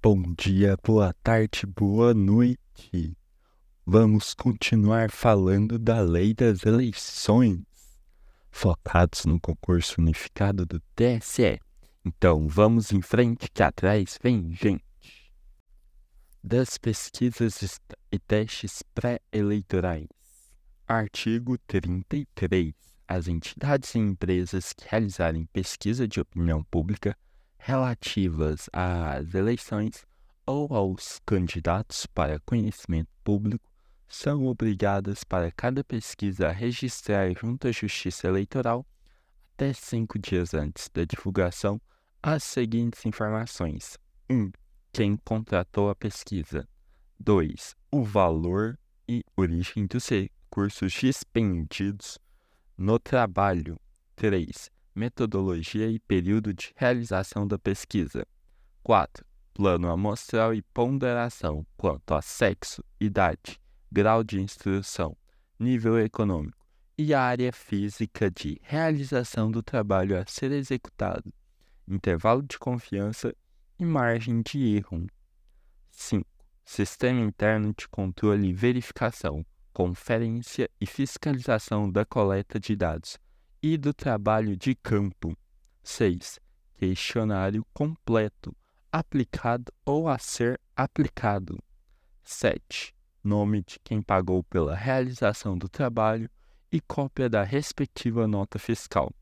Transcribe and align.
Bom 0.00 0.32
dia, 0.38 0.76
boa 0.84 1.12
tarde, 1.24 1.66
boa 1.66 2.14
noite. 2.14 3.18
Vamos 3.84 4.32
continuar 4.32 5.10
falando 5.10 5.76
da 5.76 6.00
lei 6.00 6.32
das 6.32 6.64
eleições, 6.64 7.64
focados 8.48 9.24
no 9.24 9.40
concurso 9.40 10.00
unificado 10.00 10.64
do 10.64 10.80
TSE. 10.94 11.58
Então 12.04 12.46
vamos 12.46 12.92
em 12.92 13.02
frente 13.02 13.50
que 13.50 13.60
atrás 13.60 14.16
vem 14.22 14.54
gente. 14.54 14.84
Das 16.44 16.78
pesquisas 16.78 17.80
e 18.12 18.18
testes 18.20 18.84
pré-eleitorais. 18.94 20.06
Artigo 20.86 21.58
33. 21.66 22.72
As 23.08 23.26
entidades 23.26 23.96
e 23.96 23.98
empresas 23.98 24.72
que 24.72 24.86
realizarem 24.88 25.44
pesquisa 25.46 26.06
de 26.06 26.20
opinião 26.20 26.62
pública 26.62 27.16
relativas 27.58 28.70
às 28.72 29.34
eleições 29.34 30.06
ou 30.46 30.74
aos 30.74 31.20
candidatos 31.26 32.06
para 32.06 32.40
conhecimento 32.40 33.10
público 33.22 33.70
são 34.08 34.46
obrigadas 34.46 35.22
para 35.22 35.52
cada 35.52 35.84
pesquisa 35.84 36.48
a 36.48 36.52
registrar 36.52 37.30
junto 37.34 37.68
à 37.68 37.72
Justiça 37.72 38.26
Eleitoral, 38.26 38.86
até 39.54 39.72
cinco 39.74 40.18
dias 40.18 40.54
antes 40.54 40.88
da 40.88 41.04
divulgação, 41.04 41.78
as 42.22 42.42
seguintes 42.42 43.04
informações: 43.04 43.98
1. 44.30 44.34
Um, 44.34 44.50
quem 44.92 45.16
contratou 45.18 45.90
a 45.90 45.94
pesquisa. 45.94 46.66
2. 47.20 47.74
O 47.90 48.02
valor 48.02 48.78
e 49.06 49.22
origem 49.36 49.86
dos 49.86 50.08
recursos 50.08 50.92
dispendidos 50.92 52.18
no 52.76 52.98
trabalho. 52.98 53.78
3 54.16 54.70
metodologia 54.98 55.88
e 55.88 56.00
período 56.00 56.52
de 56.52 56.72
realização 56.74 57.46
da 57.46 57.56
pesquisa. 57.56 58.26
4. 58.82 59.24
Plano 59.54 59.88
amostral 59.88 60.52
e 60.52 60.60
ponderação 60.60 61.64
quanto 61.76 62.14
a 62.14 62.20
sexo, 62.20 62.82
idade, 63.00 63.60
grau 63.90 64.24
de 64.24 64.40
instrução, 64.40 65.16
nível 65.58 65.98
econômico 65.98 66.66
e 66.96 67.14
área 67.14 67.52
física 67.52 68.28
de 68.28 68.58
realização 68.60 69.50
do 69.50 69.62
trabalho 69.62 70.18
a 70.18 70.24
ser 70.26 70.50
executado, 70.50 71.32
intervalo 71.86 72.42
de 72.42 72.58
confiança 72.58 73.32
e 73.78 73.84
margem 73.84 74.42
de 74.42 74.76
erro. 74.76 75.06
5. 75.92 76.26
Sistema 76.64 77.20
interno 77.20 77.72
de 77.72 77.88
controle 77.88 78.48
e 78.48 78.52
verificação, 78.52 79.46
conferência 79.72 80.68
e 80.80 80.86
fiscalização 80.86 81.88
da 81.88 82.04
coleta 82.04 82.58
de 82.58 82.74
dados 82.74 83.16
e 83.62 83.76
do 83.76 83.92
trabalho 83.92 84.56
de 84.56 84.74
campo. 84.74 85.36
6. 85.82 86.38
Questionário 86.74 87.66
completo, 87.72 88.54
aplicado 88.92 89.72
ou 89.84 90.08
a 90.08 90.18
ser 90.18 90.60
aplicado. 90.76 91.58
7. 92.22 92.94
Nome 93.24 93.62
de 93.62 93.80
quem 93.82 94.00
pagou 94.00 94.44
pela 94.44 94.76
realização 94.76 95.58
do 95.58 95.68
trabalho 95.68 96.30
e 96.70 96.80
cópia 96.80 97.28
da 97.28 97.42
respectiva 97.42 98.28
nota 98.28 98.58
fiscal. 98.58 99.12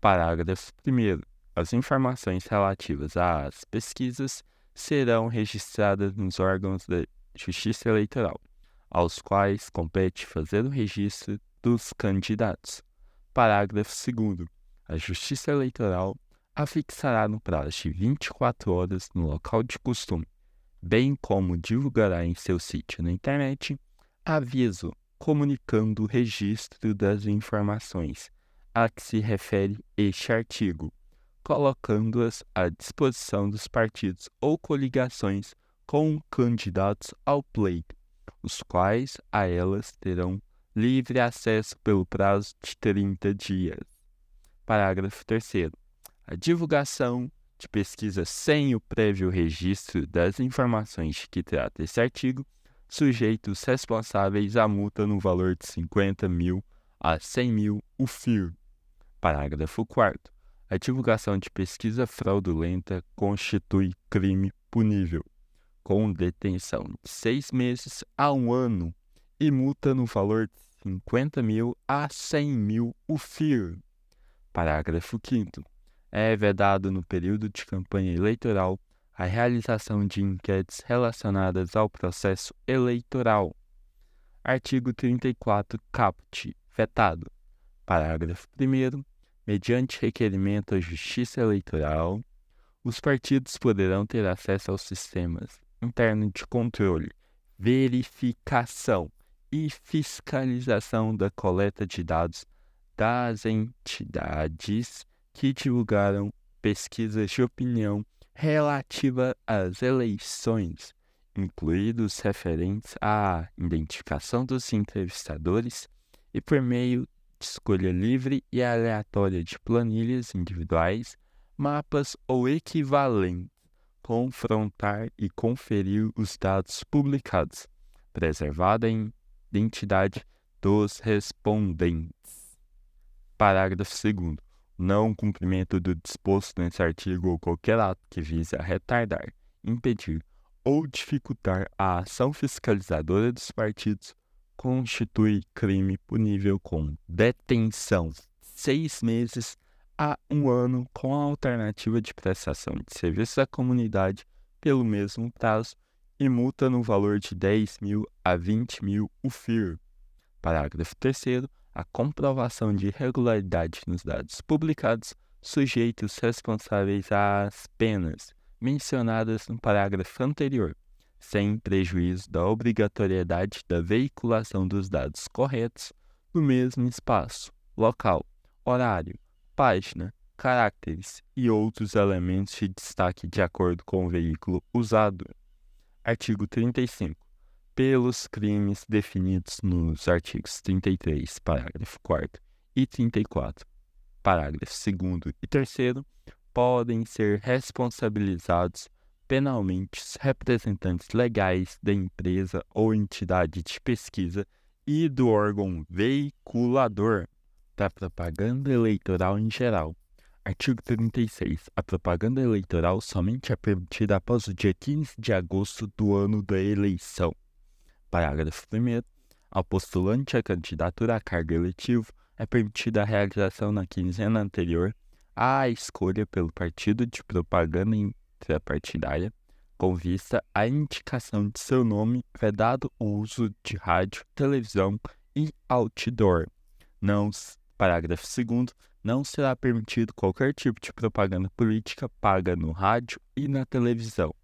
Parágrafo 0.00 0.72
1. 0.86 1.20
As 1.54 1.72
informações 1.72 2.46
relativas 2.46 3.16
às 3.16 3.64
pesquisas 3.64 4.42
serão 4.74 5.28
registradas 5.28 6.14
nos 6.16 6.40
órgãos 6.40 6.86
da 6.86 7.04
Justiça 7.36 7.88
Eleitoral, 7.88 8.40
aos 8.90 9.18
quais 9.18 9.68
compete 9.70 10.26
fazer 10.26 10.64
o 10.64 10.68
registro 10.68 11.38
dos 11.62 11.92
candidatos. 11.92 12.82
Parágrafo 13.34 13.92
2. 14.12 14.48
A 14.86 14.96
Justiça 14.96 15.50
Eleitoral 15.50 16.16
afixará 16.54 17.26
no 17.26 17.40
prazo 17.40 17.70
de 17.70 17.90
24 17.90 18.72
horas 18.72 19.08
no 19.12 19.26
local 19.26 19.64
de 19.64 19.76
costume, 19.76 20.24
bem 20.80 21.16
como 21.20 21.56
divulgará 21.56 22.24
em 22.24 22.32
seu 22.36 22.60
sítio 22.60 23.02
na 23.02 23.10
internet 23.10 23.76
aviso 24.24 24.92
comunicando 25.18 26.04
o 26.04 26.06
registro 26.06 26.94
das 26.94 27.26
informações 27.26 28.30
a 28.72 28.88
que 28.88 29.02
se 29.02 29.18
refere 29.18 29.84
este 29.96 30.32
artigo, 30.32 30.92
colocando-as 31.42 32.44
à 32.54 32.68
disposição 32.68 33.50
dos 33.50 33.66
partidos 33.66 34.28
ou 34.40 34.56
coligações 34.56 35.56
com 35.84 36.20
candidatos 36.30 37.12
ao 37.26 37.42
pleito, 37.42 37.96
os 38.44 38.62
quais 38.62 39.16
a 39.32 39.48
elas 39.48 39.90
terão 39.98 40.40
livre 40.76 41.20
acesso 41.20 41.76
pelo 41.78 42.04
prazo 42.04 42.54
de 42.62 42.76
30 42.76 43.34
dias. 43.34 43.86
Parágrafo 44.66 45.24
3. 45.24 45.70
A 46.26 46.34
divulgação 46.34 47.30
de 47.58 47.68
pesquisa 47.68 48.24
sem 48.24 48.74
o 48.74 48.80
prévio 48.80 49.30
registro 49.30 50.06
das 50.06 50.40
informações 50.40 51.16
de 51.16 51.28
que 51.28 51.42
trata 51.42 51.82
esse 51.82 52.00
artigo, 52.00 52.44
sujeita 52.88 53.50
os 53.50 53.62
responsáveis 53.62 54.56
a 54.56 54.66
multa 54.66 55.06
no 55.06 55.18
valor 55.18 55.56
de 55.56 55.66
50 55.66 56.28
mil 56.28 56.64
a 56.98 57.18
100 57.18 57.52
mil 57.52 57.84
UFIR. 57.98 58.52
Parágrafo 59.20 59.86
4. 59.86 60.32
A 60.68 60.76
divulgação 60.76 61.38
de 61.38 61.50
pesquisa 61.50 62.06
fraudulenta 62.06 63.04
constitui 63.14 63.92
crime 64.10 64.52
punível, 64.70 65.24
com 65.82 66.12
detenção 66.12 66.84
de 67.02 67.10
seis 67.10 67.52
meses 67.52 68.02
a 68.16 68.32
um 68.32 68.52
ano 68.52 68.94
e 69.38 69.50
multa 69.50 69.94
no 69.94 70.06
valor 70.06 70.46
de 70.46 70.63
50 70.84 71.42
mil 71.42 71.74
a 71.88 72.06
100 72.10 72.52
mil 72.52 72.94
UFIR. 73.08 73.78
Parágrafo 74.52 75.18
5. 75.26 75.64
É 76.12 76.36
vedado 76.36 76.92
no 76.92 77.02
período 77.02 77.48
de 77.48 77.64
campanha 77.64 78.12
eleitoral 78.12 78.78
a 79.16 79.24
realização 79.24 80.06
de 80.06 80.22
enquetes 80.22 80.80
relacionadas 80.84 81.74
ao 81.74 81.88
processo 81.88 82.54
eleitoral. 82.66 83.56
Artigo 84.44 84.92
34, 84.92 85.80
caput. 85.90 86.54
Vetado. 86.76 87.30
Parágrafo 87.86 88.46
1. 88.60 89.02
Mediante 89.46 89.98
requerimento 90.02 90.74
à 90.74 90.80
Justiça 90.80 91.40
Eleitoral, 91.40 92.22
os 92.82 93.00
partidos 93.00 93.56
poderão 93.56 94.04
ter 94.04 94.26
acesso 94.26 94.70
aos 94.70 94.82
sistemas 94.82 95.58
internos 95.80 96.30
de 96.34 96.46
controle, 96.46 97.10
verificação 97.58 99.10
e 99.54 99.70
fiscalização 99.70 101.14
da 101.14 101.30
coleta 101.30 101.86
de 101.86 102.02
dados 102.02 102.44
das 102.96 103.46
entidades 103.46 105.06
que 105.32 105.52
divulgaram 105.52 106.32
pesquisas 106.60 107.30
de 107.30 107.40
opinião 107.40 108.04
relativa 108.34 109.36
às 109.46 109.80
eleições, 109.80 110.92
incluídos 111.36 112.18
referentes 112.18 112.96
à 113.00 113.48
identificação 113.56 114.44
dos 114.44 114.72
entrevistadores 114.72 115.88
e 116.32 116.40
por 116.40 116.60
meio 116.60 117.06
de 117.38 117.46
escolha 117.46 117.92
livre 117.92 118.42
e 118.50 118.60
aleatória 118.60 119.44
de 119.44 119.56
planilhas 119.60 120.34
individuais, 120.34 121.16
mapas 121.56 122.16
ou 122.26 122.48
equivalentes, 122.48 123.48
confrontar 124.02 125.12
e 125.16 125.30
conferir 125.30 126.10
os 126.16 126.36
dados 126.36 126.82
publicados, 126.82 127.68
preservada 128.12 128.88
em 128.88 129.12
identidade 129.58 130.24
dos 130.60 130.98
respondentes. 130.98 132.58
Parágrafo 133.38 133.94
2. 134.12 134.36
Não 134.76 135.14
cumprimento 135.14 135.78
do 135.78 135.94
disposto 135.94 136.60
nesse 136.60 136.82
artigo 136.82 137.28
ou 137.28 137.38
qualquer 137.38 137.78
ato 137.78 138.00
que 138.10 138.20
vise 138.20 138.56
a 138.56 138.62
retardar, 138.62 139.32
impedir 139.62 140.24
ou 140.64 140.86
dificultar 140.86 141.68
a 141.78 141.98
ação 141.98 142.32
fiscalizadora 142.32 143.30
dos 143.30 143.50
partidos 143.52 144.14
constitui 144.56 145.42
crime 145.54 145.98
punível 145.98 146.58
com 146.58 146.96
detenção 147.08 148.10
seis 148.40 149.02
meses 149.02 149.58
a 149.98 150.18
um 150.30 150.48
ano 150.48 150.88
com 150.92 151.14
a 151.14 151.24
alternativa 151.24 152.00
de 152.00 152.14
prestação 152.14 152.74
de 152.74 152.98
serviços 152.98 153.38
à 153.38 153.46
comunidade 153.46 154.24
pelo 154.60 154.84
mesmo 154.84 155.30
prazo 155.32 155.76
e 156.18 156.28
multa 156.28 156.70
no 156.70 156.82
valor 156.82 157.18
de 157.18 157.34
10 157.34 157.78
mil 157.80 158.06
a 158.24 158.36
20 158.36 158.84
mil 158.84 159.10
UFIR. 159.22 159.78
Parágrafo 160.40 160.94
3 160.96 161.44
a 161.74 161.84
comprovação 161.84 162.74
de 162.74 162.86
irregularidade 162.86 163.80
nos 163.86 164.04
dados 164.04 164.40
publicados 164.40 165.12
sujeita 165.42 166.06
os 166.06 166.16
responsáveis 166.18 167.10
às 167.10 167.66
penas 167.76 168.32
mencionadas 168.60 169.48
no 169.48 169.58
parágrafo 169.58 170.22
anterior, 170.22 170.76
sem 171.18 171.58
prejuízo 171.58 172.30
da 172.30 172.46
obrigatoriedade 172.46 173.60
da 173.68 173.80
veiculação 173.80 174.66
dos 174.66 174.88
dados 174.88 175.26
corretos 175.28 175.92
no 176.32 176.40
mesmo 176.40 176.88
espaço, 176.88 177.52
local, 177.76 178.24
horário, 178.64 179.18
página, 179.54 180.14
caracteres 180.36 181.22
e 181.36 181.50
outros 181.50 181.94
elementos 181.94 182.54
de 182.54 182.68
destaque 182.68 183.26
de 183.26 183.42
acordo 183.42 183.84
com 183.84 184.06
o 184.06 184.10
veículo 184.10 184.62
usado. 184.72 185.24
Artigo 186.06 186.46
35. 186.46 187.16
Pelos 187.74 188.26
crimes 188.26 188.84
definidos 188.86 189.62
nos 189.62 190.06
artigos 190.06 190.60
33, 190.60 191.38
parágrafo 191.38 191.98
4 192.02 192.42
e 192.76 192.86
34, 192.86 193.66
parágrafo 194.22 194.74
2 194.92 195.34
e 195.42 195.46
3, 195.46 195.76
podem 196.52 197.06
ser 197.06 197.40
responsabilizados 197.40 198.90
penalmente 199.26 199.98
os 199.98 200.18
representantes 200.20 201.08
legais 201.14 201.78
da 201.82 201.94
empresa 201.94 202.62
ou 202.74 202.94
entidade 202.94 203.62
de 203.62 203.80
pesquisa 203.80 204.46
e 204.86 205.08
do 205.08 205.30
órgão 205.30 205.86
veiculador 205.88 207.26
da 207.74 207.88
propaganda 207.88 208.70
eleitoral 208.70 209.38
em 209.38 209.50
geral. 209.50 209.96
Artigo 210.46 210.82
36. 210.82 211.70
A 211.74 211.82
propaganda 211.82 212.38
eleitoral 212.38 213.00
somente 213.00 213.50
é 213.50 213.56
permitida 213.56 214.16
após 214.16 214.46
o 214.46 214.52
dia 214.52 214.74
15 214.74 215.14
de 215.18 215.32
agosto 215.32 215.90
do 215.96 216.14
ano 216.14 216.42
da 216.42 216.60
eleição. 216.60 217.34
Parágrafo 218.10 218.66
1. 218.70 219.02
Ao 219.50 219.64
postulante 219.64 220.36
à 220.36 220.42
candidatura 220.42 221.16
a 221.16 221.20
cargo 221.20 221.54
eletivo, 221.54 222.12
é 222.36 222.44
permitida 222.44 223.00
a 223.00 223.06
realização 223.06 223.72
na 223.72 223.86
quinzena 223.86 224.40
anterior 224.40 224.94
à 225.34 225.66
escolha 225.70 226.26
pelo 226.26 226.52
partido 226.52 227.06
de 227.06 227.24
propaganda 227.24 227.96
intrapartidária, 227.96 229.32
com 229.78 229.94
vista 229.94 230.44
à 230.54 230.68
indicação 230.68 231.48
de 231.48 231.58
seu 231.58 231.82
nome, 231.82 232.22
vedado 232.38 232.92
o 232.98 233.18
uso 233.18 233.48
de 233.64 233.78
rádio, 233.78 234.22
televisão 234.34 235.00
e 235.34 235.50
outdoor. 235.70 236.48
Não, 237.00 237.30
parágrafo 237.84 238.26
2 238.42 238.74
não 239.02 239.22
será 239.22 239.54
permitido 239.54 240.14
qualquer 240.14 240.54
tipo 240.54 240.80
de 240.80 240.90
propaganda 240.90 241.50
política 241.54 242.08
paga 242.18 242.56
no 242.56 242.72
rádio 242.72 243.20
e 243.36 243.46
na 243.46 243.66
televisão. 243.66 244.34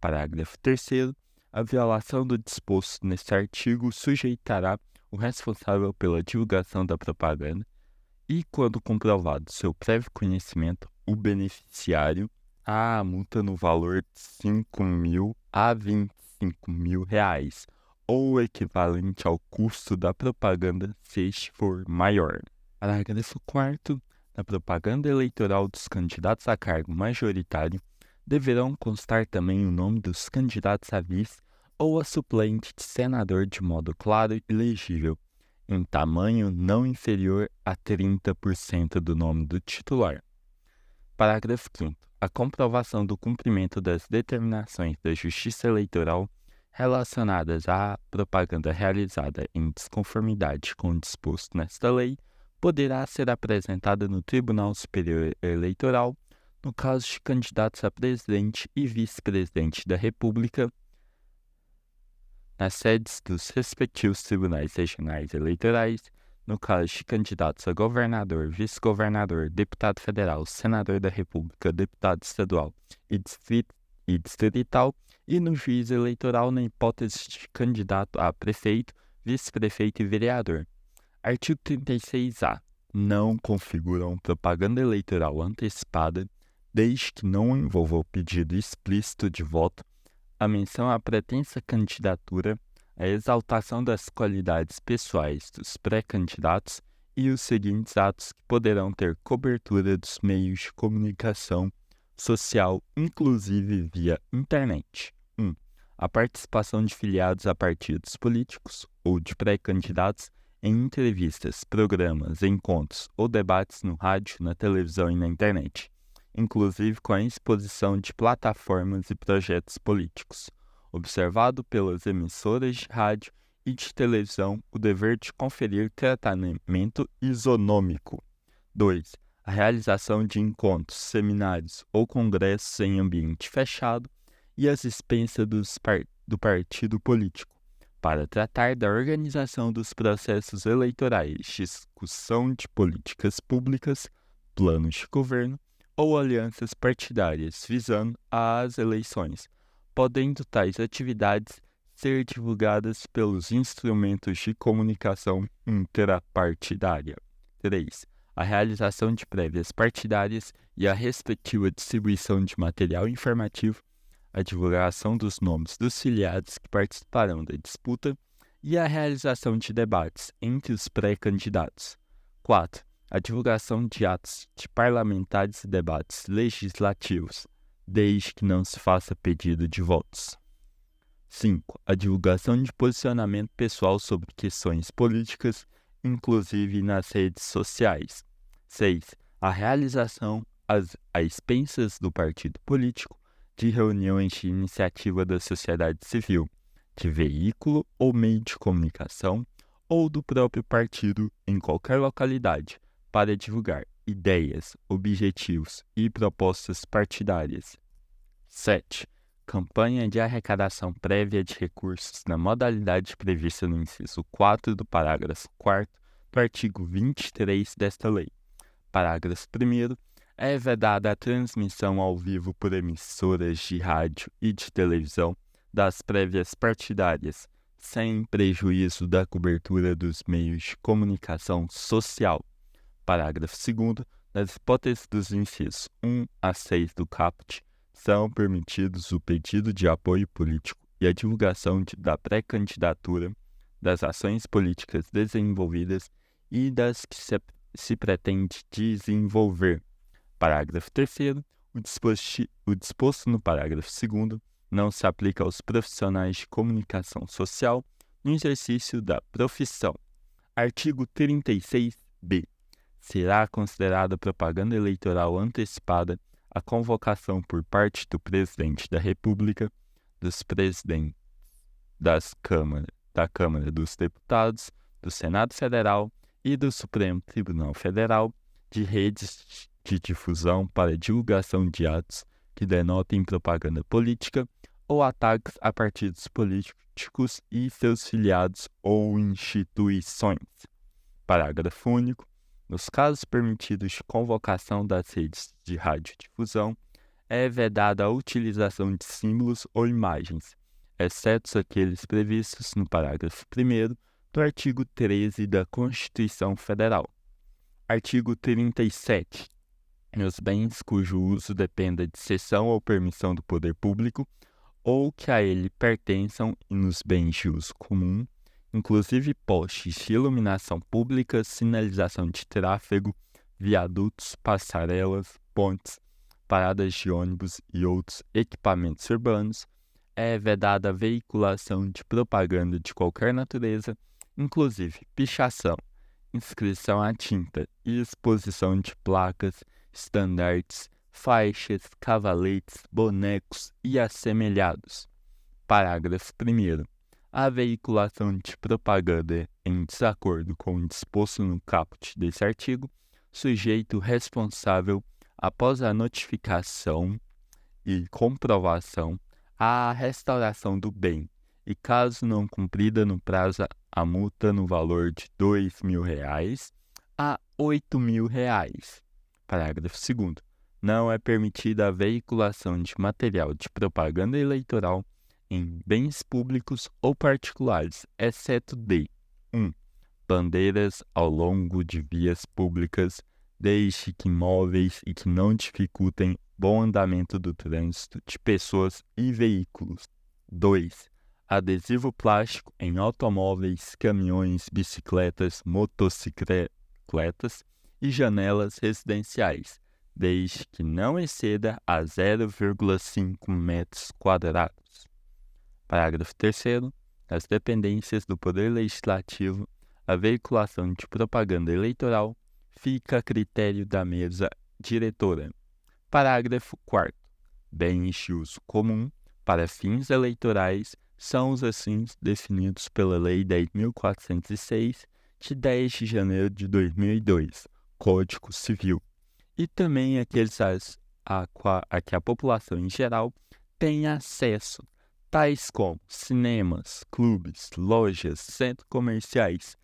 Parágrafo 0.00 0.58
3 0.58 1.14
a 1.52 1.62
violação 1.62 2.26
do 2.26 2.36
disposto 2.36 3.06
neste 3.06 3.32
artigo 3.32 3.92
sujeitará 3.92 4.80
o 5.12 5.16
responsável 5.16 5.94
pela 5.94 6.24
divulgação 6.24 6.84
da 6.84 6.98
propaganda 6.98 7.64
e, 8.28 8.42
quando 8.50 8.80
comprovado 8.80 9.52
seu 9.52 9.72
prévio 9.72 10.10
conhecimento, 10.12 10.90
o 11.06 11.14
beneficiário 11.14 12.28
a 12.66 13.04
multa 13.04 13.44
no 13.44 13.54
valor 13.54 14.02
de 14.02 14.08
5 14.14 14.82
mil 14.82 15.36
a 15.52 15.72
25 15.72 16.68
mil 16.68 17.04
reais, 17.04 17.64
ou 18.08 18.40
equivalente 18.40 19.24
ao 19.24 19.38
custo 19.50 19.96
da 19.96 20.12
propaganda 20.12 20.96
se 21.00 21.30
for 21.52 21.84
maior. 21.86 22.40
Parágrafo 22.82 23.38
4 23.46 24.02
Na 24.36 24.42
propaganda 24.42 25.08
eleitoral 25.08 25.68
dos 25.68 25.86
candidatos 25.86 26.48
a 26.48 26.56
cargo 26.56 26.92
majoritário, 26.92 27.80
deverão 28.26 28.74
constar 28.74 29.24
também 29.24 29.64
o 29.64 29.70
nome 29.70 30.00
dos 30.00 30.28
candidatos 30.28 30.92
a 30.92 31.00
vice 31.00 31.40
ou 31.78 32.00
a 32.00 32.04
suplente 32.04 32.72
de 32.76 32.82
senador 32.82 33.46
de 33.46 33.62
modo 33.62 33.94
claro 33.94 34.34
e 34.34 34.42
legível, 34.52 35.16
em 35.68 35.84
tamanho 35.84 36.50
não 36.50 36.84
inferior 36.84 37.48
a 37.64 37.76
30% 37.76 38.98
do 38.98 39.14
nome 39.14 39.46
do 39.46 39.60
titular. 39.60 40.20
Parágrafo 41.16 41.70
5 41.72 41.94
A 42.20 42.28
comprovação 42.28 43.06
do 43.06 43.16
cumprimento 43.16 43.80
das 43.80 44.08
determinações 44.10 44.96
da 45.04 45.14
Justiça 45.14 45.68
Eleitoral 45.68 46.28
relacionadas 46.72 47.68
à 47.68 47.96
propaganda 48.10 48.72
realizada 48.72 49.46
em 49.54 49.70
desconformidade 49.70 50.74
com 50.74 50.90
o 50.90 51.00
disposto 51.00 51.56
nesta 51.56 51.88
lei 51.88 52.18
poderá 52.62 53.04
ser 53.08 53.28
apresentada 53.28 54.06
no 54.06 54.22
Tribunal 54.22 54.72
Superior 54.72 55.34
Eleitoral 55.42 56.16
no 56.64 56.72
caso 56.72 57.04
de 57.08 57.20
candidatos 57.20 57.82
a 57.82 57.90
presidente 57.90 58.70
e 58.76 58.86
vice-presidente 58.86 59.82
da 59.84 59.96
República 59.96 60.72
nas 62.56 62.74
sedes 62.74 63.20
dos 63.24 63.50
respectivos 63.50 64.22
tribunais 64.22 64.76
regionais 64.76 65.34
eleitorais, 65.34 66.02
no 66.46 66.56
caso 66.56 66.98
de 66.98 67.04
candidatos 67.04 67.66
a 67.66 67.72
governador, 67.72 68.48
vice-governador, 68.48 69.50
deputado 69.50 69.98
federal, 69.98 70.46
senador 70.46 71.00
da 71.00 71.08
República, 71.08 71.72
deputado 71.72 72.22
estadual 72.22 72.72
e, 73.10 73.20
e 74.06 74.18
distrital, 74.18 74.94
e 75.26 75.40
no 75.40 75.56
juiz 75.56 75.90
eleitoral 75.90 76.52
na 76.52 76.62
hipótese 76.62 77.28
de 77.28 77.48
candidato 77.52 78.20
a 78.20 78.32
prefeito, 78.32 78.94
vice-prefeito 79.24 80.00
e 80.00 80.06
vereador. 80.06 80.64
Artigo 81.22 81.60
36-A. 81.64 82.60
Não 82.92 83.38
configuram 83.38 84.18
propaganda 84.18 84.80
eleitoral 84.80 85.40
antecipada, 85.40 86.28
desde 86.74 87.12
que 87.12 87.24
não 87.24 87.56
envolva 87.56 87.96
o 87.96 88.04
pedido 88.04 88.54
explícito 88.54 89.30
de 89.30 89.42
voto 89.42 89.84
a 90.42 90.48
menção 90.48 90.90
à 90.90 90.98
pretensa 90.98 91.62
candidatura, 91.62 92.58
a 92.96 93.06
exaltação 93.06 93.82
das 93.82 94.08
qualidades 94.08 94.80
pessoais 94.80 95.52
dos 95.52 95.76
pré-candidatos 95.76 96.80
e 97.16 97.30
os 97.30 97.40
seguintes 97.40 97.96
atos 97.96 98.32
que 98.32 98.42
poderão 98.48 98.92
ter 98.92 99.16
cobertura 99.22 99.96
dos 99.96 100.18
meios 100.20 100.62
de 100.62 100.72
comunicação 100.72 101.72
social, 102.16 102.82
inclusive 102.96 103.88
via 103.94 104.20
internet. 104.32 105.14
1. 105.38 105.44
Um, 105.44 105.54
a 105.96 106.08
participação 106.08 106.84
de 106.84 106.92
filiados 106.92 107.46
a 107.46 107.54
partidos 107.54 108.16
políticos 108.16 108.84
ou 109.04 109.20
de 109.20 109.36
pré-candidatos 109.36 110.28
em 110.62 110.84
entrevistas, 110.84 111.64
programas, 111.64 112.42
encontros 112.42 113.08
ou 113.16 113.28
debates 113.28 113.82
no 113.82 113.94
rádio, 113.94 114.36
na 114.40 114.54
televisão 114.54 115.10
e 115.10 115.16
na 115.16 115.26
internet 115.26 115.92
inclusive 116.34 117.00
com 117.00 117.12
a 117.12 117.22
exposição 117.22 117.98
de 117.98 118.12
plataformas 118.12 119.10
e 119.10 119.14
projetos 119.14 119.78
políticos. 119.78 120.50
Observado 120.90 121.64
pelas 121.64 122.06
emissoras 122.06 122.76
de 122.76 122.86
rádio 122.90 123.32
e 123.64 123.72
de 123.72 123.94
televisão 123.94 124.62
o 124.70 124.78
dever 124.78 125.18
de 125.18 125.32
conferir 125.32 125.90
tratamento 125.94 127.08
isonômico. 127.20 128.22
2. 128.74 129.12
A 129.44 129.50
realização 129.50 130.26
de 130.26 130.40
encontros, 130.40 130.98
seminários 130.98 131.84
ou 131.92 132.06
congressos 132.06 132.78
em 132.80 132.98
ambiente 132.98 133.48
fechado 133.48 134.08
e 134.56 134.68
as 134.68 134.84
expensas 134.84 135.46
do 136.26 136.38
partido 136.38 137.00
político, 137.00 137.51
para 138.02 138.26
tratar 138.26 138.74
da 138.74 138.88
organização 138.88 139.72
dos 139.72 139.94
processos 139.94 140.66
eleitorais, 140.66 141.36
discussão 141.46 142.52
de 142.52 142.66
políticas 142.68 143.38
públicas, 143.38 144.08
planos 144.56 144.96
de 144.96 145.06
governo 145.08 145.58
ou 145.96 146.18
alianças 146.18 146.74
partidárias 146.74 147.64
visando 147.66 148.18
às 148.28 148.76
eleições, 148.76 149.48
podendo 149.94 150.44
tais 150.44 150.80
atividades 150.80 151.62
ser 151.94 152.24
divulgadas 152.24 153.06
pelos 153.06 153.52
instrumentos 153.52 154.36
de 154.36 154.52
comunicação 154.52 155.46
intrapartidária. 155.64 157.14
3. 157.60 158.04
A 158.34 158.42
realização 158.42 159.14
de 159.14 159.24
prévias 159.24 159.70
partidárias 159.70 160.52
e 160.76 160.88
a 160.88 160.92
respectiva 160.92 161.70
distribuição 161.70 162.44
de 162.44 162.54
material 162.58 163.06
informativo, 163.06 163.80
a 164.32 164.42
divulgação 164.42 165.16
dos 165.16 165.40
nomes 165.40 165.76
dos 165.76 166.00
filiados 166.00 166.58
que 166.58 166.68
participarão 166.68 167.44
da 167.44 167.54
disputa 167.56 168.16
e 168.62 168.78
a 168.78 168.86
realização 168.86 169.58
de 169.58 169.72
debates 169.72 170.32
entre 170.40 170.72
os 170.72 170.88
pré-candidatos. 170.88 171.98
4 172.42 172.84
a 173.14 173.18
divulgação 173.18 173.86
de 173.86 174.06
atos 174.06 174.48
de 174.56 174.66
parlamentares 174.70 175.64
e 175.64 175.68
debates 175.68 176.26
legislativos, 176.28 177.46
desde 177.86 178.32
que 178.32 178.42
não 178.42 178.64
se 178.64 178.80
faça 178.80 179.14
pedido 179.14 179.68
de 179.68 179.82
votos. 179.82 180.38
5. 181.28 181.78
A 181.84 181.94
divulgação 181.94 182.62
de 182.62 182.72
posicionamento 182.72 183.50
pessoal 183.54 183.98
sobre 183.98 184.32
questões 184.34 184.90
políticas, 184.90 185.66
inclusive 186.02 186.80
nas 186.80 187.10
redes 187.10 187.44
sociais. 187.44 188.24
6. 188.66 189.04
A 189.42 189.50
realização, 189.50 190.42
às, 190.66 190.96
expensas 191.14 191.98
do 191.98 192.10
partido 192.10 192.58
político, 192.64 193.20
de 193.62 193.70
reuniões 193.70 194.32
de 194.32 194.48
iniciativa 194.48 195.24
da 195.24 195.38
sociedade 195.38 196.00
civil, 196.02 196.50
de 196.96 197.08
veículo 197.08 197.86
ou 197.96 198.12
meio 198.12 198.40
de 198.40 198.58
comunicação, 198.58 199.46
ou 199.88 200.10
do 200.10 200.20
próprio 200.20 200.64
partido 200.64 201.30
em 201.46 201.60
qualquer 201.60 201.96
localidade, 201.96 202.80
para 203.12 203.36
divulgar 203.36 203.84
ideias, 204.04 204.76
objetivos 204.88 205.84
e 205.94 206.10
propostas 206.10 206.84
partidárias. 206.84 207.76
7. 208.48 209.06
Campanha 209.46 210.08
de 210.08 210.18
arrecadação 210.18 210.92
prévia 210.92 211.44
de 211.44 211.54
recursos 211.54 212.24
na 212.26 212.36
modalidade 212.36 213.16
prevista 213.16 213.68
no 213.68 213.80
inciso 213.80 214.24
4 214.32 214.74
do 214.74 214.84
parágrafo 214.84 215.48
4 215.56 215.88
do 216.32 216.40
artigo 216.40 216.84
23 216.84 217.76
desta 217.76 218.10
lei. 218.10 218.26
Parágrafo 218.90 219.46
1. 219.54 219.94
É 220.36 220.58
vedada 220.58 221.10
a 221.10 221.16
transmissão 221.16 222.00
ao 222.00 222.16
vivo 222.16 222.54
por 222.54 222.72
emissoras 222.72 223.58
de 223.58 223.78
rádio 223.78 224.30
e 224.40 224.52
de 224.52 224.70
televisão 224.72 225.36
das 225.72 226.02
prévias 226.02 226.54
partidárias, 226.54 227.46
sem 227.78 228.24
prejuízo 228.24 229.06
da 229.06 229.26
cobertura 229.26 229.94
dos 229.94 230.22
meios 230.26 230.62
de 230.62 230.76
comunicação 230.78 231.66
social 231.70 232.44
Parágrafo 233.04 233.56
2. 233.56 234.06
Nas 234.32 234.56
hipóteses 234.56 235.06
dos 235.10 235.32
incisos 235.32 235.88
1 236.02 236.24
a 236.40 236.54
6 236.54 236.94
do 236.94 237.06
caput, 237.06 237.62
são 237.92 238.30
permitidos 238.30 239.12
o 239.12 239.20
pedido 239.20 239.72
de 239.74 239.86
apoio 239.86 240.26
político 240.28 240.80
e 241.00 241.06
a 241.06 241.12
divulgação 241.12 241.82
de, 241.82 241.94
da 241.96 242.16
pré-candidatura, 242.16 243.30
das 243.80 244.02
ações 244.02 244.46
políticas 244.46 245.04
desenvolvidas 245.12 246.10
e 246.50 246.70
das 246.70 247.04
que 247.04 247.16
se, 247.16 247.38
se 247.74 247.96
pretende 247.96 248.62
desenvolver. 248.70 249.82
Parágrafo 250.42 250.90
3. 250.90 251.36
O, 251.72 252.70
o 252.72 252.74
disposto 252.74 253.30
no 253.30 253.38
parágrafo 253.40 253.88
2 253.88 254.40
não 254.68 254.90
se 254.90 255.06
aplica 255.06 255.44
aos 255.44 255.60
profissionais 255.60 256.38
de 256.38 256.48
comunicação 256.48 257.28
social 257.28 257.84
no 258.24 258.34
exercício 258.34 259.00
da 259.00 259.22
profissão. 259.30 259.94
Artigo 260.56 261.06
36b. 261.06 262.44
Será 262.98 263.46
considerada 263.46 264.18
propaganda 264.18 264.74
eleitoral 264.74 265.38
antecipada 265.38 266.18
a 266.50 266.60
convocação 266.60 267.40
por 267.40 267.62
parte 267.62 268.04
do 268.10 268.18
presidente 268.18 268.90
da 268.90 268.98
República, 268.98 269.70
dos 270.20 270.42
presidentes 270.42 271.14
das 272.00 272.34
Câmara, 272.42 272.88
da 273.14 273.28
Câmara 273.28 273.70
dos 273.70 273.94
Deputados, 273.94 274.72
do 275.00 275.08
Senado 275.08 275.54
Federal 275.54 276.10
e 276.44 276.56
do 276.56 276.72
Supremo 276.72 277.20
Tribunal 277.20 277.72
Federal 277.74 278.34
de 278.72 278.82
redes 278.82 279.70
de 279.84 279.98
difusão 279.98 280.66
para 280.66 280.96
divulgação 280.96 281.68
de 281.68 281.86
atos 281.86 282.24
que 282.54 282.66
denotem 282.66 283.24
propaganda 283.24 283.82
política 283.84 284.48
ou 284.86 285.02
ataques 285.02 285.58
a 285.60 285.72
partidos 285.72 286.28
políticos 286.28 287.40
e 287.50 287.70
seus 287.70 288.08
filiados 288.08 288.68
ou 288.82 289.18
instituições. 289.18 290.38
Parágrafo 291.26 291.90
único. 291.90 292.26
Nos 292.68 292.88
casos 292.88 293.24
permitidos 293.24 293.92
de 293.92 294.04
convocação 294.04 294.86
das 294.86 295.10
redes 295.10 295.54
de 295.62 295.76
radiodifusão, 295.76 296.76
é 297.28 297.48
vedada 297.48 298.04
a 298.04 298.10
utilização 298.10 298.94
de 298.94 299.04
símbolos 299.04 299.66
ou 299.74 299.86
imagens, 299.86 300.56
exceto 300.98 301.58
aqueles 301.58 302.04
previstos 302.04 302.74
no 302.74 302.88
parágrafo 302.88 303.44
1 303.56 303.94
do 304.32 304.40
artigo 304.40 304.84
13 304.84 305.46
da 305.46 305.66
Constituição 305.66 306.56
Federal. 306.56 307.06
Artigo 307.86 308.34
37. 308.34 309.51
Nos 310.14 310.38
bens 310.38 310.82
cujo 310.82 311.18
uso 311.18 311.54
dependa 311.54 312.06
de 312.06 312.18
cessão 312.18 312.66
ou 312.66 312.80
permissão 312.80 313.34
do 313.34 313.42
poder 313.42 313.74
público 313.74 314.28
ou 314.84 315.10
que 315.10 315.30
a 315.30 315.42
ele 315.42 315.70
pertençam 315.70 316.54
e 316.68 316.74
nos 316.74 317.02
bens 317.02 317.34
de 317.34 317.48
uso 317.48 317.72
comum, 317.78 318.26
inclusive 318.74 319.32
postes 319.32 319.94
de 319.94 320.12
iluminação 320.12 320.80
pública, 320.80 321.42
sinalização 321.42 322.28
de 322.28 322.46
tráfego, 322.46 323.14
viadutos, 323.58 324.36
passarelas, 324.42 325.38
pontes, 325.54 325.98
paradas 326.46 326.92
de 326.92 327.10
ônibus 327.10 327.60
e 327.72 327.86
outros 327.86 328.22
equipamentos 328.34 329.08
urbanos, 329.08 329.66
é 330.14 330.38
vedada 330.38 330.90
a 330.90 330.92
veiculação 330.92 331.88
de 331.88 332.04
propaganda 332.04 332.78
de 332.78 332.92
qualquer 332.92 333.32
natureza, 333.32 333.96
inclusive 334.36 335.06
pichação, 335.14 335.76
inscrição 336.34 337.00
à 337.00 337.14
tinta 337.14 337.66
e 337.82 337.98
exposição 337.98 338.78
de 338.78 338.94
placas, 338.96 339.64
estandartes, 339.92 340.88
faixas, 341.10 341.82
cavaletes, 342.00 342.84
bonecos 342.90 343.72
e 343.84 343.98
assemelhados. 343.98 345.08
Parágrafo 345.66 346.32
1 346.40 346.84
a 347.32 347.48
veiculação 347.48 348.36
de 348.36 348.54
propaganda 348.58 349.48
em 349.64 349.86
desacordo 349.86 350.54
com 350.54 350.76
o 350.76 350.86
disposto 350.86 351.42
no 351.42 351.58
caput 351.62 352.12
desse 352.18 352.44
artigo, 352.44 352.90
sujeito 353.32 353.98
responsável, 353.98 355.02
após 355.38 355.80
a 355.80 355.94
notificação 355.94 357.18
e 357.86 358.06
comprovação, 358.10 359.18
à 359.58 359.92
restauração 359.92 360.78
do 360.78 360.92
bem, 360.92 361.26
e 361.64 361.74
caso 361.74 362.26
não 362.26 362.46
cumprida 362.46 363.06
no 363.06 363.18
prazo, 363.18 363.64
a 363.90 364.04
multa 364.04 364.52
no 364.52 364.66
valor 364.66 365.10
de 365.10 365.24
R$ 365.40 365.70
2.000 365.70 366.70
a 367.16 367.38
R$ 367.58 367.64
8.000. 367.64 369.02
Parágrafo 369.52 369.98
2 370.14 370.36
Não 370.80 371.12
é 371.12 371.18
permitida 371.18 371.88
a 371.88 371.90
veiculação 371.90 372.82
de 372.82 372.94
material 372.96 373.52
de 373.52 373.68
propaganda 373.68 374.38
eleitoral 374.38 375.04
em 375.50 375.78
bens 375.84 376.22
públicos 376.22 376.88
ou 377.02 377.14
particulares, 377.14 378.06
exceto 378.18 378.74
de 378.74 379.06
1. 379.52 379.60
Um, 379.60 379.74
bandeiras 380.26 381.04
ao 381.14 381.28
longo 381.28 381.84
de 381.84 382.00
vias 382.00 382.46
públicas, 382.46 383.20
desde 383.60 384.14
que 384.14 384.26
imóveis 384.26 385.02
e 385.06 385.12
que 385.12 385.28
não 385.28 385.54
dificultem 385.54 386.34
bom 386.56 386.80
andamento 386.80 387.38
do 387.38 387.52
trânsito 387.52 388.22
de 388.26 388.38
pessoas 388.38 389.04
e 389.18 389.34
veículos. 389.34 390.04
2. 390.50 391.10
Adesivo 391.46 392.10
plástico 392.10 392.72
em 392.80 392.96
automóveis, 392.96 393.94
caminhões, 393.98 394.70
bicicletas, 394.72 395.62
motocicletas 395.66 397.62
e 398.02 398.10
janelas 398.10 398.78
residenciais, 398.78 399.80
desde 400.14 400.66
que 400.66 400.82
não 400.82 401.16
exceda 401.20 401.80
a 401.86 402.02
0,5 402.02 403.48
metros 403.48 404.10
quadrados. 404.18 405.06
Parágrafo 405.86 406.34
3. 406.34 406.90
Nas 407.30 407.46
dependências 407.46 408.26
do 408.26 408.36
Poder 408.36 408.70
Legislativo, 408.72 409.68
a 410.04 410.16
veiculação 410.16 410.92
de 410.92 411.06
propaganda 411.06 411.72
eleitoral 411.72 412.36
fica 412.72 413.18
a 413.18 413.22
critério 413.22 413.86
da 413.86 414.04
mesa 414.04 414.50
diretora. 414.80 415.52
Parágrafo 416.10 416.76
4. 416.84 417.14
Bens 417.70 418.16
de 418.16 418.32
uso 418.34 418.60
comum 418.66 419.10
para 419.44 419.68
fins 419.68 420.10
eleitorais 420.10 420.96
são 421.16 421.50
os 421.50 421.62
assim 421.62 422.04
definidos 422.20 422.88
pela 422.88 423.16
Lei 423.16 423.44
10.406, 423.44 425.06
de 425.38 425.54
10 425.54 425.92
de 425.92 426.06
janeiro 426.06 426.50
de 426.50 426.66
2002, 426.66 427.68
Código 428.02 428.52
Civil, 428.52 429.00
e 429.56 429.68
também 429.68 430.18
aqueles 430.18 430.60
a, 430.60 430.76
a, 431.24 431.46
a 431.88 432.00
que 432.00 432.16
a 432.16 432.20
população 432.20 432.76
em 432.76 432.90
geral 432.90 433.32
tem 433.78 434.08
acesso 434.08 434.82
tais 435.30 435.70
como 435.70 436.00
cinemas, 436.08 437.04
clubes, 437.12 437.70
lojas, 437.76 438.40
centros 438.40 438.88
comerciais, 438.90 439.76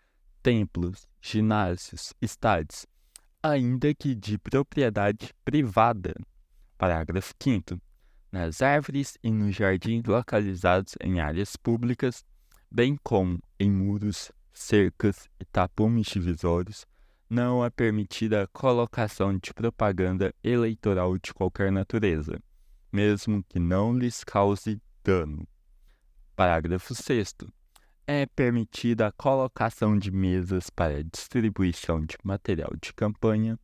templos, 0.42 1.06
ginásios, 1.22 2.12
estádios, 2.20 2.86
ainda 3.40 3.94
que 3.94 4.16
de 4.16 4.36
propriedade 4.36 5.32
privada. 5.44 6.12
Parágrafo 6.76 7.32
5. 7.40 7.80
Nas 8.32 8.62
árvores 8.62 9.16
e 9.22 9.30
nos 9.30 9.54
jardins 9.54 10.02
localizados 10.04 10.96
em 11.00 11.20
áreas 11.20 11.54
públicas, 11.54 12.24
bem 12.68 12.98
como 13.00 13.38
em 13.60 13.70
muros, 13.70 14.32
cercas 14.52 15.28
e 15.38 15.44
tapumes 15.44 16.08
divisórios, 16.08 16.84
não 17.28 17.64
é 17.64 17.68
permitida 17.68 18.42
a 18.42 18.46
colocação 18.46 19.36
de 19.36 19.52
propaganda 19.52 20.34
eleitoral 20.42 21.18
de 21.18 21.34
qualquer 21.34 21.70
natureza, 21.70 22.40
mesmo 22.90 23.44
que 23.48 23.58
não 23.58 23.92
lhes 23.92 24.24
cause 24.24 24.80
dano. 25.04 25.46
Parágrafo 26.34 26.94
6. 26.94 27.34
É 28.06 28.24
permitida 28.24 29.08
a 29.08 29.12
colocação 29.12 29.98
de 29.98 30.10
mesas 30.10 30.70
para 30.70 31.04
distribuição 31.04 32.00
de 32.00 32.16
material 32.24 32.70
de 32.80 32.94
campanha 32.94 33.58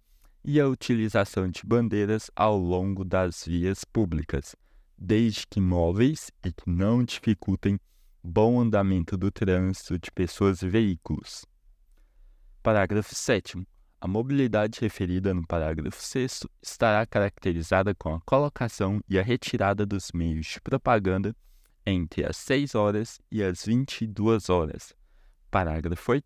e 0.45 0.61
a 0.61 0.69
utilização 0.69 1.49
de 1.49 1.63
bandeiras 1.65 2.31
ao 2.37 2.59
longo 2.59 3.03
das 3.03 3.45
vias 3.47 3.83
públicas, 3.85 4.55
desde 4.99 5.47
que 5.47 5.61
móveis 5.61 6.31
e 6.45 6.53
que 6.53 6.69
não 6.69 7.03
dificultem 7.03 7.81
bom 8.23 8.61
andamento 8.61 9.17
do 9.17 9.31
trânsito 9.31 9.99
de 9.99 10.11
pessoas 10.11 10.61
e 10.61 10.69
veículos. 10.69 11.47
Parágrafo 12.65 13.15
7. 13.15 13.63
A 14.01 14.09
mobilidade 14.09 14.81
referida 14.81 15.35
no 15.35 15.47
parágrafo 15.47 16.03
6 16.03 16.47
estará 16.63 17.05
caracterizada 17.05 17.95
com 17.95 18.15
a 18.15 18.21
colocação 18.23 19.03
e 19.07 19.19
a 19.19 19.23
retirada 19.23 19.85
dos 19.85 20.13
meios 20.15 20.47
de 20.47 20.63
propaganda 20.63 21.37
entre 21.85 22.25
as 22.25 22.39
6 22.39 22.75
horas 22.75 23.21
e 23.31 23.43
as 23.43 23.67
22 23.67 24.49
horas. 24.49 24.95
Parágrafo 25.51 26.11
8. 26.11 26.25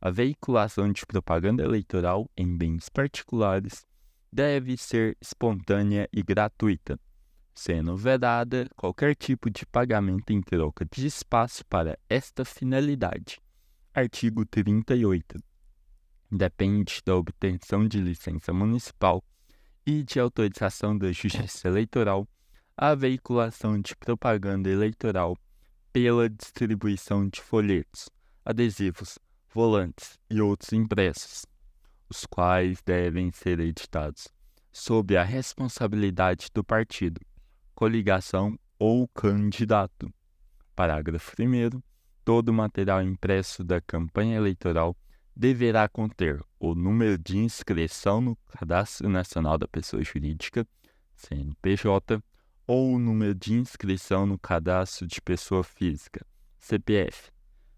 A 0.00 0.10
veiculação 0.10 0.90
de 0.90 1.06
propaganda 1.06 1.62
eleitoral 1.62 2.28
em 2.36 2.58
bens 2.58 2.88
particulares 2.88 3.86
deve 4.32 4.76
ser 4.76 5.16
espontânea 5.20 6.08
e 6.12 6.20
gratuita, 6.20 6.98
sendo 7.54 7.96
vedada 7.96 8.68
qualquer 8.74 9.14
tipo 9.14 9.48
de 9.48 9.64
pagamento 9.64 10.32
em 10.32 10.42
troca 10.42 10.84
de 10.84 11.06
espaço 11.06 11.64
para 11.66 11.96
esta 12.08 12.44
finalidade. 12.44 13.43
Artigo 13.96 14.44
38 14.44 15.38
depende 16.28 17.00
da 17.06 17.14
obtenção 17.14 17.86
de 17.86 18.00
licença 18.00 18.52
municipal 18.52 19.22
e 19.86 20.02
de 20.02 20.18
autorização 20.18 20.98
da 20.98 21.12
Justiça 21.12 21.68
Eleitoral 21.68 22.26
a 22.76 22.92
veiculação 22.96 23.80
de 23.80 23.94
propaganda 23.94 24.68
eleitoral 24.68 25.38
pela 25.92 26.28
distribuição 26.28 27.28
de 27.28 27.40
folhetos, 27.40 28.10
adesivos, 28.44 29.16
volantes 29.54 30.18
e 30.28 30.40
outros 30.40 30.72
impressos, 30.72 31.46
os 32.10 32.26
quais 32.26 32.82
devem 32.84 33.30
ser 33.30 33.60
editados 33.60 34.26
sob 34.72 35.16
a 35.16 35.22
responsabilidade 35.22 36.48
do 36.52 36.64
partido, 36.64 37.20
coligação 37.76 38.58
ou 38.76 39.06
candidato. 39.06 40.12
Parágrafo 40.74 41.32
1. 41.40 41.93
Todo 42.24 42.54
material 42.54 43.02
impresso 43.02 43.62
da 43.62 43.82
campanha 43.82 44.36
eleitoral 44.36 44.96
deverá 45.36 45.86
conter 45.88 46.40
o 46.58 46.74
número 46.74 47.18
de 47.18 47.36
inscrição 47.36 48.20
no 48.20 48.36
Cadastro 48.48 49.08
Nacional 49.10 49.58
da 49.58 49.68
Pessoa 49.68 50.02
Jurídica, 50.02 50.66
CNPJ, 51.14 52.22
ou 52.66 52.94
o 52.94 52.98
número 52.98 53.34
de 53.34 53.52
inscrição 53.52 54.24
no 54.24 54.38
cadastro 54.38 55.06
de 55.06 55.20
pessoa 55.20 55.62
física, 55.62 56.24
CPF, 56.58 57.30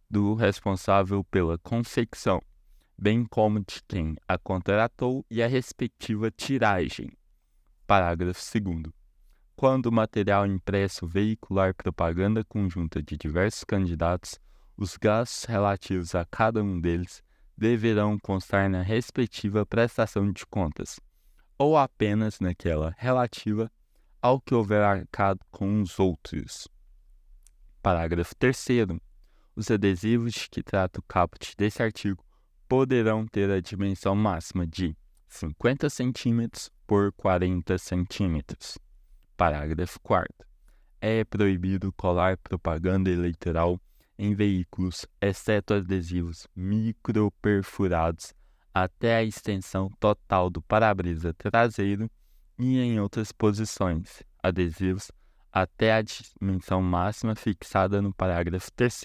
do 0.08 0.34
responsável 0.34 1.24
pela 1.24 1.58
confecção, 1.58 2.40
bem 2.96 3.24
como 3.24 3.58
de 3.58 3.82
quem 3.88 4.14
a 4.28 4.38
contratou 4.38 5.26
e 5.28 5.42
a 5.42 5.48
respectiva 5.48 6.30
tiragem. 6.30 7.10
Parágrafo 7.84 8.40
2. 8.60 8.95
Quando 9.56 9.86
o 9.86 9.92
material 9.92 10.46
impresso 10.46 11.06
veicular 11.06 11.74
propaganda 11.74 12.44
conjunta 12.44 13.02
de 13.02 13.16
diversos 13.16 13.64
candidatos, 13.64 14.38
os 14.76 14.98
gastos 14.98 15.44
relativos 15.44 16.14
a 16.14 16.26
cada 16.26 16.62
um 16.62 16.78
deles 16.78 17.22
deverão 17.56 18.18
constar 18.18 18.68
na 18.68 18.82
respectiva 18.82 19.64
prestação 19.64 20.30
de 20.30 20.44
contas, 20.44 21.00
ou 21.56 21.74
apenas 21.78 22.38
naquela 22.38 22.94
relativa 22.98 23.72
ao 24.20 24.38
que 24.38 24.54
houver 24.54 24.82
arcado 24.82 25.40
com 25.50 25.80
os 25.80 25.98
outros. 25.98 26.68
Parágrafo 27.82 28.36
3. 28.36 28.66
Os 29.54 29.70
adesivos 29.70 30.34
de 30.34 30.50
que 30.50 30.62
trata 30.62 31.00
o 31.00 31.02
caput 31.02 31.56
desse 31.56 31.82
artigo 31.82 32.22
poderão 32.68 33.26
ter 33.26 33.50
a 33.50 33.58
dimensão 33.62 34.14
máxima 34.14 34.66
de 34.66 34.94
50 35.28 35.88
cm 35.88 36.46
por 36.86 37.10
40 37.12 37.76
cm. 37.78 38.42
Parágrafo 39.36 40.00
4. 40.00 40.32
É 41.00 41.24
proibido 41.24 41.92
colar 41.92 42.38
propaganda 42.38 43.10
eleitoral 43.10 43.78
em 44.18 44.34
veículos, 44.34 45.06
exceto 45.20 45.74
adesivos 45.74 46.46
microperfurados 46.56 48.34
até 48.72 49.16
a 49.16 49.22
extensão 49.22 49.90
total 50.00 50.48
do 50.48 50.62
para-brisa 50.62 51.34
traseiro 51.34 52.10
e 52.58 52.78
em 52.78 52.98
outras 52.98 53.30
posições, 53.30 54.22
adesivos 54.42 55.12
até 55.52 55.92
a 55.92 56.02
dimensão 56.02 56.80
máxima 56.80 57.34
fixada 57.34 58.00
no 58.00 58.14
parágrafo 58.14 58.70
3 58.72 59.02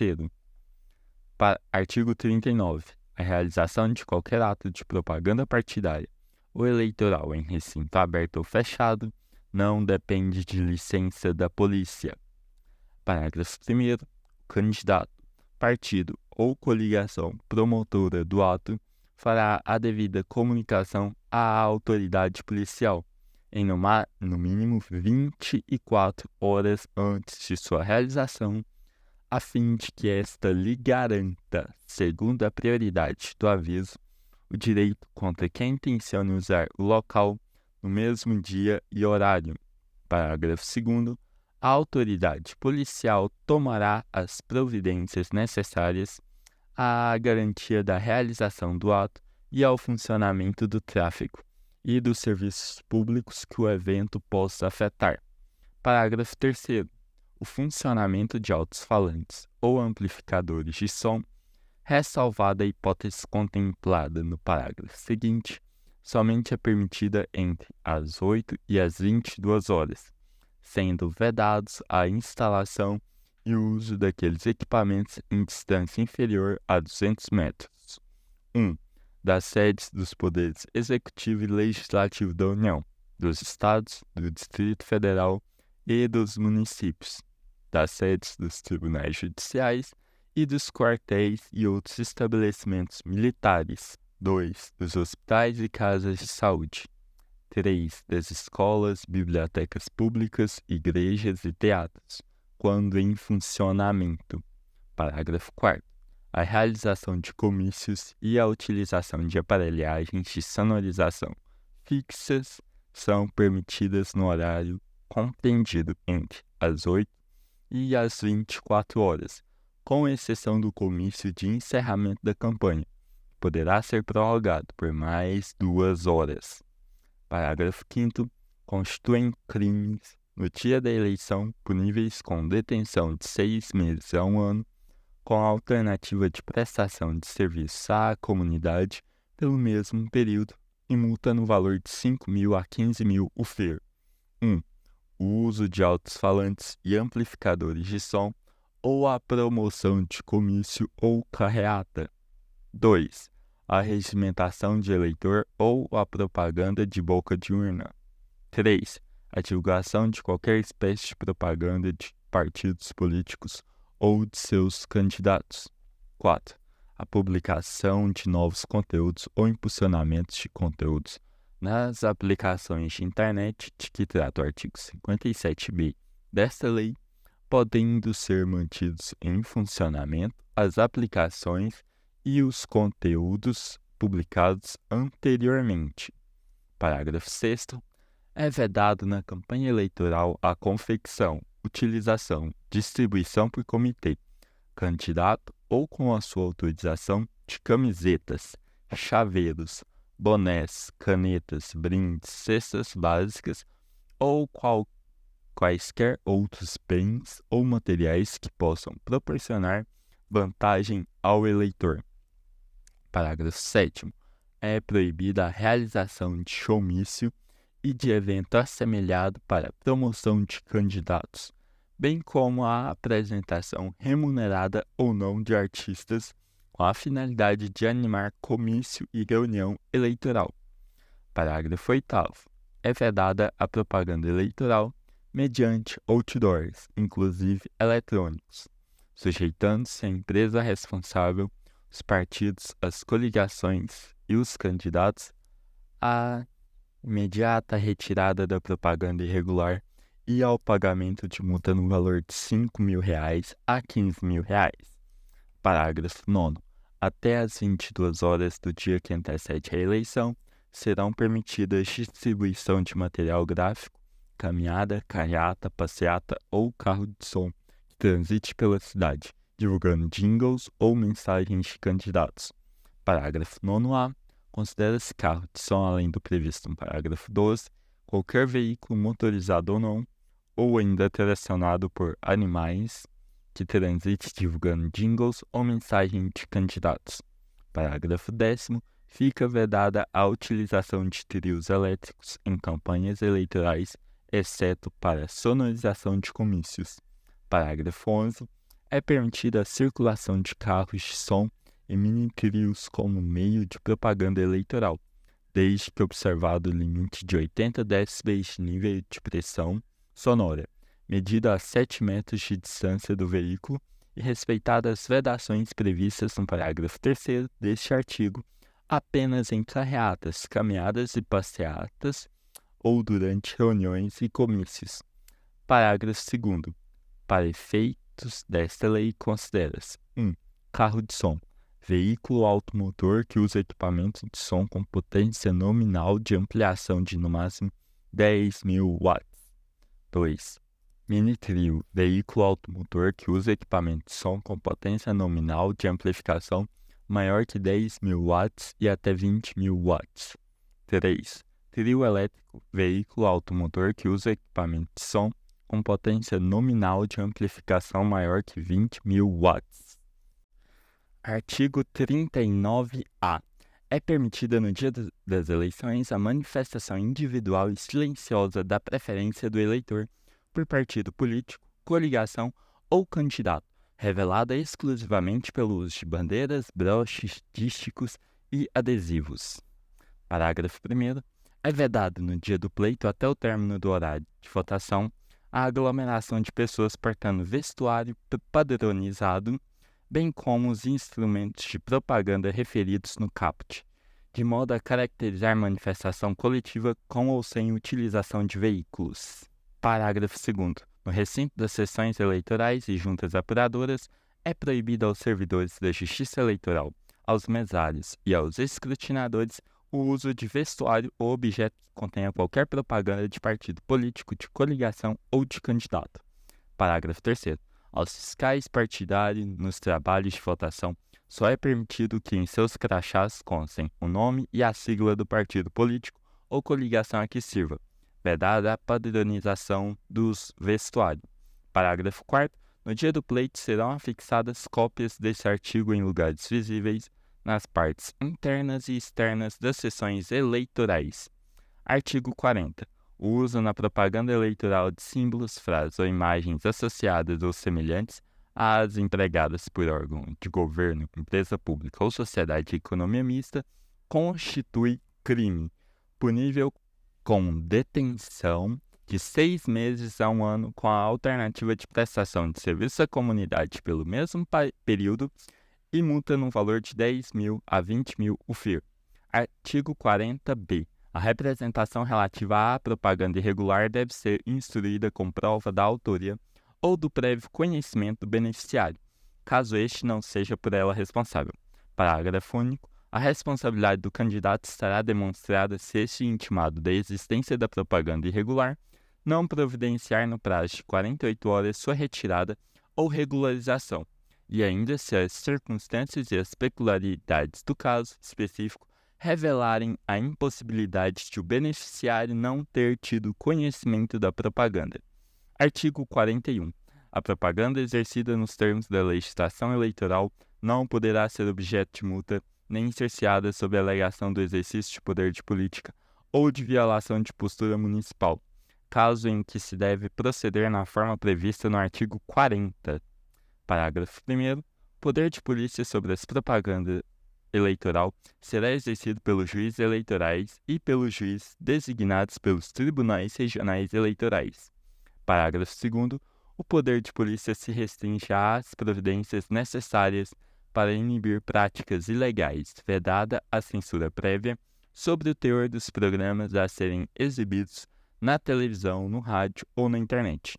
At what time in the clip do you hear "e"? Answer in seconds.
38.91-39.05, 49.51-49.63, 51.85-52.01, 68.67-68.79, 73.45-73.53, 81.43-81.47, 85.85-86.07, 90.35-90.45, 91.51-91.67, 95.59-95.67, 101.43-101.51, 108.21-108.37, 117.71-117.95, 140.87-140.95, 146.85-146.95, 182.23-182.43, 217.83-217.93, 229.13-229.25, 244.27-244.35, 250.25-250.41, 301.87-301.95, 314.13-314.21, 321.15-321.21, 324.21-324.27, 348.79-348.87, 367.71-367.77, 378.51-378.67, 402.87-402.97, 408.25-408.33, 424.51-424.63, 438.87-438.95, 465.93-466.01, 494.51-494.61, 496.29-496.37, 530.67-530.77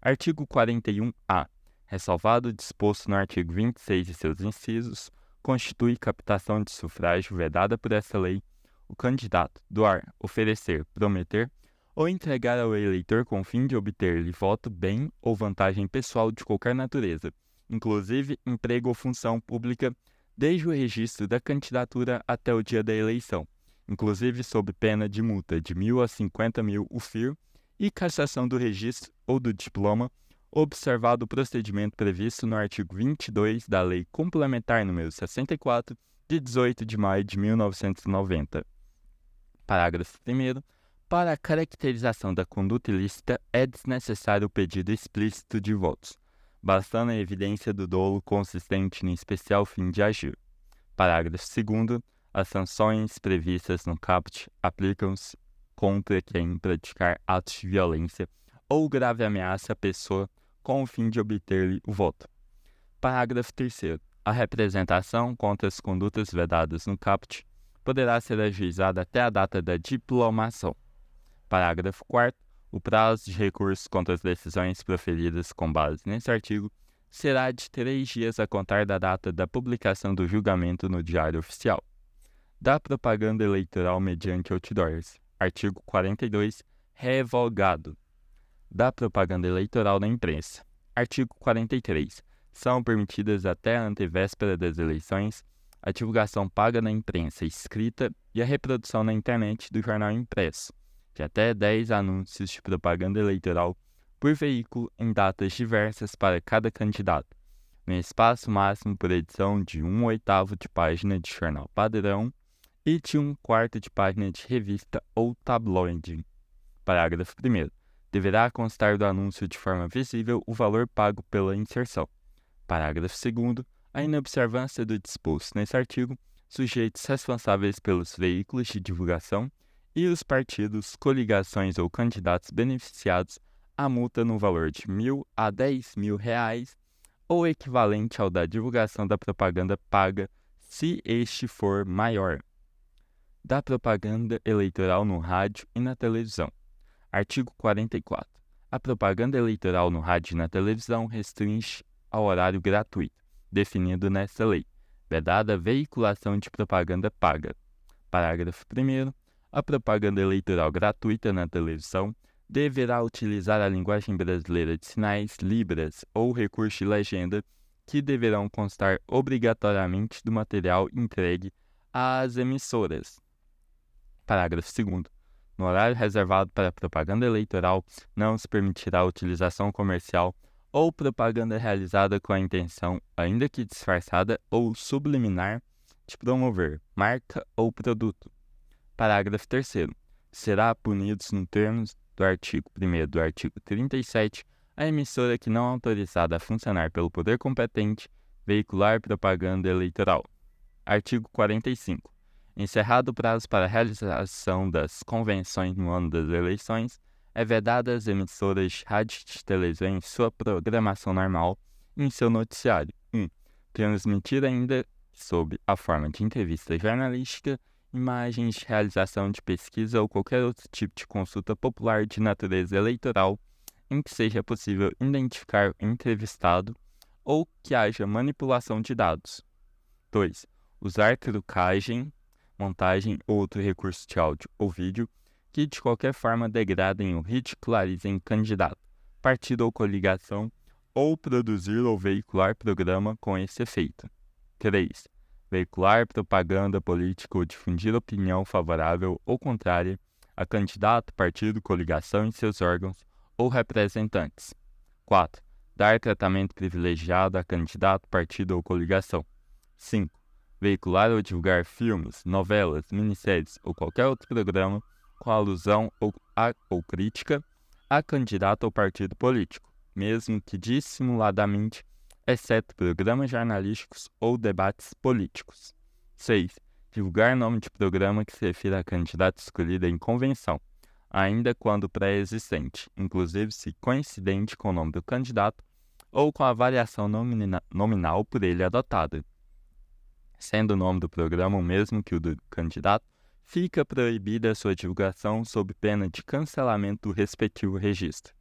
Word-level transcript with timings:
Artigo 0.00 0.46
41-A. 0.46 1.48
Ressalvado 1.92 2.48
o 2.48 2.52
disposto 2.54 3.10
no 3.10 3.16
artigo 3.16 3.52
26 3.52 4.08
e 4.08 4.14
seus 4.14 4.40
incisos, 4.40 5.10
constitui 5.42 5.94
captação 5.94 6.64
de 6.64 6.70
sufrágio 6.70 7.36
vedada 7.36 7.76
por 7.76 7.92
essa 7.92 8.18
lei 8.18 8.42
o 8.88 8.96
candidato 8.96 9.60
doar, 9.70 10.02
oferecer, 10.18 10.86
prometer 10.94 11.52
ou 11.94 12.08
entregar 12.08 12.58
ao 12.58 12.74
eleitor 12.74 13.26
com 13.26 13.40
o 13.40 13.44
fim 13.44 13.66
de 13.66 13.76
obter-lhe 13.76 14.30
voto, 14.32 14.70
bem 14.70 15.12
ou 15.20 15.36
vantagem 15.36 15.86
pessoal 15.86 16.32
de 16.32 16.42
qualquer 16.46 16.74
natureza, 16.74 17.30
inclusive 17.68 18.38
emprego 18.46 18.88
ou 18.88 18.94
função 18.94 19.38
pública, 19.38 19.94
desde 20.34 20.66
o 20.66 20.70
registro 20.70 21.28
da 21.28 21.38
candidatura 21.38 22.24
até 22.26 22.54
o 22.54 22.62
dia 22.62 22.82
da 22.82 22.94
eleição, 22.94 23.46
inclusive 23.86 24.42
sob 24.42 24.72
pena 24.72 25.06
de 25.06 25.20
multa 25.20 25.60
de 25.60 25.74
mil 25.74 26.00
a 26.00 26.08
cinquenta 26.08 26.62
mil 26.62 26.86
UFIR 26.90 27.36
e 27.78 27.90
cassação 27.90 28.48
do 28.48 28.56
registro 28.56 29.12
ou 29.26 29.38
do 29.38 29.52
diploma, 29.52 30.10
observado 30.54 31.24
o 31.24 31.26
procedimento 31.26 31.96
previsto 31.96 32.46
no 32.46 32.56
artigo 32.56 32.94
22 32.94 33.66
da 33.66 33.80
Lei 33.80 34.06
Complementar 34.12 34.84
nº 34.84 35.10
64, 35.10 35.96
de 36.28 36.38
18 36.38 36.84
de 36.84 36.98
maio 36.98 37.24
de 37.24 37.38
1990. 37.38 38.64
Parágrafo 39.66 40.18
1 40.26 40.62
Para 41.08 41.32
a 41.32 41.36
caracterização 41.38 42.34
da 42.34 42.44
conduta 42.44 42.90
ilícita 42.90 43.40
é 43.50 43.66
desnecessário 43.66 44.46
o 44.46 44.50
pedido 44.50 44.92
explícito 44.92 45.58
de 45.58 45.72
votos, 45.72 46.18
bastando 46.62 47.12
a 47.12 47.16
evidência 47.16 47.72
do 47.72 47.86
dolo 47.86 48.20
consistente 48.20 49.06
no 49.06 49.10
especial 49.10 49.64
fim 49.64 49.90
de 49.90 50.02
agir. 50.02 50.38
Parágrafo 50.94 51.46
2 51.64 51.98
As 52.32 52.48
sanções 52.48 53.18
previstas 53.18 53.86
no 53.86 53.98
caput 53.98 54.50
aplicam-se 54.62 55.34
contra 55.74 56.20
quem 56.20 56.58
praticar 56.58 57.18
atos 57.26 57.54
de 57.54 57.68
violência 57.68 58.28
ou 58.68 58.86
grave 58.86 59.24
ameaça 59.24 59.72
à 59.72 59.76
pessoa 59.76 60.28
com 60.62 60.82
o 60.82 60.86
fim 60.86 61.10
de 61.10 61.20
obter-lhe 61.20 61.80
o 61.86 61.92
voto. 61.92 62.28
Parágrafo 63.00 63.52
3 63.52 63.98
A 64.24 64.32
representação 64.32 65.34
contra 65.34 65.68
as 65.68 65.80
condutas 65.80 66.30
vedadas 66.30 66.86
no 66.86 66.96
caput 66.96 67.46
poderá 67.84 68.20
ser 68.20 68.40
ajuizada 68.40 69.02
até 69.02 69.22
a 69.22 69.30
data 69.30 69.60
da 69.60 69.76
diplomação. 69.76 70.76
Parágrafo 71.48 72.04
4 72.06 72.42
o 72.72 72.80
prazo 72.80 73.26
de 73.26 73.32
recurso 73.32 73.88
contra 73.90 74.14
as 74.14 74.22
decisões 74.22 74.82
proferidas 74.82 75.52
com 75.52 75.70
base 75.70 76.00
nesse 76.06 76.30
artigo 76.30 76.72
será 77.10 77.50
de 77.52 77.70
três 77.70 78.08
dias 78.08 78.40
a 78.40 78.46
contar 78.46 78.86
da 78.86 78.98
data 78.98 79.30
da 79.30 79.46
publicação 79.46 80.14
do 80.14 80.26
julgamento 80.26 80.88
no 80.88 81.02
Diário 81.02 81.38
Oficial. 81.38 81.84
Da 82.58 82.80
propaganda 82.80 83.44
eleitoral 83.44 84.00
mediante 84.00 84.54
outdoors. 84.54 85.20
Artigo 85.38 85.82
42. 85.84 86.62
Revogado. 86.94 87.94
Da 88.74 88.90
propaganda 88.90 89.46
eleitoral 89.46 90.00
na 90.00 90.06
imprensa. 90.06 90.64
Artigo 90.96 91.34
43. 91.38 92.22
São 92.52 92.82
permitidas 92.82 93.44
até 93.44 93.76
a 93.76 93.86
antevéspera 93.86 94.56
das 94.56 94.78
eleições 94.78 95.44
a 95.82 95.90
divulgação 95.90 96.48
paga 96.48 96.80
na 96.80 96.90
imprensa 96.90 97.44
escrita 97.44 98.10
e 98.32 98.40
a 98.40 98.44
reprodução 98.44 99.02
na 99.02 99.12
internet 99.12 99.68
do 99.72 99.82
jornal 99.82 100.12
impresso 100.12 100.72
de 101.14 101.22
até 101.22 101.52
10 101.52 101.90
anúncios 101.90 102.50
de 102.50 102.62
propaganda 102.62 103.18
eleitoral 103.18 103.76
por 104.18 104.34
veículo 104.34 104.90
em 104.98 105.12
datas 105.12 105.52
diversas 105.52 106.14
para 106.14 106.40
cada 106.40 106.70
candidato, 106.70 107.36
no 107.86 107.94
espaço 107.94 108.50
máximo 108.50 108.96
por 108.96 109.10
edição 109.10 109.62
de 109.62 109.82
um 109.82 110.04
oitavo 110.04 110.56
de 110.56 110.68
página 110.68 111.18
de 111.18 111.30
jornal 111.30 111.68
padrão 111.74 112.32
e 112.86 113.00
de 113.00 113.18
um 113.18 113.34
quarto 113.42 113.80
de 113.80 113.90
página 113.90 114.30
de 114.30 114.46
revista 114.46 115.02
ou 115.14 115.34
tabloide. 115.44 116.24
Parágrafo 116.84 117.34
1. 117.44 117.81
Deverá 118.12 118.50
constar 118.50 118.98
do 118.98 119.06
anúncio 119.06 119.48
de 119.48 119.56
forma 119.56 119.88
visível 119.88 120.42
o 120.46 120.52
valor 120.52 120.86
pago 120.86 121.22
pela 121.30 121.56
inserção. 121.56 122.06
Parágrafo 122.66 123.16
2. 123.32 123.66
A 123.94 124.02
inobservância 124.04 124.84
do 124.84 124.98
disposto 124.98 125.54
nesse 125.54 125.74
artigo, 125.74 126.14
sujeitos 126.46 127.02
responsáveis 127.06 127.78
pelos 127.78 128.14
veículos 128.14 128.68
de 128.68 128.80
divulgação 128.80 129.50
e 129.96 130.06
os 130.06 130.22
partidos, 130.22 130.94
coligações 130.94 131.78
ou 131.78 131.88
candidatos 131.88 132.50
beneficiados 132.50 133.38
a 133.74 133.88
multa 133.88 134.22
no 134.22 134.38
valor 134.38 134.70
de 134.70 134.90
mil 134.90 135.26
a 135.34 135.50
dez 135.50 135.96
mil 135.96 136.16
reais 136.16 136.76
ou 137.26 137.46
equivalente 137.46 138.20
ao 138.20 138.28
da 138.28 138.44
divulgação 138.44 139.06
da 139.06 139.16
propaganda 139.16 139.78
paga, 139.88 140.28
se 140.58 141.00
este 141.02 141.48
for 141.48 141.86
maior. 141.86 142.40
Da 143.42 143.62
propaganda 143.62 144.38
eleitoral 144.44 145.02
no 145.02 145.18
rádio 145.18 145.66
e 145.74 145.80
na 145.80 145.96
televisão. 145.96 146.52
Artigo 147.12 147.52
44. 147.58 148.26
A 148.70 148.80
propaganda 148.80 149.36
eleitoral 149.36 149.90
no 149.90 150.00
rádio 150.00 150.32
e 150.32 150.36
na 150.38 150.48
televisão 150.48 151.04
restringe 151.04 151.84
ao 152.10 152.24
horário 152.24 152.58
gratuito, 152.58 153.22
definido 153.50 154.08
nesta 154.08 154.46
lei, 154.46 154.64
vedada 155.10 155.52
a 155.52 155.58
veiculação 155.58 156.38
de 156.38 156.50
propaganda 156.50 157.10
paga. 157.10 157.54
Parágrafo 158.10 158.64
1 158.74 159.12
a 159.52 159.62
propaganda 159.62 160.22
eleitoral 160.22 160.72
gratuita 160.72 161.30
na 161.30 161.46
televisão 161.46 162.16
deverá 162.48 163.02
utilizar 163.02 163.60
a 163.60 163.68
linguagem 163.68 164.16
brasileira 164.16 164.78
de 164.78 164.86
sinais, 164.86 165.36
libras 165.42 166.06
ou 166.14 166.32
recurso 166.32 166.78
de 166.78 166.86
legenda, 166.86 167.44
que 167.86 168.00
deverão 168.00 168.48
constar 168.48 168.98
obrigatoriamente 169.06 170.22
do 170.24 170.32
material 170.32 170.88
entregue 170.94 171.52
às 171.92 172.38
emissoras. 172.38 173.20
Parágrafo 174.24 174.72
2. 174.82 175.21
No 175.56 175.66
horário 175.66 175.96
reservado 175.96 176.50
para 176.50 176.72
propaganda 176.72 177.26
eleitoral, 177.26 177.84
não 178.16 178.36
se 178.36 178.48
permitirá 178.48 179.00
a 179.00 179.04
utilização 179.04 179.70
comercial 179.70 180.34
ou 180.72 180.90
propaganda 180.90 181.58
realizada 181.58 182.18
com 182.18 182.32
a 182.32 182.40
intenção, 182.40 183.00
ainda 183.16 183.48
que 183.48 183.64
disfarçada 183.64 184.40
ou 184.50 184.74
subliminar, 184.74 185.62
de 186.06 186.16
promover 186.16 186.80
marca 186.96 187.46
ou 187.56 187.70
produto 187.70 188.30
Parágrafo 188.96 189.48
3 189.48 189.88
Será 190.30 190.74
punidos 190.74 191.32
nos 191.32 191.46
termos 191.50 191.96
do 192.16 192.24
artigo 192.24 192.70
1 192.80 193.08
do 193.08 193.20
artigo 193.20 193.54
37 193.64 194.44
a 194.76 194.86
emissora 194.86 195.36
que 195.36 195.50
não 195.50 195.64
autorizada 195.64 196.36
a 196.36 196.40
funcionar 196.40 196.90
pelo 196.90 197.10
poder 197.10 197.38
competente 197.38 198.08
veicular 198.46 199.00
propaganda 199.00 199.68
eleitoral. 199.68 200.24
Artigo 200.84 201.28
45. 201.32 202.11
Encerrado 202.56 203.08
o 203.08 203.14
prazo 203.14 203.48
para 203.48 203.64
a 203.64 203.68
realização 203.68 204.68
das 204.70 205.02
convenções 205.02 205.76
no 205.76 205.90
ano 205.90 206.10
das 206.10 206.28
eleições, 206.28 207.00
é 207.34 207.44
vedada 207.44 207.94
às 207.94 208.06
emissoras 208.06 208.72
de 208.72 208.84
rádio 208.86 209.20
e 209.20 209.44
televisão 209.44 209.88
em 209.88 210.00
sua 210.00 210.30
programação 210.30 211.14
normal 211.14 211.58
e 211.96 212.04
em 212.04 212.10
seu 212.10 212.28
noticiário 212.28 212.92
1. 213.12 213.22
Um, 213.22 213.28
transmitir 213.72 214.44
ainda 214.44 214.84
sob 215.12 215.58
a 215.66 215.76
forma 215.76 216.10
de 216.10 216.22
entrevista 216.22 216.78
jornalística 216.78 217.58
imagens, 217.92 218.62
realização 218.62 219.30
de 219.30 219.42
pesquisa 219.42 220.00
ou 220.00 220.08
qualquer 220.08 220.42
outro 220.42 220.66
tipo 220.70 220.94
de 220.96 221.06
consulta 221.06 221.54
popular 221.54 222.06
de 222.06 222.20
natureza 222.20 222.76
eleitoral 222.76 223.38
em 223.90 224.02
que 224.02 224.14
seja 224.14 224.42
possível 224.42 224.90
identificar 224.98 225.70
o 225.70 225.74
entrevistado 225.84 226.74
ou 227.22 227.46
que 227.62 227.74
haja 227.74 228.06
manipulação 228.06 228.80
de 228.80 228.94
dados. 228.94 229.44
2. 230.10 230.46
Usar 230.80 231.16
trucagem, 231.16 232.12
montagem 232.62 233.18
ou 233.26 233.38
outro 233.38 233.60
recurso 233.60 234.06
de 234.08 234.18
áudio 234.18 234.48
ou 234.58 234.70
vídeo 234.70 235.08
que 235.52 235.66
de 235.66 235.80
qualquer 235.82 236.14
forma 236.14 236.48
degradem 236.48 237.14
ou 237.14 237.20
ridicularizem 237.20 238.18
candidato, 238.20 238.78
partido 239.20 239.62
ou 239.62 239.72
coligação, 239.72 240.50
ou 240.94 241.16
produzir 241.16 241.80
ou 241.80 241.98
veicular 241.98 242.56
programa 242.56 243.16
com 243.20 243.36
esse 243.36 243.62
efeito. 243.62 244.08
3 244.58 245.12
veicular 245.52 246.06
propaganda 246.06 246.80
política 246.80 247.36
ou 247.36 247.44
difundir 247.44 247.94
opinião 247.94 248.42
favorável 248.42 249.20
ou 249.26 249.38
contrária 249.38 250.00
a 250.34 250.46
candidato, 250.46 251.12
partido, 251.12 251.60
coligação 251.60 252.26
e 252.26 252.32
seus 252.32 252.62
órgãos 252.62 252.96
ou 253.36 253.48
representantes. 253.48 254.54
4. 255.04 255.42
Dar 255.76 256.00
tratamento 256.00 256.54
privilegiado 256.54 257.36
a 257.36 257.44
candidato, 257.44 258.08
partido 258.08 258.52
ou 258.52 258.62
coligação. 258.62 259.22
5. 259.76 260.21
Veicular 260.62 261.10
ou 261.10 261.20
divulgar 261.20 261.64
filmes, 261.64 262.22
novelas, 262.24 262.84
minisséries 262.92 263.58
ou 263.64 263.74
qualquer 263.74 264.06
outro 264.06 264.28
programa 264.28 264.80
com 265.18 265.28
alusão 265.28 265.90
ou, 265.98 266.14
a, 266.36 266.54
ou 266.70 266.80
crítica 266.84 267.42
a 267.90 268.00
candidato 268.00 268.62
ou 268.62 268.70
partido 268.70 269.16
político, 269.16 269.68
mesmo 269.92 270.40
que 270.40 270.56
dissimuladamente 270.56 271.84
exceto 272.24 272.76
programas 272.76 273.28
jornalísticos 273.28 274.08
ou 274.20 274.38
debates 274.38 274.94
políticos. 274.94 275.74
6. 276.14 276.60
Divulgar 276.92 277.34
nome 277.34 277.58
de 277.58 277.68
programa 277.68 278.24
que 278.24 278.36
se 278.36 278.46
refira 278.46 278.78
a 278.78 278.84
candidato 278.84 279.38
escolhido 279.38 279.88
em 279.88 279.98
convenção, 279.98 280.60
ainda 281.10 281.56
quando 281.56 281.90
pré-existente, 281.90 282.88
inclusive 282.96 283.50
se 283.50 283.74
coincidente 283.80 284.56
com 284.56 284.68
o 284.68 284.72
nome 284.72 284.92
do 284.92 285.02
candidato 285.02 285.64
ou 286.12 286.32
com 286.32 286.44
a 286.44 286.52
variação 286.52 287.08
nomina 287.08 287.60
nominal 287.68 288.24
por 288.24 288.44
ele 288.44 288.62
adotada. 288.62 289.24
Sendo 290.42 290.72
o 290.72 290.76
nome 290.76 290.98
do 290.98 291.08
programa 291.08 291.56
o 291.56 291.62
mesmo 291.62 292.02
que 292.02 292.16
o 292.16 292.20
do 292.20 292.36
candidato, 292.50 293.06
fica 293.44 293.84
proibida 293.84 294.56
sua 294.56 294.74
divulgação 294.74 295.44
sob 295.44 295.72
pena 295.72 296.10
de 296.10 296.20
cancelamento 296.20 297.08
do 297.08 297.14
respectivo 297.14 297.76
registro. 297.76 298.34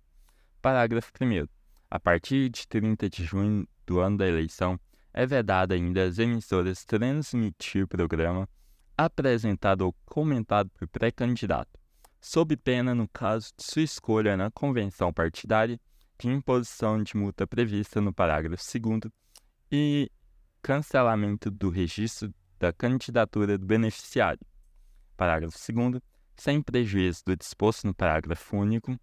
Parágrafo 0.64 1.12
1. 1.22 1.48
A 1.92 2.00
partir 2.00 2.50
de 2.50 2.68
30 2.68 3.08
de 3.08 3.24
junho 3.24 3.68
do 3.86 4.00
ano 4.00 4.18
da 4.18 4.28
eleição, 4.28 4.80
é 5.14 5.28
vedada 5.28 5.76
ainda 5.76 6.04
às 6.04 6.18
emissoras 6.18 6.84
transmitir 6.84 7.86
programa 7.86 8.50
apresentado 8.98 9.82
ou 9.82 9.94
comentado 10.04 10.72
por 10.72 10.88
pré-candidato, 10.88 11.80
sob 12.20 12.58
pena, 12.58 12.96
no 12.96 13.08
caso 13.08 13.54
de 13.56 13.64
sua 13.64 13.84
escolha 13.84 14.36
na 14.36 14.50
convenção 14.50 15.14
partidária, 15.14 15.80
de 16.18 16.28
imposição 16.28 17.04
de 17.04 17.16
multa 17.16 17.46
prevista 17.46 18.02
no 18.02 18.12
parágrafo 18.12 18.64
2 18.80 19.02
e 19.72 20.10
cancelamento 20.62 21.50
do 21.50 21.69
registro 21.69 22.34
da 22.60 22.71
candidatura 22.71 23.58
do 23.58 23.65
beneficiário. 23.65 24.45
Parágrafo 25.17 25.58
2 25.58 26.02
sem 26.36 26.62
prejuízo 26.62 27.24
do 27.26 27.36
disposto 27.36 27.86
no 27.86 27.93
parágrafo 27.93 28.58
único 28.58 29.00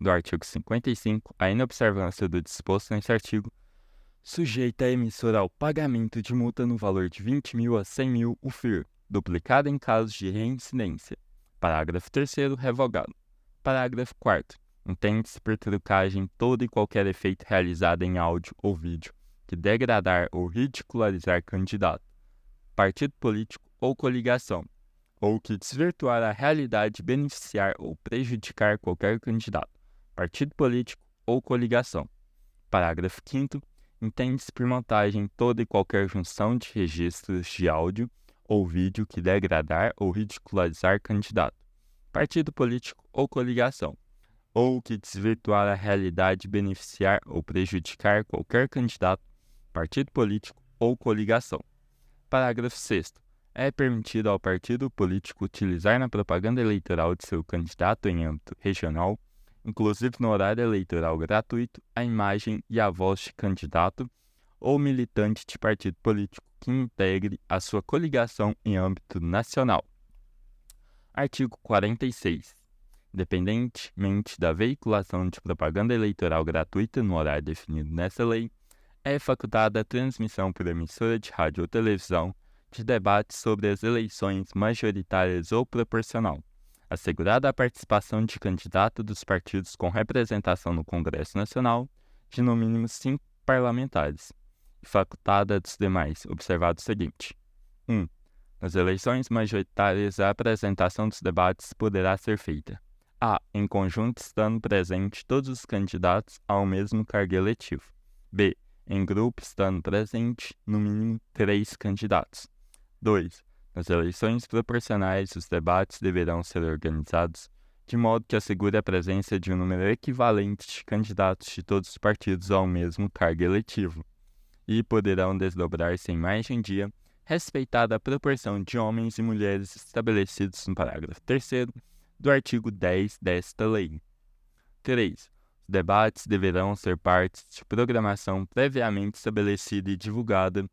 do 0.00 0.10
artigo 0.10 0.44
55, 0.44 1.34
a 1.38 1.50
inobservância 1.50 2.28
do 2.28 2.40
disposto 2.40 2.94
neste 2.94 3.12
artigo 3.12 3.52
sujeita 4.22 4.84
a 4.84 4.90
emissora 4.90 5.38
ao 5.38 5.50
pagamento 5.50 6.22
de 6.22 6.32
multa 6.34 6.66
no 6.66 6.76
valor 6.76 7.08
de 7.08 7.22
20 7.22 7.56
mil 7.56 7.76
a 7.76 7.84
100 7.84 8.10
mil 8.10 8.38
UFIR, 8.40 8.86
duplicada 9.08 9.68
em 9.68 9.78
casos 9.78 10.12
de 10.12 10.30
reincidência. 10.30 11.16
Parágrafo 11.58 12.10
3 12.10 12.34
revogado. 12.58 13.14
Parágrafo 13.62 14.14
4 14.18 14.58
Entende-se 14.86 15.40
por 15.40 15.58
trucagem 15.58 16.28
todo 16.38 16.64
e 16.64 16.68
qualquer 16.68 17.06
efeito 17.06 17.44
realizado 17.46 18.02
em 18.02 18.16
áudio 18.16 18.54
ou 18.62 18.74
vídeo 18.74 19.12
que 19.50 19.56
degradar 19.56 20.28
ou 20.30 20.46
ridicularizar 20.46 21.42
candidato, 21.42 22.04
partido 22.76 23.12
político 23.18 23.64
ou 23.80 23.96
coligação, 23.96 24.64
ou 25.20 25.40
que 25.40 25.56
desvirtuar 25.56 26.22
a 26.22 26.30
realidade, 26.30 27.02
beneficiar 27.02 27.74
ou 27.76 27.96
prejudicar 27.96 28.78
qualquer 28.78 29.18
candidato, 29.18 29.68
partido 30.14 30.54
político 30.54 31.02
ou 31.26 31.42
coligação. 31.42 32.08
Parágrafo 32.70 33.20
5 33.26 33.60
entende-se 34.00 34.52
por 34.52 34.64
montagem 34.66 35.28
toda 35.36 35.60
e 35.62 35.66
qualquer 35.66 36.08
junção 36.08 36.56
de 36.56 36.70
registros 36.72 37.48
de 37.48 37.68
áudio 37.68 38.08
ou 38.44 38.64
vídeo 38.64 39.04
que 39.04 39.20
degradar 39.20 39.92
ou 39.96 40.12
ridicularizar 40.12 41.00
candidato, 41.02 41.56
partido 42.12 42.52
político 42.52 43.04
ou 43.12 43.28
coligação, 43.28 43.98
ou 44.54 44.80
que 44.80 44.96
desvirtuar 44.96 45.66
a 45.66 45.74
realidade, 45.74 46.46
beneficiar 46.46 47.18
ou 47.26 47.42
prejudicar 47.42 48.24
qualquer 48.24 48.68
candidato, 48.68 49.28
partido 49.72 50.10
político 50.12 50.62
ou 50.78 50.96
coligação. 50.96 51.60
Parágrafo 52.28 52.76
6. 52.76 53.14
É 53.54 53.70
permitido 53.70 54.28
ao 54.28 54.38
partido 54.38 54.90
político 54.90 55.44
utilizar 55.44 55.98
na 55.98 56.08
propaganda 56.08 56.60
eleitoral 56.60 57.14
de 57.14 57.26
seu 57.26 57.42
candidato 57.42 58.08
em 58.08 58.24
âmbito 58.24 58.56
regional 58.60 59.18
inclusive 59.64 60.14
no 60.18 60.28
horário 60.28 60.62
eleitoral 60.62 61.16
gratuito, 61.18 61.82
a 61.94 62.04
imagem 62.04 62.62
e 62.68 62.80
a 62.80 62.90
voz 62.90 63.20
de 63.20 63.32
candidato 63.34 64.10
ou 64.58 64.78
militante 64.78 65.44
de 65.46 65.58
partido 65.58 65.96
político 66.02 66.46
que 66.58 66.70
integre 66.70 67.40
a 67.48 67.60
sua 67.60 67.82
coligação 67.82 68.54
em 68.64 68.76
âmbito 68.76 69.20
nacional. 69.20 69.84
Artigo 71.12 71.58
46. 71.62 72.54
Independentemente 73.12 74.38
da 74.38 74.52
veiculação 74.52 75.28
de 75.28 75.40
propaganda 75.40 75.94
eleitoral 75.94 76.44
gratuita 76.44 77.02
no 77.02 77.16
horário 77.16 77.42
definido 77.42 77.90
nessa 77.90 78.24
lei, 78.24 78.50
é 79.04 79.18
facultada 79.18 79.80
a 79.80 79.84
transmissão 79.84 80.52
por 80.52 80.66
emissora 80.66 81.18
de 81.18 81.30
rádio 81.30 81.62
ou 81.62 81.68
televisão 81.68 82.34
de 82.70 82.84
debates 82.84 83.38
sobre 83.38 83.68
as 83.68 83.82
eleições 83.82 84.50
majoritárias 84.54 85.52
ou 85.52 85.64
proporcional, 85.64 86.42
assegurada 86.88 87.48
a 87.48 87.52
participação 87.52 88.24
de 88.24 88.38
candidato 88.38 89.02
dos 89.02 89.24
partidos 89.24 89.74
com 89.74 89.88
representação 89.88 90.72
no 90.72 90.84
Congresso 90.84 91.36
Nacional 91.36 91.88
de 92.28 92.42
no 92.42 92.54
mínimo 92.54 92.88
cinco 92.88 93.24
parlamentares, 93.44 94.32
e 94.82 94.86
facultada 94.86 95.58
dos 95.58 95.76
demais, 95.76 96.24
observado 96.26 96.78
o 96.78 96.82
seguinte: 96.82 97.36
1. 97.88 97.94
Um, 97.94 98.08
nas 98.60 98.74
eleições 98.74 99.28
majoritárias, 99.28 100.20
a 100.20 100.30
apresentação 100.30 101.08
dos 101.08 101.20
debates 101.20 101.72
poderá 101.72 102.16
ser 102.16 102.38
feita 102.38 102.80
a. 103.20 103.40
em 103.52 103.66
conjunto 103.66 104.18
estando 104.18 104.60
presente 104.60 105.26
todos 105.26 105.48
os 105.48 105.64
candidatos 105.64 106.38
ao 106.46 106.64
mesmo 106.64 107.04
cargo 107.04 107.34
eletivo, 107.34 107.84
b. 108.30 108.56
em 108.92 109.04
grupo 109.04 109.40
estando 109.40 109.80
presente 109.80 110.52
no 110.66 110.80
mínimo 110.80 111.20
três 111.32 111.76
candidatos. 111.76 112.48
2. 113.00 113.40
Nas 113.72 113.88
eleições 113.88 114.48
proporcionais, 114.48 115.30
os 115.36 115.46
debates 115.46 116.00
deverão 116.00 116.42
ser 116.42 116.64
organizados 116.64 117.48
de 117.86 117.96
modo 117.96 118.24
que 118.26 118.36
assegure 118.36 118.76
a 118.76 118.82
presença 118.82 119.38
de 119.38 119.52
um 119.52 119.56
número 119.56 119.88
equivalente 119.88 120.66
de 120.68 120.84
candidatos 120.84 121.52
de 121.52 121.60
todos 121.60 121.90
os 121.90 121.98
partidos 121.98 122.48
ao 122.50 122.64
mesmo 122.64 123.10
cargo 123.10 123.42
eletivo, 123.42 124.04
e 124.66 124.80
poderão 124.80 125.36
desdobrar-se 125.36 126.12
em 126.12 126.16
mais 126.16 126.46
de 126.46 126.52
um 126.52 126.60
dia, 126.60 126.92
respeitada 127.24 127.96
a 127.96 128.00
proporção 128.00 128.62
de 128.62 128.78
homens 128.78 129.18
e 129.18 129.22
mulheres 129.22 129.74
estabelecidos 129.74 130.64
no 130.68 130.74
parágrafo 130.74 131.20
3 131.22 131.66
do 132.18 132.30
artigo 132.30 132.70
10 132.70 133.18
desta 133.20 133.66
lei. 133.66 134.00
3. 134.84 135.28
Debates 135.70 136.26
deverão 136.26 136.74
ser 136.74 136.98
partes 136.98 137.44
de 137.48 137.64
programação 137.64 138.44
previamente 138.44 139.16
estabelecida 139.16 139.90
e 139.90 139.96
divulgada 139.96 140.68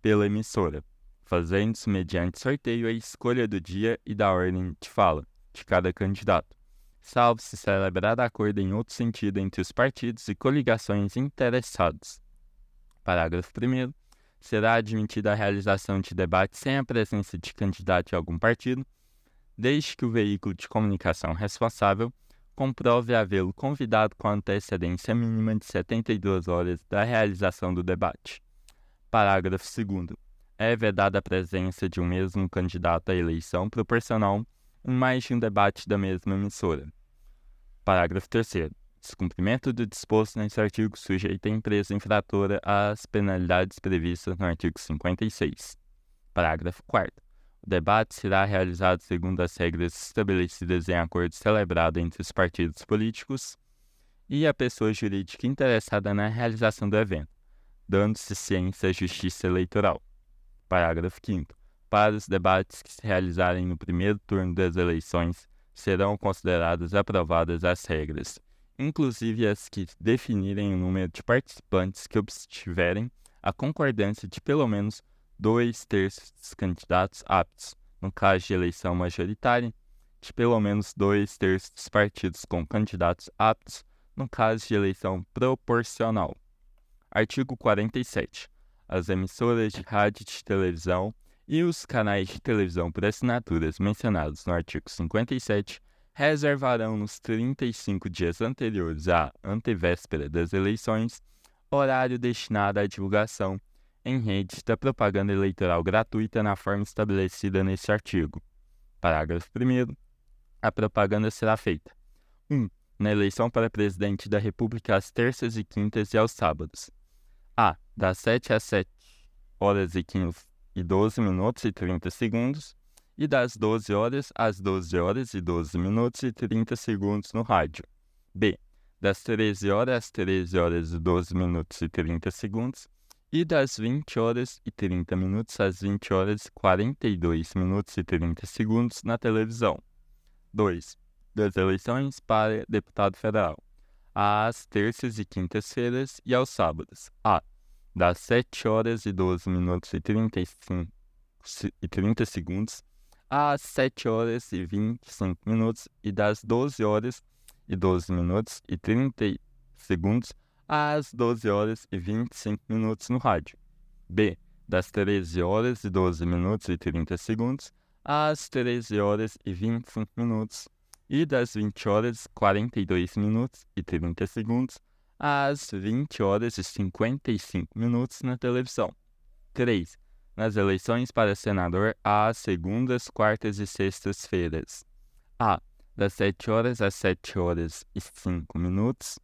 pela 0.00 0.26
emissora 0.26 0.84
fazendo-se 1.32 1.88
mediante 1.88 2.38
sorteio 2.38 2.86
a 2.86 2.92
escolha 2.92 3.48
do 3.48 3.58
dia 3.58 3.98
e 4.04 4.14
da 4.14 4.30
ordem 4.30 4.76
de 4.78 4.90
fala 4.90 5.26
de 5.50 5.64
cada 5.64 5.90
candidato, 5.90 6.54
salvo 7.00 7.40
se 7.40 7.56
celebrar 7.56 8.20
acordo 8.20 8.60
em 8.60 8.74
outro 8.74 8.92
sentido 8.92 9.38
entre 9.38 9.62
os 9.62 9.72
partidos 9.72 10.28
e 10.28 10.34
coligações 10.34 11.16
interessados. 11.16 12.20
Parágrafo 13.02 13.50
1. 13.58 13.94
Será 14.40 14.74
admitida 14.74 15.32
a 15.32 15.34
realização 15.34 16.02
de 16.02 16.14
debate 16.14 16.58
sem 16.58 16.76
a 16.76 16.84
presença 16.84 17.38
de 17.38 17.54
candidato 17.54 18.10
de 18.10 18.14
algum 18.14 18.38
partido, 18.38 18.84
desde 19.56 19.96
que 19.96 20.04
o 20.04 20.10
veículo 20.10 20.54
de 20.54 20.68
comunicação 20.68 21.32
responsável 21.32 22.12
comprove 22.54 23.14
havê-lo 23.14 23.52
convidado 23.52 24.14
com 24.16 24.28
antecedência 24.28 25.14
mínima 25.14 25.56
de 25.56 25.66
72 25.66 26.48
horas 26.48 26.80
da 26.88 27.02
realização 27.04 27.72
do 27.72 27.82
debate. 27.82 28.42
Parágrafo 29.10 29.66
2 29.84 30.16
é 30.58 30.76
vedada 30.76 31.18
a 31.18 31.22
presença 31.22 31.88
de 31.88 32.00
um 32.00 32.04
mesmo 32.04 32.48
candidato 32.48 33.10
à 33.10 33.14
eleição 33.14 33.68
proporcional 33.68 34.46
em 34.84 34.92
mais 34.92 35.24
de 35.24 35.34
um 35.34 35.38
debate 35.38 35.88
da 35.88 35.98
mesma 35.98 36.34
emissora. 36.34 36.92
Parágrafo 37.84 38.28
3. 38.28 38.70
Descumprimento 39.00 39.72
do 39.72 39.84
disposto 39.84 40.38
neste 40.38 40.60
artigo 40.60 40.96
sujeita 40.96 41.48
a 41.48 41.52
empresa 41.52 41.92
infratora 41.92 42.60
às 42.62 43.04
penalidades 43.04 43.80
previstas 43.80 44.38
no 44.38 44.46
artigo 44.46 44.78
56. 44.78 45.76
Parágrafo 46.32 46.82
4. 46.86 47.21
O 47.64 47.70
debate 47.70 48.14
será 48.14 48.44
realizado 48.44 49.00
segundo 49.02 49.40
as 49.40 49.56
regras 49.56 49.94
estabelecidas 49.94 50.88
em 50.88 50.96
acordo 50.96 51.32
celebrado 51.32 52.00
entre 52.00 52.20
os 52.20 52.32
partidos 52.32 52.84
políticos 52.84 53.56
e 54.28 54.46
a 54.46 54.52
pessoa 54.52 54.92
jurídica 54.92 55.46
interessada 55.46 56.12
na 56.12 56.26
realização 56.26 56.90
do 56.90 56.96
evento, 56.96 57.28
dando-se 57.88 58.34
ciência 58.34 58.88
à 58.88 58.92
justiça 58.92 59.46
eleitoral. 59.46 60.02
Parágrafo 60.68 61.20
5. 61.24 61.54
Para 61.88 62.16
os 62.16 62.26
debates 62.26 62.82
que 62.82 62.90
se 62.90 63.00
realizarem 63.02 63.64
no 63.64 63.76
primeiro 63.76 64.18
turno 64.26 64.54
das 64.54 64.74
eleições, 64.76 65.48
serão 65.74 66.16
consideradas 66.18 66.94
aprovadas 66.94 67.62
as 67.62 67.84
regras, 67.84 68.40
inclusive 68.78 69.46
as 69.46 69.68
que 69.68 69.86
definirem 70.00 70.74
o 70.74 70.78
número 70.78 71.12
de 71.12 71.22
participantes 71.22 72.06
que 72.06 72.18
obtiverem 72.18 73.10
a 73.42 73.52
concordância 73.52 74.26
de 74.26 74.40
pelo 74.40 74.66
menos 74.66 75.02
dois 75.42 75.84
terços 75.84 76.30
dos 76.30 76.54
candidatos 76.54 77.24
aptos, 77.26 77.74
no 78.00 78.12
caso 78.12 78.46
de 78.46 78.54
eleição 78.54 78.94
majoritária, 78.94 79.74
de 80.20 80.32
pelo 80.32 80.60
menos 80.60 80.94
dois 80.96 81.36
terços 81.36 81.68
dos 81.74 81.88
partidos 81.88 82.44
com 82.44 82.64
candidatos 82.64 83.28
aptos, 83.36 83.84
no 84.14 84.28
caso 84.28 84.68
de 84.68 84.74
eleição 84.74 85.26
proporcional. 85.34 86.36
Artigo 87.10 87.56
47 87.56 88.48
as 88.88 89.08
emissoras 89.08 89.72
de 89.72 89.82
rádio 89.82 90.22
e 90.22 90.24
de 90.26 90.44
televisão 90.44 91.12
e 91.48 91.64
os 91.64 91.84
canais 91.84 92.28
de 92.28 92.40
televisão 92.40 92.92
por 92.92 93.04
assinaturas 93.04 93.80
mencionados 93.80 94.46
no 94.46 94.52
artigo 94.52 94.88
57 94.88 95.80
reservarão 96.14 96.96
nos 96.96 97.18
35 97.18 98.08
dias 98.08 98.40
anteriores 98.40 99.08
à 99.08 99.32
antevéspera 99.42 100.28
das 100.28 100.52
eleições 100.52 101.20
horário 101.68 102.16
destinado 102.16 102.78
à 102.78 102.86
divulgação 102.86 103.58
em 104.04 104.18
redes 104.18 104.62
da 104.62 104.76
propaganda 104.76 105.32
eleitoral 105.32 105.82
gratuita 105.82 106.42
na 106.42 106.56
forma 106.56 106.82
estabelecida 106.82 107.62
neste 107.62 107.92
artigo. 107.92 108.42
Parágrafo 109.00 109.48
1. 109.56 109.94
A 110.60 110.72
propaganda 110.72 111.30
será 111.30 111.56
feita: 111.56 111.92
1. 112.50 112.68
na 112.98 113.10
eleição 113.10 113.50
para 113.50 113.70
presidente 113.70 114.28
da 114.28 114.38
República 114.38 114.96
às 114.96 115.10
terças 115.10 115.56
e 115.56 115.64
quintas 115.64 116.12
e 116.14 116.18
aos 116.18 116.32
sábados. 116.32 116.90
A. 117.56 117.76
Das 117.96 118.18
7 118.18 118.52
às 118.52 118.62
7 118.64 118.88
horas 119.60 119.94
e 119.94 120.02
15 120.02 120.38
e 120.74 120.82
12 120.82 121.20
minutos 121.20 121.64
e 121.64 121.72
30 121.72 122.10
segundos 122.10 122.74
e 123.16 123.26
das 123.26 123.56
12 123.56 123.92
horas 123.92 124.32
às 124.34 124.58
12 124.58 124.98
horas 124.98 125.34
e 125.34 125.40
12 125.40 125.78
minutos 125.78 126.22
e 126.22 126.32
30 126.32 126.74
segundos 126.74 127.32
no 127.32 127.42
rádio. 127.42 127.84
B. 128.34 128.58
Das 129.00 129.22
13 129.22 129.70
horas 129.70 129.96
às 129.96 130.10
13 130.10 130.58
horas 130.58 130.92
e 130.92 130.98
12 130.98 131.34
minutos 131.34 131.80
e 131.82 131.88
30 131.88 132.30
segundos 132.30 132.88
e 133.32 133.46
das 133.46 133.78
20 133.78 134.18
horas 134.18 134.60
e 134.64 134.70
30 134.70 135.16
minutos 135.16 135.58
às 135.58 135.80
20 135.80 136.12
horas 136.12 136.44
e 136.44 136.50
42 136.52 137.54
minutos 137.54 137.96
e 137.96 138.04
30 138.04 138.44
segundos 138.44 139.02
na 139.02 139.16
televisão. 139.16 139.82
2. 140.52 140.98
Das 141.34 141.56
eleições 141.56 142.20
para 142.20 142.66
deputado 142.68 143.16
federal, 143.16 143.56
às 144.14 144.66
terças 144.66 145.18
e 145.18 145.24
quintas-feiras 145.24 146.20
e 146.26 146.34
aos 146.34 146.50
sábados. 146.50 147.10
A. 147.24 147.42
Das 147.96 148.18
7 148.18 148.68
horas 148.68 149.06
e 149.06 149.12
12 149.12 149.48
minutos 149.48 149.94
e 149.94 150.00
35 150.00 150.92
e 151.80 151.88
30 151.88 152.26
segundos 152.26 152.84
às 153.30 153.62
7 153.62 154.08
horas 154.08 154.52
e 154.52 154.62
25 154.66 155.48
minutos 155.48 155.88
e 156.04 156.12
das 156.12 156.44
12 156.44 156.84
horas 156.84 157.22
e 157.66 157.74
12 157.74 158.12
minutos 158.12 158.62
e 158.68 158.76
30 158.76 159.36
segundos 159.78 160.34
às 160.74 161.12
12 161.12 161.50
horas 161.50 161.86
e 161.92 161.98
25 161.98 162.62
minutos 162.66 163.10
no 163.10 163.18
rádio. 163.18 163.58
B. 164.08 164.38
Das 164.66 164.90
13 164.90 165.42
horas 165.42 165.84
e 165.84 165.90
12 165.90 166.24
minutos 166.24 166.66
e 166.70 166.78
30 166.78 167.18
segundos 167.18 167.70
às 168.02 168.48
13 168.48 168.98
horas 168.98 169.36
e 169.44 169.52
25 169.52 170.10
minutos 170.16 170.66
e 171.10 171.26
das 171.26 171.52
20 171.52 171.88
horas 171.90 172.24
e 172.24 172.28
42 172.30 173.18
minutos 173.18 173.66
e 173.76 173.82
30 173.82 174.26
segundos 174.26 174.78
às 175.18 175.70
20 175.70 176.22
horas 176.22 176.56
e 176.56 176.64
55 176.64 177.78
minutos 177.78 178.22
na 178.22 178.38
televisão. 178.38 178.90
3 179.52 179.98
nas 180.34 180.56
eleições 180.56 181.10
para 181.10 181.34
senador 181.34 181.94
às 182.02 182.38
segundas, 182.38 183.10
quartas 183.10 183.58
e 183.58 183.66
sextas-feiras. 183.66 184.86
A. 185.38 185.60
Das 185.94 186.14
7 186.14 186.50
horas 186.50 186.80
às 186.80 186.94
7 186.94 187.38
horas 187.38 187.84
e 187.94 188.00
5 188.00 188.58
minutos. 188.58 189.18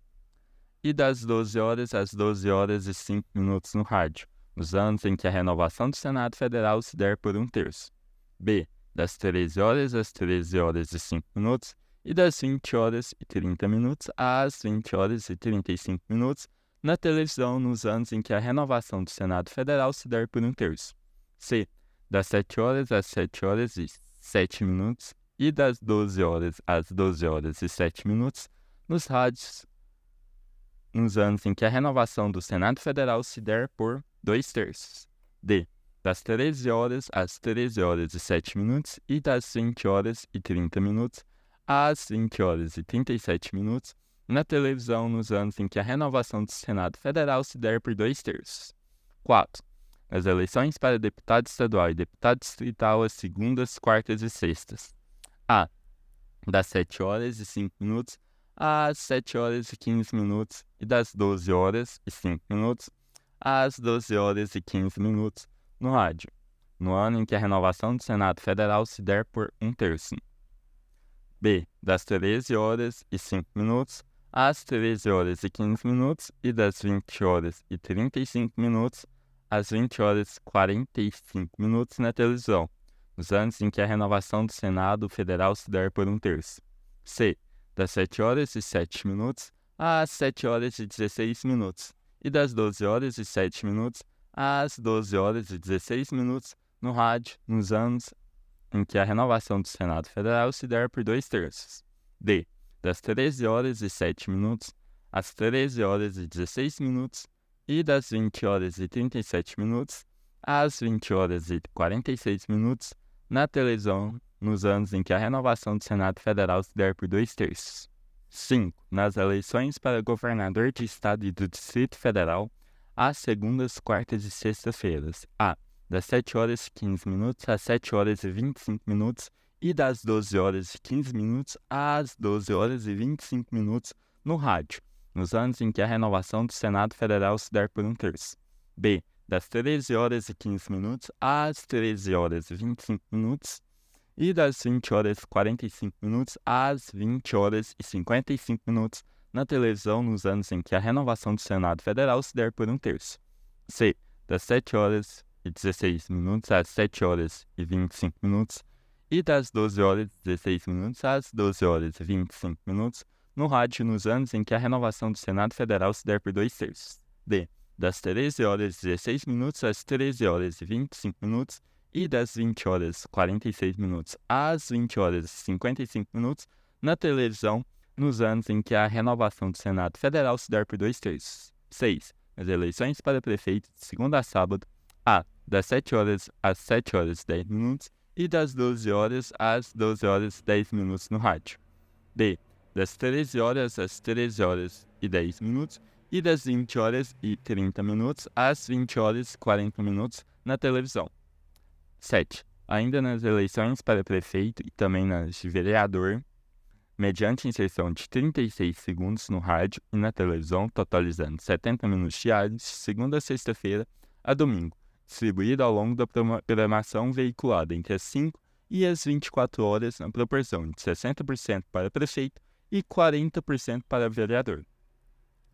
E 0.83 0.93
das 0.93 1.25
12 1.25 1.59
horas 1.59 1.93
às 1.93 2.15
12 2.15 2.49
horas 2.51 2.87
e 2.87 2.95
5 2.95 3.29
minutos 3.35 3.75
no 3.75 3.83
rádio, 3.83 4.29
nos 4.55 4.75
anos 4.75 5.05
em 5.05 5.17
que 5.17 5.27
a 5.27 5.31
renovação 5.31 5.91
do 5.91 5.97
Senado 5.97 6.37
Federal 6.37 6.81
se 6.81 6.97
der 6.97 7.17
por 7.17 7.37
um 7.37 7.49
terço. 7.49 7.91
B. 8.39 8.69
Das 8.95 9.17
13 9.17 9.61
horas 9.61 9.95
às 9.95 10.13
13 10.13 10.59
horas 10.59 10.93
e 10.93 11.01
5 11.01 11.27
minutos. 11.35 11.75
E 12.05 12.15
das 12.15 12.41
20 12.41 12.77
horas 12.77 13.15
e 13.21 13.25
30 13.25 13.67
minutos 13.69 14.09
às 14.17 14.61
20 14.63 14.95
horas 14.95 15.29
e 15.29 15.37
35 15.37 16.05
minutos 16.09 16.49
na 16.83 16.97
televisão 16.97 17.59
nos 17.59 17.85
anos 17.85 18.13
em 18.13 18.23
que 18.23 18.33
a 18.33 18.39
renovação 18.39 19.03
do 19.03 19.11
Senado 19.11 19.51
Federal 19.51 19.93
se 19.93 20.09
der 20.09 20.29
por 20.29 20.43
um 20.43 20.53
terço. 20.53 20.95
C. 21.37 21.69
Das 22.09 22.29
7 22.29 22.61
horas 22.61 22.93
às 22.93 23.07
7 23.07 23.45
horas 23.45 23.77
e 23.77 23.87
7 24.21 24.65
minutos 24.65 25.13
e 25.39 25.51
das 25.53 25.79
12 25.81 26.23
horas 26.23 26.61
às 26.67 26.91
12 26.91 27.27
horas 27.27 27.63
e 27.63 27.69
7 27.69 28.07
minutos 28.07 28.49
nos 28.89 29.07
rádios 29.07 29.67
nos 30.93 31.19
anos 31.19 31.45
em 31.47 31.55
que 31.55 31.65
a 31.65 31.69
renovação 31.69 32.31
do 32.31 32.41
Senado 32.41 32.81
Federal 32.81 33.23
se 33.23 33.41
der 33.41 33.69
por 33.71 34.05
dois 34.23 34.53
terços. 34.53 35.09
D. 35.43 35.67
Das 36.03 36.23
13 36.23 36.71
horas 36.71 37.09
às 37.13 37.39
13 37.39 37.83
horas 37.83 38.15
e 38.15 38.21
7 38.21 38.57
minutos 38.57 39.01
e 39.09 39.21
das 39.21 39.53
20 39.53 39.87
horas 39.89 40.27
e 40.33 40.41
30 40.41 40.81
minutos 40.81 41.25
às 41.67 42.07
20 42.09 42.43
horas 42.43 42.77
e 42.77 42.83
37 42.83 43.55
minutos 43.55 43.95
na 44.27 44.45
televisão 44.45 45.09
nos 45.09 45.33
anos 45.33 45.59
em 45.59 45.69
que 45.69 45.79
a 45.79 45.83
renovação 45.83 46.45
do 46.45 46.53
Senado 46.53 46.99
Federal 46.99 47.43
se 47.45 47.59
der 47.59 47.81
por 47.81 47.95
dois 47.95 48.23
terços. 48.23 48.75
4 49.23 49.69
as 50.11 50.25
eleições 50.25 50.79
para 50.79 50.99
deputado 50.99 51.47
estadual 51.47 51.91
e 51.91 51.95
deputado 51.95 52.39
distrital 52.41 53.03
às 53.03 53.13
segundas, 53.13 53.79
quartas 53.79 54.23
e 54.23 54.31
sextas. 54.31 54.95
A. 55.47 55.69
Das 56.47 56.67
7 56.69 57.03
horas 57.03 57.39
e 57.39 57.45
5 57.45 57.75
minutos 57.79 58.19
às 58.61 58.99
7 58.99 59.39
horas 59.39 59.73
e 59.73 59.77
15 59.77 60.17
minutos 60.17 60.65
e 60.81 60.85
das 60.85 61.15
12 61.15 61.53
horas 61.53 62.01
e 62.05 62.11
5 62.11 62.45
minutos 62.51 62.91
às 63.41 63.79
12 63.79 64.17
horas 64.17 64.57
e 64.57 64.61
15 64.61 65.01
minutos 65.01 65.47
no 65.79 65.93
rádio, 65.93 66.29
no 66.79 66.93
ano 66.93 67.21
em 67.21 67.25
que 67.25 67.37
a 67.37 67.39
renovação 67.39 67.97
do 67.97 68.03
Senado 68.03 68.41
Federal 68.41 68.85
se 68.85 69.01
der 69.01 69.25
por 69.27 69.53
um 69.61 69.73
terço. 69.73 70.17
B. 71.41 71.69
Das 71.81 72.05
13 72.05 72.57
horas 72.57 73.05
e 73.13 73.17
5 73.17 73.49
minutos 73.55 74.03
às 74.33 74.65
13 74.65 75.09
horas 75.09 75.45
e 75.45 75.51
15 75.51 75.87
minutos 75.87 76.33
e 76.43 76.53
das 76.53 76.83
20 76.83 77.25
horas 77.25 77.65
e 77.71 77.79
35 77.79 78.61
minutos 78.61 79.07
às 79.49 79.71
20 79.71 80.03
horas 80.03 80.37
e 80.37 80.41
45 80.41 81.63
minutos 81.63 82.01
na 82.01 82.13
televisão, 82.13 82.69
nos 83.17 83.31
anos 83.31 83.61
em 83.61 83.71
que 83.71 83.81
a 83.81 83.87
renovação 83.87 84.45
do 84.45 84.53
Senado 84.53 85.09
Federal 85.09 85.55
se 85.55 85.71
der 85.71 85.93
por 85.93 86.09
um 86.09 86.19
terço. 86.19 86.61
C. 87.05 87.39
Das 87.79 87.93
7 87.93 88.23
horas 88.23 88.57
e 88.57 88.61
7 88.61 89.07
minutos 89.07 89.53
às 89.79 90.11
7 90.11 90.49
horas 90.49 90.81
e 90.81 90.85
16 90.85 91.45
minutos. 91.45 91.95
E 92.21 92.29
das 92.29 92.53
12 92.53 92.85
horas 92.85 93.19
e 93.19 93.25
7 93.25 93.65
minutos 93.65 94.03
às 94.33 94.77
12 94.81 95.17
horas 95.17 95.51
e 95.51 95.59
16 95.61 96.11
minutos 96.11 96.57
no 96.83 96.91
rádio, 96.91 97.37
nos 97.47 97.71
anos 97.71 98.13
em 98.75 98.85
que 98.85 98.99
a 98.99 99.05
renovação 99.05 99.63
do 99.63 99.69
Senado 99.69 100.09
Federal 100.09 100.53
se 100.53 100.67
der 100.67 100.91
por 100.91 101.05
dois 101.05 101.29
terços. 101.29 101.85
D. 102.21 102.49
Das 102.83 103.01
13 103.01 103.47
horas 103.47 103.81
e 103.81 103.89
7 103.89 104.29
minutos 104.29 104.75
às 105.13 105.33
13 105.33 105.85
horas 105.85 106.17
e 106.17 106.27
16 106.27 106.81
minutos 106.81 107.29
e 107.69 107.85
das 107.85 108.11
20 108.11 108.45
horas 108.45 108.79
e 108.79 108.89
37 108.89 109.55
minutos 109.57 110.05
às 110.43 110.81
20 110.81 111.15
horas 111.15 111.49
e 111.49 111.61
46 111.73 112.49
minutos 112.49 112.93
na 113.31 113.47
televisão 113.47 114.21
nos 114.41 114.65
anos 114.65 114.93
em 114.93 115.03
que 115.03 115.13
a 115.13 115.19
renovação 115.19 115.77
do 115.77 115.85
Senado 115.85 116.21
Federal 116.21 116.63
se 116.63 116.75
der 116.75 116.95
por 116.95 117.09
dois 117.09 117.35
terços. 117.35 117.89
5. 118.29 118.77
Nas 118.91 119.17
eleições 119.17 119.79
para 119.79 120.03
governador 120.03 120.71
de 120.73 120.85
Estado 120.85 121.25
e 121.25 121.33
do 121.33 121.49
Distrito 121.49 121.97
Federal, 121.97 122.51
às 122.95 123.19
segundas, 123.19 123.79
quartas 123.79 124.25
e 124.25 124.31
sextas-feiras. 124.31 125.27
A. 125.39 125.57
Das 125.89 126.05
7 126.05 126.37
horas 126.37 126.67
e 126.67 126.71
15 126.73 127.09
minutos 127.09 127.49
às 127.49 127.63
7 127.63 127.95
horas 127.95 128.23
e 128.23 128.31
25 128.31 128.85
minutos 128.87 129.31
e 129.61 129.73
das 129.73 130.05
12 130.05 130.39
horas 130.39 130.75
e 130.75 130.79
15 130.81 131.15
minutos 131.15 131.57
às 131.71 132.15
12 132.19 132.53
horas 132.53 132.87
e 132.87 132.95
25 132.95 133.55
minutos 133.55 133.95
no 134.23 134.37
rádio 134.37 134.83
nos 135.19 135.35
anos 135.35 135.61
em 135.61 135.73
que 135.73 135.83
a 135.83 135.87
renovação 135.87 136.47
do 136.47 136.53
Senado 136.53 136.95
Federal 136.95 137.37
se 137.39 137.51
der 137.51 137.69
por 137.69 137.85
um 137.85 137.95
terço. 137.95 138.37
B. 138.77 139.03
Das 139.27 139.49
13 139.49 139.95
horas 139.95 140.29
e 140.29 140.35
15 140.35 140.71
minutos 140.73 141.11
às 141.21 141.67
13 141.67 142.15
horas 142.15 142.51
e 142.51 142.55
25 142.55 143.05
minutos 143.11 143.61
e 144.21 144.33
das 144.33 144.61
20 144.65 144.93
horas 144.93 145.19
e 145.19 145.27
45 145.29 145.97
minutos 146.03 146.37
às 146.45 146.91
20 146.93 147.37
horas 147.37 147.77
e 147.79 147.85
55 147.85 148.65
minutos 148.67 149.05
na 149.33 149.47
televisão 149.47 150.03
nos 150.03 150.27
anos 150.27 150.51
em 150.51 150.61
que 150.61 150.75
a 150.75 150.81
renovação 150.81 151.37
do 151.37 151.41
Senado 151.41 151.81
Federal 151.83 152.21
se 152.21 152.35
der 152.35 152.51
por 152.51 152.69
um 152.69 152.77
terço. 152.77 153.17
C. 153.69 153.95
Das 154.27 154.43
7 154.43 154.77
horas 154.77 155.25
e 155.45 155.51
16 155.53 156.09
minutos 156.09 156.51
às 156.51 156.69
7 156.69 157.05
horas 157.05 157.47
e 157.57 157.65
25 157.65 158.19
minutos 158.21 158.65
e 159.09 159.23
das 159.23 159.53
12 159.53 159.81
horas 159.81 160.09
e 160.09 160.25
16 160.25 160.67
minutos 160.67 161.05
às 161.05 161.31
12 161.33 161.65
horas 161.65 162.01
e 162.01 162.05
25 162.05 162.61
minutos 162.67 163.05
no 163.37 163.47
rádio 163.47 163.85
nos 163.85 164.05
anos 164.05 164.35
em 164.35 164.43
que 164.43 164.53
a 164.53 164.59
renovação 164.59 165.13
do 165.13 165.19
Senado 165.19 165.55
Federal 165.55 165.95
se 165.95 166.05
der 166.05 166.21
por 166.21 166.33
dois 166.33 166.57
terços. 166.57 166.99
D. 167.25 167.49
Das 167.79 168.01
13 168.01 168.45
horas 168.45 168.83
e 168.83 168.87
16 168.89 169.27
minutos 169.27 169.63
às 169.63 169.85
13 169.85 170.27
horas 170.27 170.61
e 170.61 170.65
25 170.65 171.17
minutos 171.25 171.63
e 171.93 172.07
das 172.07 172.35
20 172.35 172.69
horas 172.69 173.05
e 173.05 173.09
46 173.09 173.77
minutos 173.77 174.17
às 174.29 174.71
20 174.71 175.01
horas 175.01 175.25
e 175.25 175.29
55 175.29 176.11
minutos 176.15 176.47
na 176.81 176.97
televisão 176.97 177.65
nos 177.97 178.21
anos 178.21 178.49
em 178.49 178.63
que 178.63 178.75
a 178.75 178.87
renovação 178.87 179.51
do 179.51 179.59
Senado 179.59 179.99
Federal 179.99 180.39
se 180.39 180.51
der 180.51 180.65
por 180.65 180.79
dois 180.79 181.01
terços. 181.01 181.53
6. 181.71 182.15
As 182.37 182.49
eleições 182.49 183.01
para 183.01 183.21
prefeito 183.21 183.69
de 183.75 183.85
segunda 183.85 184.19
a 184.19 184.23
sábado, 184.23 184.67
A. 185.05 185.25
Das 185.47 185.67
7 185.67 185.95
horas 185.95 186.31
às 186.43 186.59
7 186.59 186.97
horas 186.97 187.23
e 187.23 187.27
10 187.27 187.49
minutos 187.49 187.91
e 188.17 188.29
das 188.29 188.55
12 188.55 188.93
horas 188.93 189.33
às 189.39 189.73
12 189.73 190.07
horas 190.07 190.39
e 190.39 190.45
10 190.45 190.73
minutos 190.73 191.09
no 191.11 191.19
rádio. 191.19 191.59
B 192.15 192.39
das 192.79 192.97
13 192.97 193.41
horas 193.41 193.77
às 193.79 193.99
13 193.99 194.41
horas 194.41 194.87
e 195.03 195.09
10 195.09 195.41
minutos 195.41 195.81
e 196.13 196.23
das 196.23 196.45
20 196.45 196.79
horas 196.79 197.17
e 197.21 197.37
30 197.37 197.83
minutos 197.83 198.29
às 198.37 198.69
20 198.69 199.01
horas 199.01 199.35
e 199.35 199.39
40 199.39 199.83
minutos 199.83 200.25
na 200.45 200.57
televisão. 200.57 201.11
7. 202.01 202.45
Ainda 202.67 203.01
nas 203.01 203.23
eleições 203.23 203.81
para 203.81 204.05
prefeito 204.05 204.63
e 204.67 204.71
também 204.71 205.07
nas 205.07 205.37
de 205.37 205.49
vereador, 205.49 206.23
mediante 206.99 207.49
inserção 207.49 207.93
de 207.93 208.09
36 208.09 208.77
segundos 208.77 209.29
no 209.31 209.39
rádio 209.39 209.81
e 209.93 209.97
na 209.97 210.13
televisão, 210.13 210.69
totalizando 210.69 211.41
70 211.41 211.89
minutos 211.89 212.21
diários, 212.21 212.63
segunda 212.63 213.19
a 213.19 213.21
sexta-feira, 213.21 213.87
a 214.23 214.35
domingo, 214.35 214.77
distribuído 215.07 215.63
ao 215.63 215.73
longo 215.73 215.95
da 215.95 216.07
programação 216.07 217.13
veiculada 217.13 217.75
entre 217.75 217.95
as 217.95 218.03
5 218.03 218.39
e 218.69 218.85
as 218.85 219.05
24 219.05 219.65
horas 219.65 219.99
na 219.99 220.11
proporção 220.11 220.69
de 220.69 220.77
60% 220.77 221.65
para 221.73 221.91
prefeito 221.91 222.41
e 222.71 222.83
40% 222.83 223.83
para 223.89 224.11
vereador. 224.11 224.67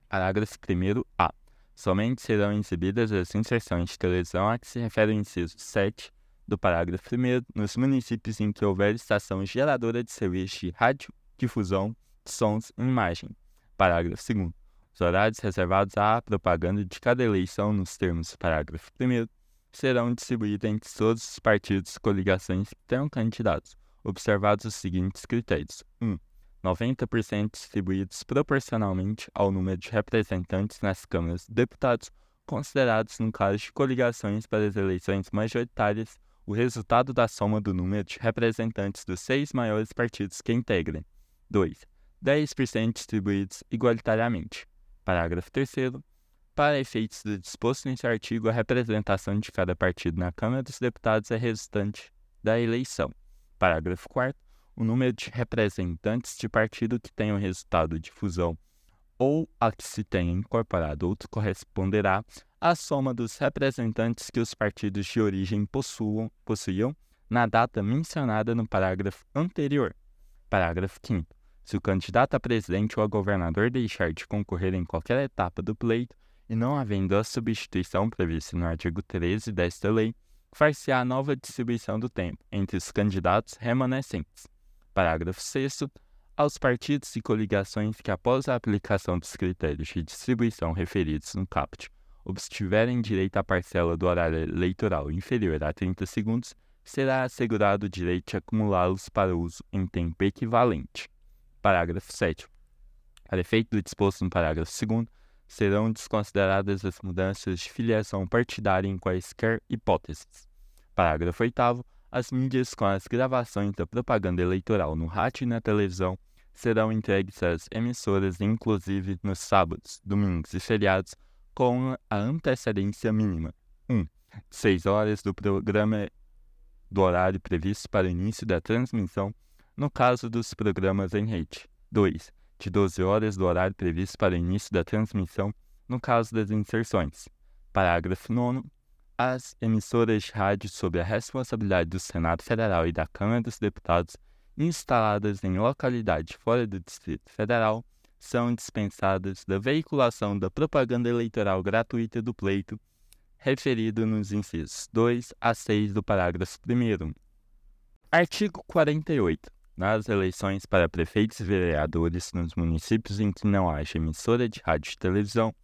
Parágrafo 0.09 0.59
1a. 0.59 1.30
Somente 1.74 2.22
serão 2.22 2.53
exibidas 2.53 3.12
as 3.12 3.34
inserções 3.34 3.90
de 3.90 3.99
televisão 3.99 4.49
a 4.49 4.59
que 4.59 4.66
se 4.66 4.78
refere 4.78 5.12
o 5.12 5.14
inciso 5.14 5.55
7 5.59 6.12
do 6.47 6.59
parágrafo 6.59 7.14
1 7.14 7.42
nos 7.55 7.76
municípios 7.76 8.40
em 8.40 8.53
que 8.53 8.64
houver 8.64 8.95
estação 8.95 9.45
geradora 9.45 10.05
de 10.05 10.12
serviço 10.12 10.61
de 10.61 10.70
radiodifusão 10.70 11.97
de 12.24 12.30
sons 12.30 12.72
e 12.76 12.82
imagem. 12.82 13.30
Parágrafo 13.76 14.22
2 14.32 14.51
Os 14.95 15.01
horários 15.01 15.38
reservados 15.38 15.97
à 15.97 16.20
propaganda 16.22 16.84
de 16.84 17.01
cada 17.01 17.22
eleição 17.22 17.72
nos 17.72 17.97
termos 17.97 18.30
do 18.30 18.38
parágrafo 18.38 18.90
1 19.01 19.26
serão 19.72 20.14
distribuídos 20.14 20.70
entre 20.70 20.90
todos 20.92 21.22
os 21.22 21.38
partidos 21.38 21.97
e 21.97 22.01
coligações 22.01 22.68
que 22.68 22.84
tenham 22.86 23.09
candidatos, 23.09 23.76
observados 24.03 24.64
os 24.64 24.74
seguintes 24.74 25.26
critérios. 25.26 25.82
1. 26.01 26.12
Um, 26.12 26.18
90% 26.64 27.51
distribuídos 27.53 28.22
proporcionalmente 28.22 29.30
ao 29.34 29.53
número 29.53 29.76
de 29.76 29.90
representantes 29.90 30.80
nas 30.80 31.05
câmaras 31.05 31.45
de 31.47 31.53
deputados, 31.53 32.11
considerados 32.47 33.18
no 33.18 33.30
caso 33.30 33.59
de 33.59 33.72
coligações 33.72 34.47
para 34.47 34.66
as 34.66 34.76
eleições 34.76 35.28
majoritárias 35.30 36.16
o 36.47 36.53
resultado 36.53 37.12
da 37.12 37.26
soma 37.26 37.61
do 37.61 37.72
número 37.72 38.05
de 38.05 38.18
representantes 38.20 39.05
dos 39.05 39.20
seis 39.20 39.53
maiores 39.53 39.92
partidos 39.92 40.40
que 40.40 40.53
integrem. 40.53 41.05
2. 41.51 41.86
10% 42.22 42.92
distribuídos 42.95 43.62
igualitariamente. 43.70 44.66
Parágrafo 45.05 45.51
3 45.51 45.70
Para 46.55 46.78
efeitos 46.78 47.22
do 47.22 47.38
disposto 47.38 47.88
neste 47.88 48.07
artigo, 48.07 48.49
a 48.49 48.53
representação 48.53 49.38
de 49.38 49.53
cada 49.53 49.76
partido 49.76 50.18
na 50.18 50.32
Câmara 50.32 50.62
dos 50.62 50.78
Deputados 50.78 51.30
é 51.30 51.36
resultante 51.36 52.12
da 52.42 52.59
eleição. 52.59 53.11
Parágrafo 53.59 54.09
4 54.09 54.38
O 54.76 54.84
número 54.84 55.12
de 55.12 55.30
representantes 55.30 56.36
de 56.36 56.49
partido 56.49 57.01
que 57.01 57.12
tenham 57.12 57.38
resultado 57.38 57.99
de 57.99 58.11
fusão 58.11 58.57
ou 59.18 59.49
a 59.61 59.70
que 59.70 59.84
se 59.84 60.03
tenha 60.03 60.32
incorporado 60.32 61.09
outro 61.09 61.28
corresponderá 61.28 62.24
à 62.65 62.75
soma 62.75 63.12
dos 63.12 63.37
representantes 63.37 64.31
que 64.31 64.41
os 64.41 64.55
partidos 64.55 65.05
de 65.05 65.21
origem 65.21 65.67
possuam, 65.67 66.33
possuíam 66.47 66.97
na 67.29 67.45
data 67.45 67.83
mencionada 67.83 68.55
no 68.55 68.67
parágrafo 68.67 69.23
anterior. 69.35 69.95
Parágrafo 70.49 70.99
5 71.05 71.27
Se 71.62 71.77
o 71.77 71.81
candidato 71.81 72.33
a 72.33 72.41
presidente 72.41 72.99
ou 72.99 73.05
a 73.05 73.07
governador 73.07 73.71
deixar 73.71 74.15
de 74.15 74.27
concorrer 74.27 74.73
em 74.73 74.83
qualquer 74.83 75.25
etapa 75.25 75.61
do 75.61 75.77
pleito 75.77 76.17
e 76.49 76.57
não 76.57 76.75
havendo 76.75 77.15
a 77.15 77.23
substituição 77.23 78.09
prevista 78.09 78.57
no 78.57 78.65
artigo 78.65 79.03
13 79.03 79.53
desta 79.53 79.91
lei, 79.91 80.15
far-se-á 80.51 81.05
nova 81.05 81.37
distribuição 81.37 82.01
do 82.01 82.09
tempo 82.09 82.43
entre 82.51 82.79
os 82.79 82.91
candidatos 82.91 83.59
remanescentes. 83.61 84.47
Parágrafo 84.95 85.43
6 85.43 85.81
aos 86.35 86.57
partidos 86.57 87.15
e 87.15 87.21
coligações 87.21 88.01
que, 88.01 88.11
após 88.11 88.49
a 88.49 88.55
aplicação 88.55 89.19
dos 89.19 89.37
critérios 89.37 89.89
de 89.89 90.03
distribuição 90.03 90.73
referidos 90.73 91.35
no 91.35 91.47
CAPT, 91.47 91.91
obtiverem 92.25 93.01
direito 93.01 93.37
à 93.37 93.45
parcela 93.45 93.97
do 93.97 94.07
horário 94.07 94.39
eleitoral 94.39 95.11
inferior 95.11 95.62
a 95.62 95.72
30 95.72 96.07
segundos, 96.07 96.55
será 96.83 97.22
assegurado 97.22 97.87
o 97.87 97.89
direito 97.89 98.31
de 98.31 98.37
acumulá-los 98.37 99.09
para 99.09 99.37
uso 99.37 99.62
em 99.72 99.87
tempo 99.87 100.22
equivalente. 100.25 101.09
Parágrafo 101.61 102.12
7. 102.12 102.47
Para 103.29 103.41
efeito 103.41 103.77
do 103.77 103.83
disposto 103.83 104.22
no 104.25 104.31
parágrafo 104.31 104.87
2, 104.87 105.07
serão 105.47 105.91
desconsideradas 105.93 106.85
as 106.85 106.99
mudanças 107.03 107.61
de 107.61 107.70
filiação 107.70 108.27
partidária 108.27 108.89
em 108.89 108.99
quaisquer 108.99 109.62
hipóteses. 109.68 110.49
Parágrafo 110.95 111.43
8 111.43 111.85
as 112.11 112.31
mídias 112.31 112.75
com 112.75 112.85
as 112.85 113.09
gravações 113.09 113.72
da 113.72 113.85
propaganda 113.85 114.41
eleitoral 114.41 114.95
no 114.95 115.07
rádio 115.07 115.43
e 115.43 115.47
na 115.47 115.61
televisão 115.61 116.16
serão 116.53 116.93
entregues 116.93 117.43
às 117.43 117.66
emissoras, 117.72 118.41
inclusive 118.41 119.18
nos 119.20 119.41
sábados, 119.41 120.01
domingos 120.05 120.55
e 120.55 120.61
feriados, 120.61 121.16
com 121.55 121.96
a 122.11 122.16
antecedência 122.16 123.12
mínima. 123.12 123.55
1. 123.88 123.96
Um, 123.96 124.07
6 124.50 124.86
horas 124.86 125.22
do 125.22 125.32
programa 125.32 126.09
do 126.90 127.02
horário 127.02 127.40
previsto 127.40 127.88
para 127.88 128.07
o 128.07 128.11
início 128.11 128.46
da 128.46 128.61
transmissão, 128.61 129.34
no 129.76 129.90
caso 129.90 130.28
dos 130.28 130.52
programas 130.55 131.14
em 131.14 131.26
rede. 131.26 131.68
2. 131.90 132.32
De 132.59 132.70
12 132.70 133.02
horas 133.02 133.36
do 133.36 133.44
horário 133.44 133.74
previsto 133.74 134.18
para 134.18 134.34
o 134.34 134.36
início 134.36 134.72
da 134.72 134.84
transmissão, 134.84 135.55
no 135.88 136.00
caso 136.00 136.34
das 136.34 136.50
inserções. 136.50 137.28
Parágrafo 137.72 138.32
9 138.32 138.62
as 139.16 139.57
emissoras 139.61 140.24
de 140.24 140.32
rádio 140.32 140.68
sob 140.68 141.00
a 141.00 141.05
responsabilidade 141.05 141.88
do 141.88 142.00
Senado 142.00 142.42
Federal 142.42 142.86
e 142.86 142.92
da 142.92 143.07
Câmara 143.07 143.40
dos 143.40 143.59
Deputados 143.59 144.16
instaladas 144.59 145.42
em 145.44 145.57
localidade 145.57 146.36
fora 146.36 146.66
do 146.66 146.80
Distrito 146.80 147.30
Federal 147.30 147.84
são 148.25 148.55
dispensadas 148.55 149.45
da 149.47 149.59
veiculação 149.59 150.39
da 150.39 150.51
propaganda 150.51 151.09
eleitoral 151.09 151.62
gratuita 151.62 152.22
do 152.22 152.33
pleito 152.33 152.81
referido 153.37 154.07
nos 154.07 154.33
incisos 154.33 154.89
2 154.93 155.35
a 155.41 155.55
6 155.55 155.93
do 155.93 156.03
parágrafo 156.03 156.59
1 156.66 157.12
Artigo 158.11 158.64
48. 158.66 159.51
Nas 159.77 160.09
eleições 160.09 160.64
para 160.64 160.89
prefeitos 160.89 161.41
e 161.41 161.45
vereadores 161.45 162.33
nos 162.33 162.55
municípios 162.55 163.20
em 163.20 163.31
que 163.31 163.47
não 163.47 163.68
haja 163.68 163.99
emissora 163.99 164.49
de 164.49 164.62
rádio 164.64 164.93
e 164.93 164.97
televisão, 164.97 165.55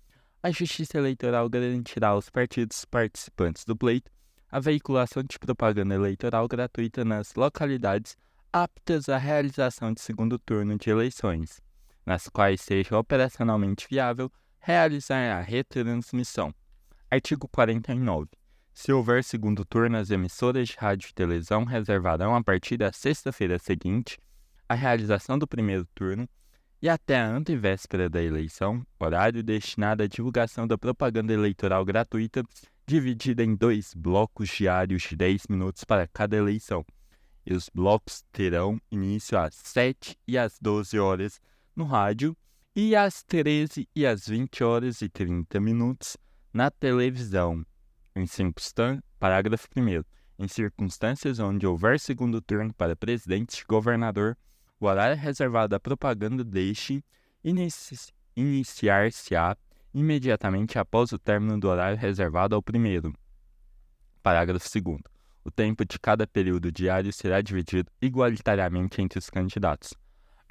a 0.43 0.51
Justiça 0.51 0.99
Eleitoral 0.99 1.49
garantirá 1.49 2.09
aos 2.09 2.29
partidos 2.29 2.85
participantes 2.85 3.65
do 3.65 3.77
pleito 3.77 4.11
a 4.51 4.61
veiculação 4.61 5.23
de 5.23 5.39
propaganda 5.39 5.95
eleitoral 5.95 6.47
gratuita 6.49 7.05
nas 7.05 7.35
localidades 7.35 8.17
aptas 8.53 9.09
à 9.09 9.17
realização 9.17 9.93
de 9.93 10.01
segundo 10.01 10.39
turno 10.39 10.77
de 10.77 10.91
eleições, 10.91 11.61
nas 12.11 12.29
quais 12.29 12.61
seja 12.61 12.99
operacionalmente 12.99 13.87
viável 13.89 14.33
realizar 14.59 15.39
a 15.39 15.41
retransmissão. 15.41 16.53
Artigo 17.09 17.47
49. 17.47 18.29
Se 18.75 18.91
houver 18.93 19.23
segundo 19.23 19.65
turno, 19.65 19.97
as 19.97 20.11
emissoras 20.11 20.71
de 20.71 20.77
rádio 20.77 21.09
e 21.09 21.15
televisão 21.15 21.63
reservarão 21.63 22.35
a 22.35 22.43
partir 22.43 22.77
da 22.77 22.91
sexta-feira 22.93 23.61
seguinte 23.61 24.19
a 24.69 24.75
realização 24.75 25.39
do 25.39 25.47
primeiro 25.47 25.87
turno 25.95 26.29
e 26.83 26.89
até 26.89 27.17
a 27.17 27.29
antevéspera 27.29 28.11
da 28.11 28.21
eleição, 28.21 28.85
horário 28.99 29.41
destinado 29.41 30.03
à 30.03 30.09
divulgação 30.09 30.67
da 30.67 30.77
propaganda 30.77 31.33
eleitoral 31.33 31.85
gratuita, 31.85 32.43
dividida 32.89 33.45
em 33.45 33.55
dois 33.55 33.95
blocos 33.95 34.49
diários 34.49 35.03
de 35.03 35.15
10 35.15 35.47
minutos 35.49 35.85
para 35.85 36.09
cada 36.09 36.37
eleição. 36.37 36.85
E 37.47 37.55
os 37.55 37.71
blocos 37.73 38.25
terão 38.33 38.81
início 38.91 39.39
às 39.39 39.55
7 39.55 40.19
e 40.27 40.37
às 40.37 40.59
12 40.61 40.99
horas 40.99 41.41
no 41.81 41.87
rádio 41.87 42.37
e 42.77 42.95
às 42.95 43.23
13 43.23 43.89
e 43.97 44.07
às 44.07 44.29
20 44.29 44.63
horas 44.63 45.01
e 45.01 45.09
30 45.09 45.59
minutos 45.59 46.17
na 46.53 46.71
televisão. 46.71 47.65
Em 48.15 48.27
circunstâncias, 48.27 49.03
parágrafo 49.19 49.67
1 49.75 50.05
em 50.39 50.49
circunstâncias 50.49 51.39
onde 51.39 51.67
houver 51.67 51.99
segundo 51.99 52.41
turno 52.43 52.73
para 52.75 52.95
presidente 52.95 53.65
governador, 53.67 54.37
o 54.79 54.87
horário 54.87 55.17
reservado 55.17 55.75
à 55.75 55.81
propaganda 55.81 56.45
deixe 56.45 57.03
inici 57.43 58.13
iniciar-se-á 58.37 59.57
imediatamente 59.93 60.79
após 60.79 61.13
o 61.13 61.19
término 61.19 61.59
do 61.59 61.69
horário 61.69 61.99
reservado 61.99 62.55
ao 62.55 62.63
primeiro. 62.63 63.13
Parágrafo 64.23 64.69
2. 64.81 64.99
O 65.45 65.51
tempo 65.51 65.85
de 65.85 65.99
cada 65.99 66.27
período 66.27 66.71
diário 66.71 67.11
será 67.13 67.41
dividido 67.41 67.91
igualitariamente 68.03 69.01
entre 69.01 69.19
os 69.19 69.31
candidatos. 69.31 69.95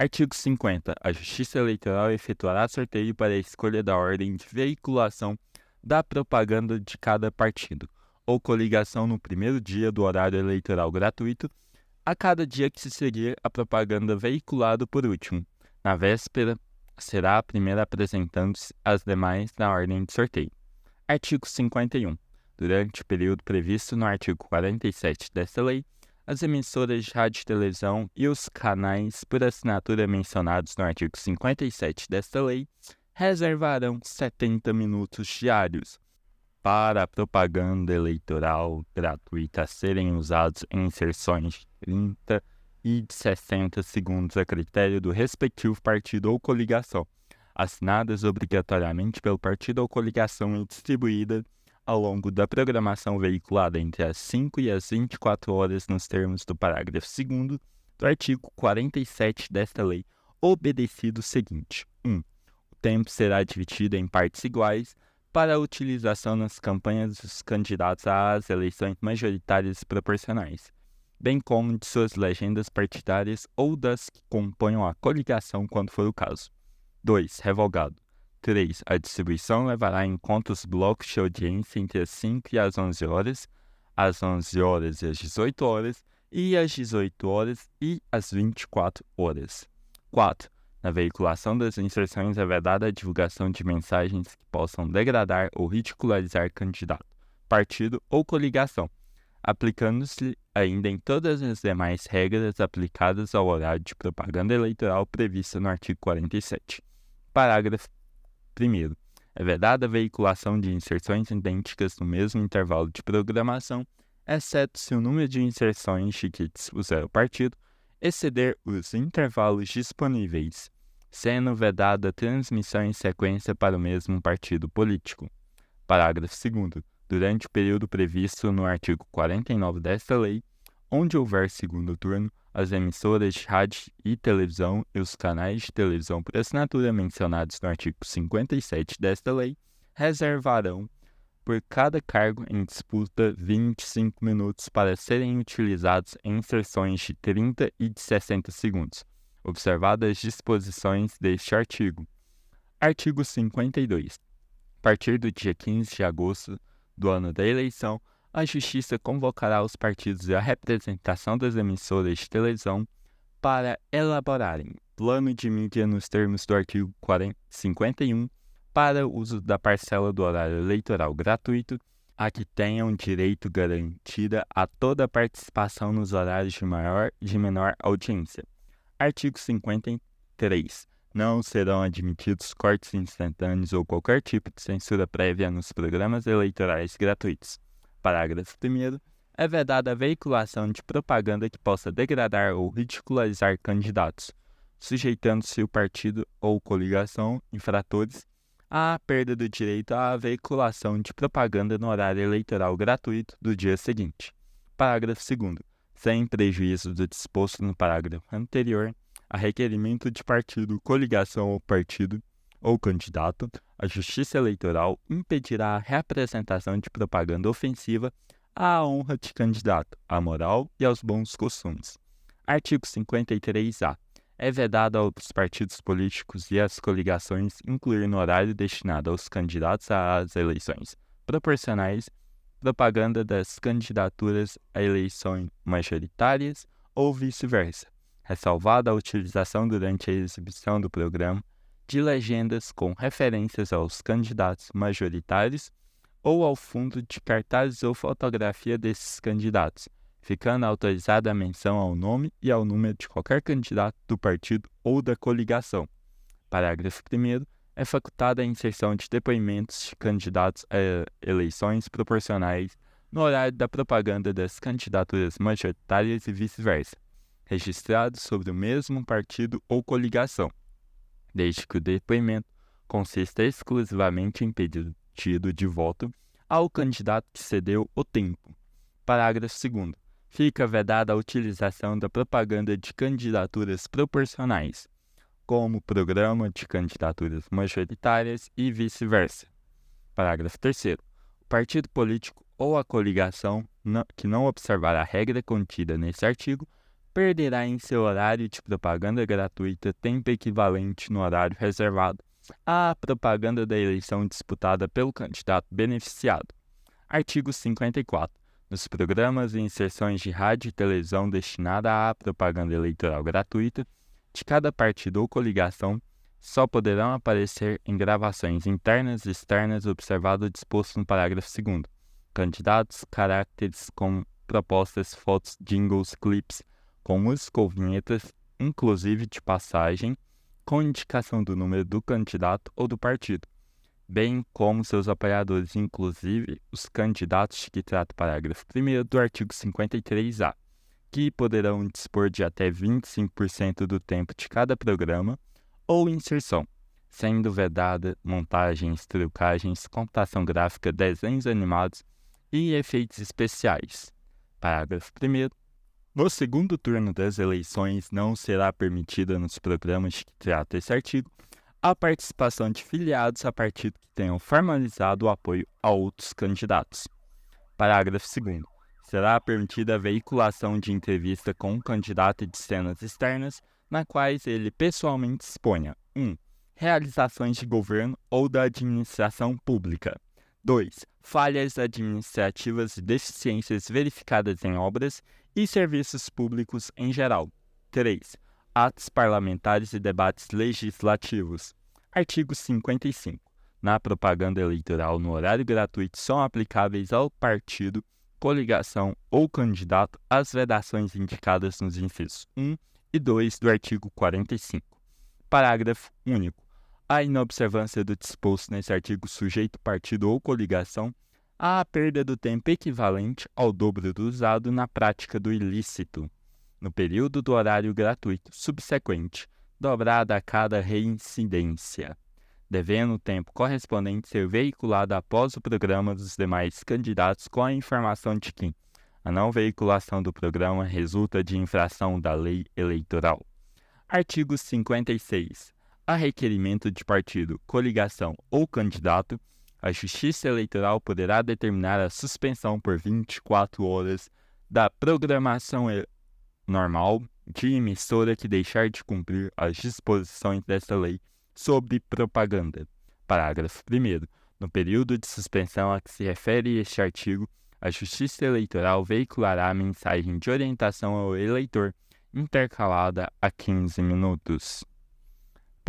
Artigo 0.01 0.33
50. 0.33 0.95
A 1.01 1.11
Justiça 1.11 1.59
Eleitoral 1.59 2.09
efetuará 2.09 2.65
sorteio 2.69 3.13
para 3.13 3.33
a 3.33 3.37
escolha 3.37 3.83
da 3.83 3.97
ordem 3.97 4.33
de 4.33 4.45
veiculação 4.49 5.37
da 5.83 6.01
propaganda 6.01 6.79
de 6.79 6.97
cada 6.97 7.29
partido 7.29 7.89
ou 8.25 8.39
coligação 8.39 9.05
no 9.05 9.19
primeiro 9.19 9.59
dia 9.59 9.91
do 9.91 10.03
horário 10.03 10.39
eleitoral 10.39 10.89
gratuito 10.89 11.51
a 12.05 12.15
cada 12.15 12.47
dia 12.47 12.71
que 12.71 12.79
se 12.79 12.89
seguir 12.89 13.35
a 13.43 13.49
propaganda 13.49 14.15
veiculada 14.15 14.87
por 14.87 15.05
último. 15.05 15.45
Na 15.83 15.97
véspera, 15.97 16.57
será 16.97 17.37
a 17.37 17.43
primeira 17.43 17.81
apresentando-se 17.81 18.73
as 18.85 19.03
demais 19.03 19.51
na 19.59 19.69
ordem 19.69 20.05
de 20.05 20.13
sorteio. 20.13 20.51
Artigo 21.09 21.45
51. 21.45 22.17
Durante 22.57 23.01
o 23.01 23.05
período 23.05 23.43
previsto 23.43 23.97
no 23.97 24.05
artigo 24.05 24.45
47 24.47 25.29
desta 25.33 25.61
lei, 25.61 25.83
as 26.29 26.43
emissoras 26.43 27.05
de 27.05 27.11
rádio 27.11 27.41
e 27.41 27.43
televisão 27.43 28.07
e 28.15 28.27
os 28.27 28.47
canais 28.49 29.23
por 29.23 29.43
assinatura 29.43 30.05
mencionados 30.05 30.75
no 30.77 30.83
artigo 30.83 31.17
57 31.17 32.05
desta 32.07 32.39
lei 32.39 32.67
reservarão 33.15 33.99
70 34.03 34.71
minutos 34.71 35.25
diários 35.25 35.99
para 36.61 37.01
a 37.01 37.07
propaganda 37.07 37.95
eleitoral 37.95 38.85
gratuita 38.95 39.65
serem 39.65 40.11
usados 40.11 40.63
em 40.69 40.85
inserções 40.85 41.55
de 41.55 41.67
30 41.79 42.43
e 42.83 43.01
de 43.01 43.11
60 43.11 43.81
segundos 43.81 44.37
a 44.37 44.45
critério 44.45 45.01
do 45.01 45.09
respectivo 45.09 45.81
partido 45.81 46.31
ou 46.31 46.39
coligação, 46.39 47.07
assinadas 47.55 48.23
obrigatoriamente 48.23 49.19
pelo 49.19 49.39
partido 49.39 49.79
ou 49.79 49.89
coligação 49.89 50.55
e 50.55 50.65
distribuída 50.67 51.43
ao 51.89 51.99
longo 51.99 52.29
da 52.29 52.47
programação 52.47 53.17
veiculada 53.17 53.79
entre 53.79 54.03
as 54.03 54.15
5 54.17 54.61
e 54.61 54.69
as 54.69 54.91
24 54.91 55.51
horas 55.51 55.87
nos 55.87 56.07
termos 56.07 56.45
do 56.45 56.55
parágrafo 56.55 57.07
2 57.17 57.59
do 57.97 58.05
artigo 58.05 58.51
47 58.55 59.51
desta 59.51 59.81
lei, 59.81 60.05
obedecido 60.39 61.17
o 61.17 61.23
seguinte: 61.23 61.87
1. 62.05 62.11
Um, 62.11 62.19
o 62.19 62.75
tempo 62.79 63.09
será 63.09 63.43
dividido 63.43 63.95
em 63.95 64.05
partes 64.05 64.43
iguais 64.43 64.95
para 65.33 65.55
a 65.55 65.57
utilização 65.57 66.35
nas 66.35 66.59
campanhas 66.59 67.17
dos 67.17 67.41
candidatos 67.41 68.05
às 68.05 68.51
eleições 68.51 68.95
majoritárias 69.01 69.81
e 69.81 69.85
proporcionais, 69.87 70.71
bem 71.19 71.39
como 71.39 71.75
de 71.75 71.87
suas 71.87 72.13
legendas 72.13 72.69
partidárias 72.69 73.47
ou 73.57 73.75
das 73.75 74.11
que 74.11 74.21
componham 74.29 74.85
a 74.85 74.93
coligação, 74.93 75.65
quando 75.65 75.89
for 75.89 76.07
o 76.07 76.13
caso. 76.13 76.51
2. 77.03 77.39
Revogado. 77.39 77.95
3. 78.41 78.83
A 78.85 78.97
distribuição 78.97 79.65
levará 79.65 80.05
em 80.05 80.17
conta 80.17 80.53
os 80.53 80.65
blocos 80.65 81.07
de 81.07 81.19
audiência 81.19 81.79
entre 81.79 82.01
as 82.01 82.09
5 82.09 82.49
e 82.53 82.59
as 82.59 82.77
11 82.77 83.05
horas, 83.05 83.47
às 83.95 84.21
11 84.21 84.61
horas 84.61 85.01
e 85.01 85.07
às 85.07 85.17
18 85.17 85.65
horas, 85.65 86.03
e 86.31 86.55
às 86.55 86.71
18 86.71 87.27
horas 87.27 87.69
e 87.81 88.01
às 88.11 88.31
24 88.31 89.03
horas. 89.17 89.67
4. 90.11 90.49
Na 90.81 90.91
veiculação 90.91 91.57
das 91.57 91.77
inserções 91.77 92.37
é 92.37 92.45
vedada 92.45 92.85
a 92.85 92.91
divulgação 92.91 93.51
de 93.51 93.65
mensagens 93.65 94.35
que 94.35 94.45
possam 94.51 94.87
degradar 94.87 95.49
ou 95.53 95.67
ridicularizar 95.67 96.51
candidato, 96.53 97.05
partido 97.49 98.01
ou 98.09 98.23
coligação, 98.23 98.89
aplicando-se 99.43 100.37
ainda 100.55 100.87
em 100.87 100.97
todas 100.97 101.41
as 101.41 101.59
demais 101.59 102.05
regras 102.05 102.59
aplicadas 102.61 103.35
ao 103.35 103.47
horário 103.47 103.83
de 103.83 103.93
propaganda 103.93 104.53
eleitoral 104.53 105.05
prevista 105.05 105.59
no 105.59 105.67
artigo 105.67 105.99
47. 105.99 106.81
Parágrafo 107.33 107.87
1. 108.59 108.93
É 109.35 109.43
vedada 109.43 109.85
a 109.85 109.89
veiculação 109.89 110.59
de 110.59 110.73
inserções 110.73 111.29
idênticas 111.31 111.97
no 111.99 112.05
mesmo 112.05 112.41
intervalo 112.41 112.91
de 112.91 113.01
programação, 113.01 113.85
exceto 114.27 114.77
se 114.79 114.93
o 114.93 115.01
número 115.01 115.27
de 115.27 115.41
inserções 115.41 116.15
de 116.15 116.29
que 116.29 116.49
dispuser 116.49 117.03
o 117.03 117.09
partido 117.09 117.55
exceder 118.01 118.57
os 118.63 118.93
intervalos 118.93 119.67
disponíveis, 119.67 120.71
sendo 121.11 121.53
vedada 121.53 122.09
a 122.09 122.13
transmissão 122.13 122.83
em 122.83 122.93
sequência 122.93 123.53
para 123.53 123.75
o 123.75 123.79
mesmo 123.79 124.21
partido 124.21 124.69
político. 124.69 125.29
Parágrafo 125.85 126.33
2. 126.49 126.83
Durante 127.09 127.47
o 127.47 127.49
período 127.49 127.87
previsto 127.87 128.51
no 128.51 128.65
artigo 128.65 129.05
49 129.11 129.79
desta 129.79 130.17
lei, 130.17 130.43
onde 130.89 131.17
houver 131.17 131.49
segundo 131.49 131.97
turno, 131.97 132.31
as 132.53 132.71
emissoras 132.71 133.33
de 133.33 133.45
rádio 133.45 133.91
e 134.03 134.17
televisão 134.17 134.85
e 134.93 134.99
os 134.99 135.15
canais 135.15 135.63
de 135.63 135.71
televisão 135.71 136.21
por 136.21 136.37
assinatura 136.37 136.91
mencionados 136.91 137.59
no 137.61 137.69
artigo 137.69 137.97
57 138.03 138.95
desta 138.99 139.31
lei 139.31 139.55
reservarão 139.95 140.89
por 141.43 141.61
cada 141.67 142.01
cargo 142.01 142.45
em 142.49 142.63
disputa 142.63 143.33
25 143.37 144.23
minutos 144.23 144.69
para 144.69 144.95
serem 144.95 145.39
utilizados 145.39 146.15
em 146.23 146.37
inserções 146.37 147.01
de 147.01 147.13
30 147.15 147.71
e 147.79 147.89
de 147.89 147.99
60 147.99 148.51
segundos, 148.51 149.03
observadas 149.43 150.11
as 150.11 150.17
disposições 150.17 151.13
deste 151.19 151.55
artigo. 151.55 152.07
Artigo 152.79 153.25
52. 153.25 154.19
A 154.77 154.81
partir 154.81 155.17
do 155.17 155.31
dia 155.31 155.55
15 155.55 155.95
de 155.95 156.03
agosto 156.03 156.59
do 156.95 157.09
ano 157.09 157.33
da 157.33 157.45
eleição, 157.45 157.99
a 158.33 158.45
Justiça 158.45 158.99
convocará 158.99 159.63
os 159.63 159.75
partidos 159.75 160.27
e 160.27 160.35
a 160.35 160.39
representação 160.39 161.37
das 161.37 161.55
emissoras 161.55 162.19
de 162.19 162.29
televisão 162.29 162.87
para 163.41 163.79
elaborarem 163.91 164.75
plano 164.95 165.33
de 165.33 165.49
mídia 165.49 165.87
nos 165.87 166.09
termos 166.09 166.45
do 166.45 166.53
artigo 166.53 166.93
40, 166.99 167.33
51 167.49 168.29
para 168.73 169.07
uso 169.07 169.39
da 169.39 169.57
parcela 169.57 170.11
do 170.11 170.23
horário 170.23 170.57
eleitoral 170.57 171.13
gratuito 171.13 171.79
a 172.17 172.29
que 172.29 172.43
tenham 172.43 172.93
direito 172.93 173.49
garantida 173.49 174.45
a 174.53 174.67
toda 174.67 175.05
a 175.05 175.07
participação 175.07 175.93
nos 175.93 176.11
horários 176.11 176.53
de 176.53 176.65
maior 176.65 177.11
e 177.21 177.25
de 177.25 177.37
menor 177.37 177.75
audiência. 177.81 178.43
Artigo 178.99 179.39
53. 179.39 180.85
Não 181.13 181.41
serão 181.41 181.81
admitidos 181.81 182.53
cortes 182.53 182.93
instantâneos 182.93 183.71
ou 183.71 183.85
qualquer 183.85 184.21
tipo 184.21 184.51
de 184.53 184.61
censura 184.61 185.07
prévia 185.07 185.49
nos 185.49 185.71
programas 185.71 186.27
eleitorais 186.27 186.97
gratuitos. 186.97 187.57
Parágrafo 188.01 188.55
1. 188.63 188.99
É 189.37 189.47
vedada 189.47 189.91
a 189.91 189.95
veiculação 189.95 190.71
de 190.71 190.81
propaganda 190.83 191.49
que 191.49 191.57
possa 191.57 191.91
degradar 191.91 192.53
ou 192.53 192.69
ridicularizar 192.69 193.57
candidatos, 193.61 194.31
sujeitando-se 194.79 195.61
o 195.63 195.67
partido 195.67 196.27
ou 196.41 196.59
coligação 196.59 197.41
infratores 197.51 198.27
a 198.69 198.99
perda 199.05 199.35
do 199.35 199.49
direito 199.49 199.93
à 199.93 200.15
veiculação 200.15 201.01
de 201.01 201.11
propaganda 201.13 201.77
no 201.77 201.87
horário 201.87 202.21
eleitoral 202.21 202.77
gratuito 202.77 203.35
do 203.41 203.55
dia 203.55 203.75
seguinte. 203.75 204.31
Parágrafo 204.77 205.21
2. 205.35 205.55
Sem 205.95 206.27
prejuízo 206.27 206.93
do 206.93 207.07
disposto 207.07 207.63
no 207.63 207.75
parágrafo 207.75 208.23
anterior, 208.31 208.95
a 209.29 209.37
requerimento 209.37 210.11
de 210.11 210.23
partido, 210.23 210.79
coligação 210.81 211.49
ou 211.49 211.59
partido 211.59 212.21
ou 212.61 212.77
candidato, 212.77 213.49
a 213.77 213.87
Justiça 213.87 214.37
Eleitoral 214.37 214.99
impedirá 215.09 215.75
a 215.75 215.79
reapresentação 215.79 216.77
de 216.77 216.89
propaganda 216.89 217.49
ofensiva 217.49 218.13
à 218.55 218.83
honra 218.85 219.17
de 219.17 219.33
candidato, 219.33 219.97
à 220.07 220.19
moral 220.19 220.69
e 220.79 220.85
aos 220.85 221.01
bons 221.01 221.35
costumes. 221.35 221.97
Artigo 222.45 222.85
53-A 222.85 223.97
é 224.37 224.51
vedado 224.51 224.97
aos 224.97 225.31
partidos 225.33 225.79
políticos 225.81 226.49
e 226.51 226.59
às 226.59 226.79
coligações 226.79 227.57
incluir 227.67 228.07
no 228.07 228.17
horário 228.17 228.53
destinado 228.53 229.09
aos 229.09 229.27
candidatos 229.27 229.89
às 229.91 230.35
eleições 230.35 230.95
proporcionais 231.25 232.09
propaganda 232.59 233.23
das 233.23 233.57
candidaturas 233.59 234.57
a 234.73 234.81
eleições 234.81 235.49
majoritárias 235.63 236.67
ou 236.93 237.13
vice-versa, 237.13 237.87
ressalvada 238.23 238.91
a 238.91 238.93
utilização 238.93 239.67
durante 239.67 240.09
a 240.09 240.13
exibição 240.13 240.81
do 240.81 240.89
programa 240.89 241.41
de 241.89 241.99
legendas 242.03 242.71
com 242.71 242.93
referências 242.93 243.73
aos 243.73 243.99
candidatos 243.99 244.69
majoritários 244.75 245.71
ou 246.21 246.43
ao 246.43 246.55
fundo 246.55 247.01
de 247.01 247.19
cartazes 247.19 247.81
ou 247.81 247.95
fotografia 247.95 248.77
desses 248.77 249.19
candidatos, 249.19 249.89
ficando 250.21 250.67
autorizada 250.67 251.31
a 251.31 251.33
menção 251.33 251.77
ao 251.77 251.95
nome 251.95 252.31
e 252.43 252.51
ao 252.51 252.63
número 252.63 252.95
de 252.95 253.09
qualquer 253.09 253.41
candidato 253.41 253.95
do 254.07 254.19
partido 254.19 254.69
ou 254.83 255.01
da 255.01 255.15
coligação. 255.15 255.89
Parágrafo 256.47 257.01
1. 257.11 257.43
É 257.75 257.83
facultada 257.83 258.43
a 258.43 258.45
inserção 258.45 258.95
de 258.95 259.07
depoimentos 259.09 259.87
de 259.89 259.95
candidatos 259.95 260.67
a 260.69 260.77
eleições 261.27 261.89
proporcionais 261.89 262.77
no 263.11 263.21
horário 263.21 263.57
da 263.57 263.67
propaganda 263.67 264.31
das 264.31 264.59
candidaturas 264.59 265.39
majoritárias 265.39 266.27
e 266.27 266.31
vice-versa, 266.31 266.95
registrados 267.45 268.21
sobre 268.21 268.51
o 268.51 268.53
mesmo 268.53 269.03
partido 269.03 269.59
ou 269.67 269.83
coligação, 269.83 270.51
desde 271.33 271.67
que 271.67 271.77
o 271.77 271.81
depoimento 271.81 272.47
consista 272.87 273.43
exclusivamente 273.43 274.43
em 274.43 274.51
pedido 274.51 274.95
de 275.53 275.67
voto 275.67 276.13
ao 276.47 276.69
candidato 276.69 277.27
que 277.33 277.43
cedeu 277.43 277.89
o 277.93 278.03
tempo. 278.03 278.55
Parágrafo 279.05 279.55
2 279.69 279.91
fica 280.29 280.65
vedada 280.65 281.11
a 281.11 281.15
utilização 281.15 281.97
da 281.97 282.09
propaganda 282.09 282.77
de 282.77 282.93
candidaturas 282.93 283.85
proporcionais, 283.85 284.87
como 285.45 285.81
programa 285.81 286.49
de 286.49 286.67
candidaturas 286.67 287.43
majoritárias 287.51 288.49
e 288.55 288.71
vice-versa. 288.71 289.47
Parágrafo 290.15 290.57
3. 290.59 290.95
O 291.41 291.45
partido 291.49 291.89
político 291.89 292.45
ou 292.57 292.77
a 292.77 292.83
coligação 292.83 293.67
que 294.15 294.27
não 294.27 294.45
observar 294.45 294.95
a 294.95 295.03
regra 295.03 295.41
contida 295.41 295.97
neste 295.97 296.25
artigo 296.25 296.67
perderá 297.13 297.65
em 297.65 297.79
seu 297.79 298.01
horário 298.01 298.47
de 298.47 298.61
propaganda 298.61 299.25
gratuita 299.25 299.93
tempo 299.93 300.29
equivalente 300.29 301.11
no 301.11 301.19
horário 301.19 301.55
reservado 301.59 302.23
à 302.65 302.95
propaganda 302.99 303.65
da 303.65 303.77
eleição 303.77 304.27
disputada 304.27 304.87
pelo 304.87 305.13
candidato 305.13 305.67
beneficiado. 305.71 306.47
Artigo 307.07 307.51
54 307.51 308.39
nos 308.69 308.87
programas 308.87 309.55
e 309.55 309.59
inserções 309.59 310.21
de 310.21 310.29
rádio 310.29 310.69
e 310.69 310.71
televisão 310.71 311.29
destinada 311.29 312.09
à 312.09 312.13
propaganda 312.13 312.73
eleitoral 312.73 313.23
gratuita 313.23 313.85
de 314.31 314.45
cada 314.45 314.71
partido 314.71 315.17
ou 315.17 315.27
coligação 315.27 315.99
só 316.39 316.67
poderão 316.67 317.13
aparecer 317.13 317.81
em 317.85 317.97
gravações 317.97 318.65
internas 318.65 319.25
e 319.25 319.31
externas 319.31 319.85
observado 319.85 320.45
o 320.45 320.49
disposto 320.49 320.99
no 320.99 321.05
parágrafo 321.05 321.49
2 321.61 321.81
candidatos, 322.33 323.03
caracteres 323.11 323.89
com 323.95 324.23
propostas, 324.47 325.13
fotos, 325.13 325.57
jingles, 325.59 326.15
clips, 326.15 326.63
com 327.09 327.17
música 327.17 327.59
ou 327.59 327.67
vinhetas, 327.67 328.31
inclusive 328.59 329.25
de 329.25 329.41
passagem, 329.41 330.15
com 330.63 330.79
indicação 330.79 331.43
do 331.43 331.55
número 331.55 331.83
do 331.83 331.99
candidato 332.03 332.71
ou 332.75 332.87
do 332.87 332.95
partido 332.95 333.47
bem 334.07 334.45
como 334.53 334.85
seus 334.85 335.07
apoiadores, 335.07 335.75
inclusive 335.75 336.61
os 336.71 336.87
candidatos 336.87 337.67
que 337.69 337.81
trata 337.81 338.13
o 338.13 338.15
parágrafo 338.15 338.63
1 338.75 339.03
do 339.09 339.19
artigo 339.19 339.51
53A, 339.51 340.53
que 341.09 341.31
poderão 341.31 341.87
dispor 341.87 342.29
de 342.29 342.43
até 342.43 342.69
25% 342.69 343.87
do 343.87 343.99
tempo 343.99 344.31
de 344.37 344.47
cada 344.47 344.77
programa 344.77 345.37
ou 345.87 346.07
inserção, 346.07 346.67
sendo 347.09 347.51
vedada 347.51 348.15
montagens, 348.23 349.07
trucagens, 349.07 349.87
computação 349.87 350.45
gráfica, 350.45 350.91
desenhos 350.91 351.47
animados 351.47 352.03
e 352.51 352.73
efeitos 352.73 353.17
especiais. 353.17 354.13
Parágrafo 354.59 355.11
1. 355.19 355.58
No 356.19 356.29
segundo 356.29 356.77
turno 356.77 357.13
das 357.13 357.39
eleições, 357.39 358.11
não 358.11 358.35
será 358.35 358.73
permitida 358.73 359.39
nos 359.39 359.57
programas 359.57 360.21
que 360.21 360.33
trata 360.37 360.77
esse 360.77 360.91
artigo 360.91 361.31
a 361.81 361.95
participação 361.95 362.69
de 362.69 362.83
filiados 362.83 363.45
a 363.45 363.53
partido 363.53 363.93
que 363.93 364.07
tenham 364.13 364.37
formalizado 364.37 365.25
o 365.27 365.29
apoio 365.29 365.65
a 365.81 365.91
outros 365.91 366.33
candidatos. 366.33 367.07
Parágrafo 367.77 368.27
2. 368.37 368.63
Será 369.03 369.39
permitida 369.39 369.95
a 369.95 369.97
veiculação 369.97 370.77
de 370.77 370.91
entrevista 370.91 371.53
com 371.53 371.71
um 371.71 371.79
candidato 371.79 372.45
de 372.45 372.57
cenas 372.57 373.01
externas, 373.01 373.61
na 373.89 374.03
quais 374.03 374.45
ele 374.45 374.71
pessoalmente 374.71 375.45
exponha 375.45 375.95
1. 376.13 376.21
Um, 376.21 376.37
realizações 376.75 377.55
de 377.55 377.65
governo 377.65 378.17
ou 378.29 378.49
da 378.49 378.63
administração 378.63 379.55
pública. 379.55 380.19
2. 380.63 381.05
Falhas 381.21 381.79
administrativas 381.79 382.97
e 382.97 383.01
deficiências 383.01 383.87
verificadas 383.89 384.63
em 384.63 384.75
obras 384.75 385.23
e 385.55 385.65
serviços 385.65 386.29
públicos 386.29 386.91
em 386.97 387.11
geral. 387.11 387.49
3. 387.91 388.35
Atos 388.75 389.09
parlamentares 389.09 389.93
e 389.93 389.99
debates 389.99 390.49
legislativos. 390.51 391.73
Artigo 392.11 392.53
55. 392.53 393.39
Na 393.81 393.99
propaganda 393.99 394.61
eleitoral 394.61 395.17
no 395.17 395.31
horário 395.31 395.65
gratuito 395.65 396.19
são 396.19 396.41
aplicáveis 396.41 397.13
ao 397.13 397.31
partido, 397.31 398.03
coligação 398.39 399.15
ou 399.31 399.49
candidato 399.49 400.19
as 400.29 400.51
vedações 400.51 401.15
indicadas 401.15 401.79
nos 401.79 401.97
incisos 401.97 402.45
1 402.55 402.77
e 403.13 403.19
2 403.19 403.57
do 403.59 403.69
artigo 403.69 404.11
45. 404.11 404.85
Parágrafo 405.49 406.11
único 406.25 406.68
a 407.11 407.23
inobservância 407.23 408.03
do 408.03 408.15
disposto 408.15 408.69
nesse 408.69 408.93
artigo 408.93 409.27
sujeito 409.27 409.79
partido 409.79 410.29
ou 410.29 410.39
coligação 410.39 411.11
à 411.57 411.83
perda 411.83 412.23
do 412.23 412.37
tempo 412.37 412.69
equivalente 412.69 413.49
ao 413.55 413.73
dobro 413.73 414.13
do 414.13 414.27
usado 414.27 414.71
na 414.71 414.87
prática 414.87 415.39
do 415.39 415.51
ilícito, 415.51 416.29
no 416.79 416.91
período 416.91 417.41
do 417.41 417.53
horário 417.53 417.91
gratuito 417.95 418.51
subsequente, 418.53 419.47
dobrada 419.79 420.35
a 420.35 420.41
cada 420.41 420.79
reincidência, 420.79 422.15
devendo 422.69 423.15
o 423.15 423.19
tempo 423.19 423.51
correspondente 423.55 424.29
ser 424.29 424.47
veiculado 424.47 425.15
após 425.15 425.57
o 425.57 425.61
programa 425.61 426.13
dos 426.13 426.35
demais 426.35 426.83
candidatos 426.83 427.47
com 427.47 427.63
a 427.63 427.73
informação 427.73 428.37
de 428.37 428.53
que 428.53 428.71
a 429.25 429.31
não 429.31 429.51
veiculação 429.51 430.21
do 430.21 430.31
programa 430.31 430.83
resulta 430.83 431.43
de 431.43 431.57
infração 431.57 432.21
da 432.21 432.35
lei 432.35 432.67
eleitoral. 432.77 433.43
Artigo 434.07 434.55
56 434.55 435.78
a 436.09 436.15
requerimento 436.15 436.89
de 436.89 437.05
partido, 437.05 437.61
coligação 437.67 438.35
ou 438.49 438.67
candidato, 438.67 439.39
a 439.79 439.91
Justiça 439.91 440.47
Eleitoral 440.47 440.99
poderá 440.99 441.43
determinar 441.43 441.99
a 441.99 442.09
suspensão 442.09 442.79
por 442.79 442.97
24 442.97 443.85
horas 443.85 444.27
da 444.67 444.89
programação 444.89 445.85
normal 446.65 447.21
de 447.45 447.75
emissora 447.75 448.35
que 448.35 448.47
deixar 448.47 448.89
de 448.89 449.03
cumprir 449.03 449.53
as 449.55 449.77
disposições 449.77 450.63
desta 450.65 450.95
lei 450.95 451.21
sobre 451.53 451.99
propaganda. 451.99 452.87
Parágrafo 453.27 453.83
1. 453.87 454.25
No 454.59 454.67
período 454.67 455.15
de 455.15 455.27
suspensão 455.27 455.93
a 455.93 456.01
que 456.01 456.09
se 456.09 456.23
refere 456.23 456.79
este 456.79 457.03
artigo, 457.03 457.47
a 457.79 457.91
Justiça 457.91 458.45
Eleitoral 458.45 459.05
veiculará 459.05 459.69
a 459.69 459.75
mensagem 459.75 460.39
de 460.39 460.49
orientação 460.49 461.13
ao 461.13 461.37
eleitor 461.37 461.93
intercalada 462.33 463.31
a 463.39 463.51
15 463.51 464.01
minutos. 464.01 464.83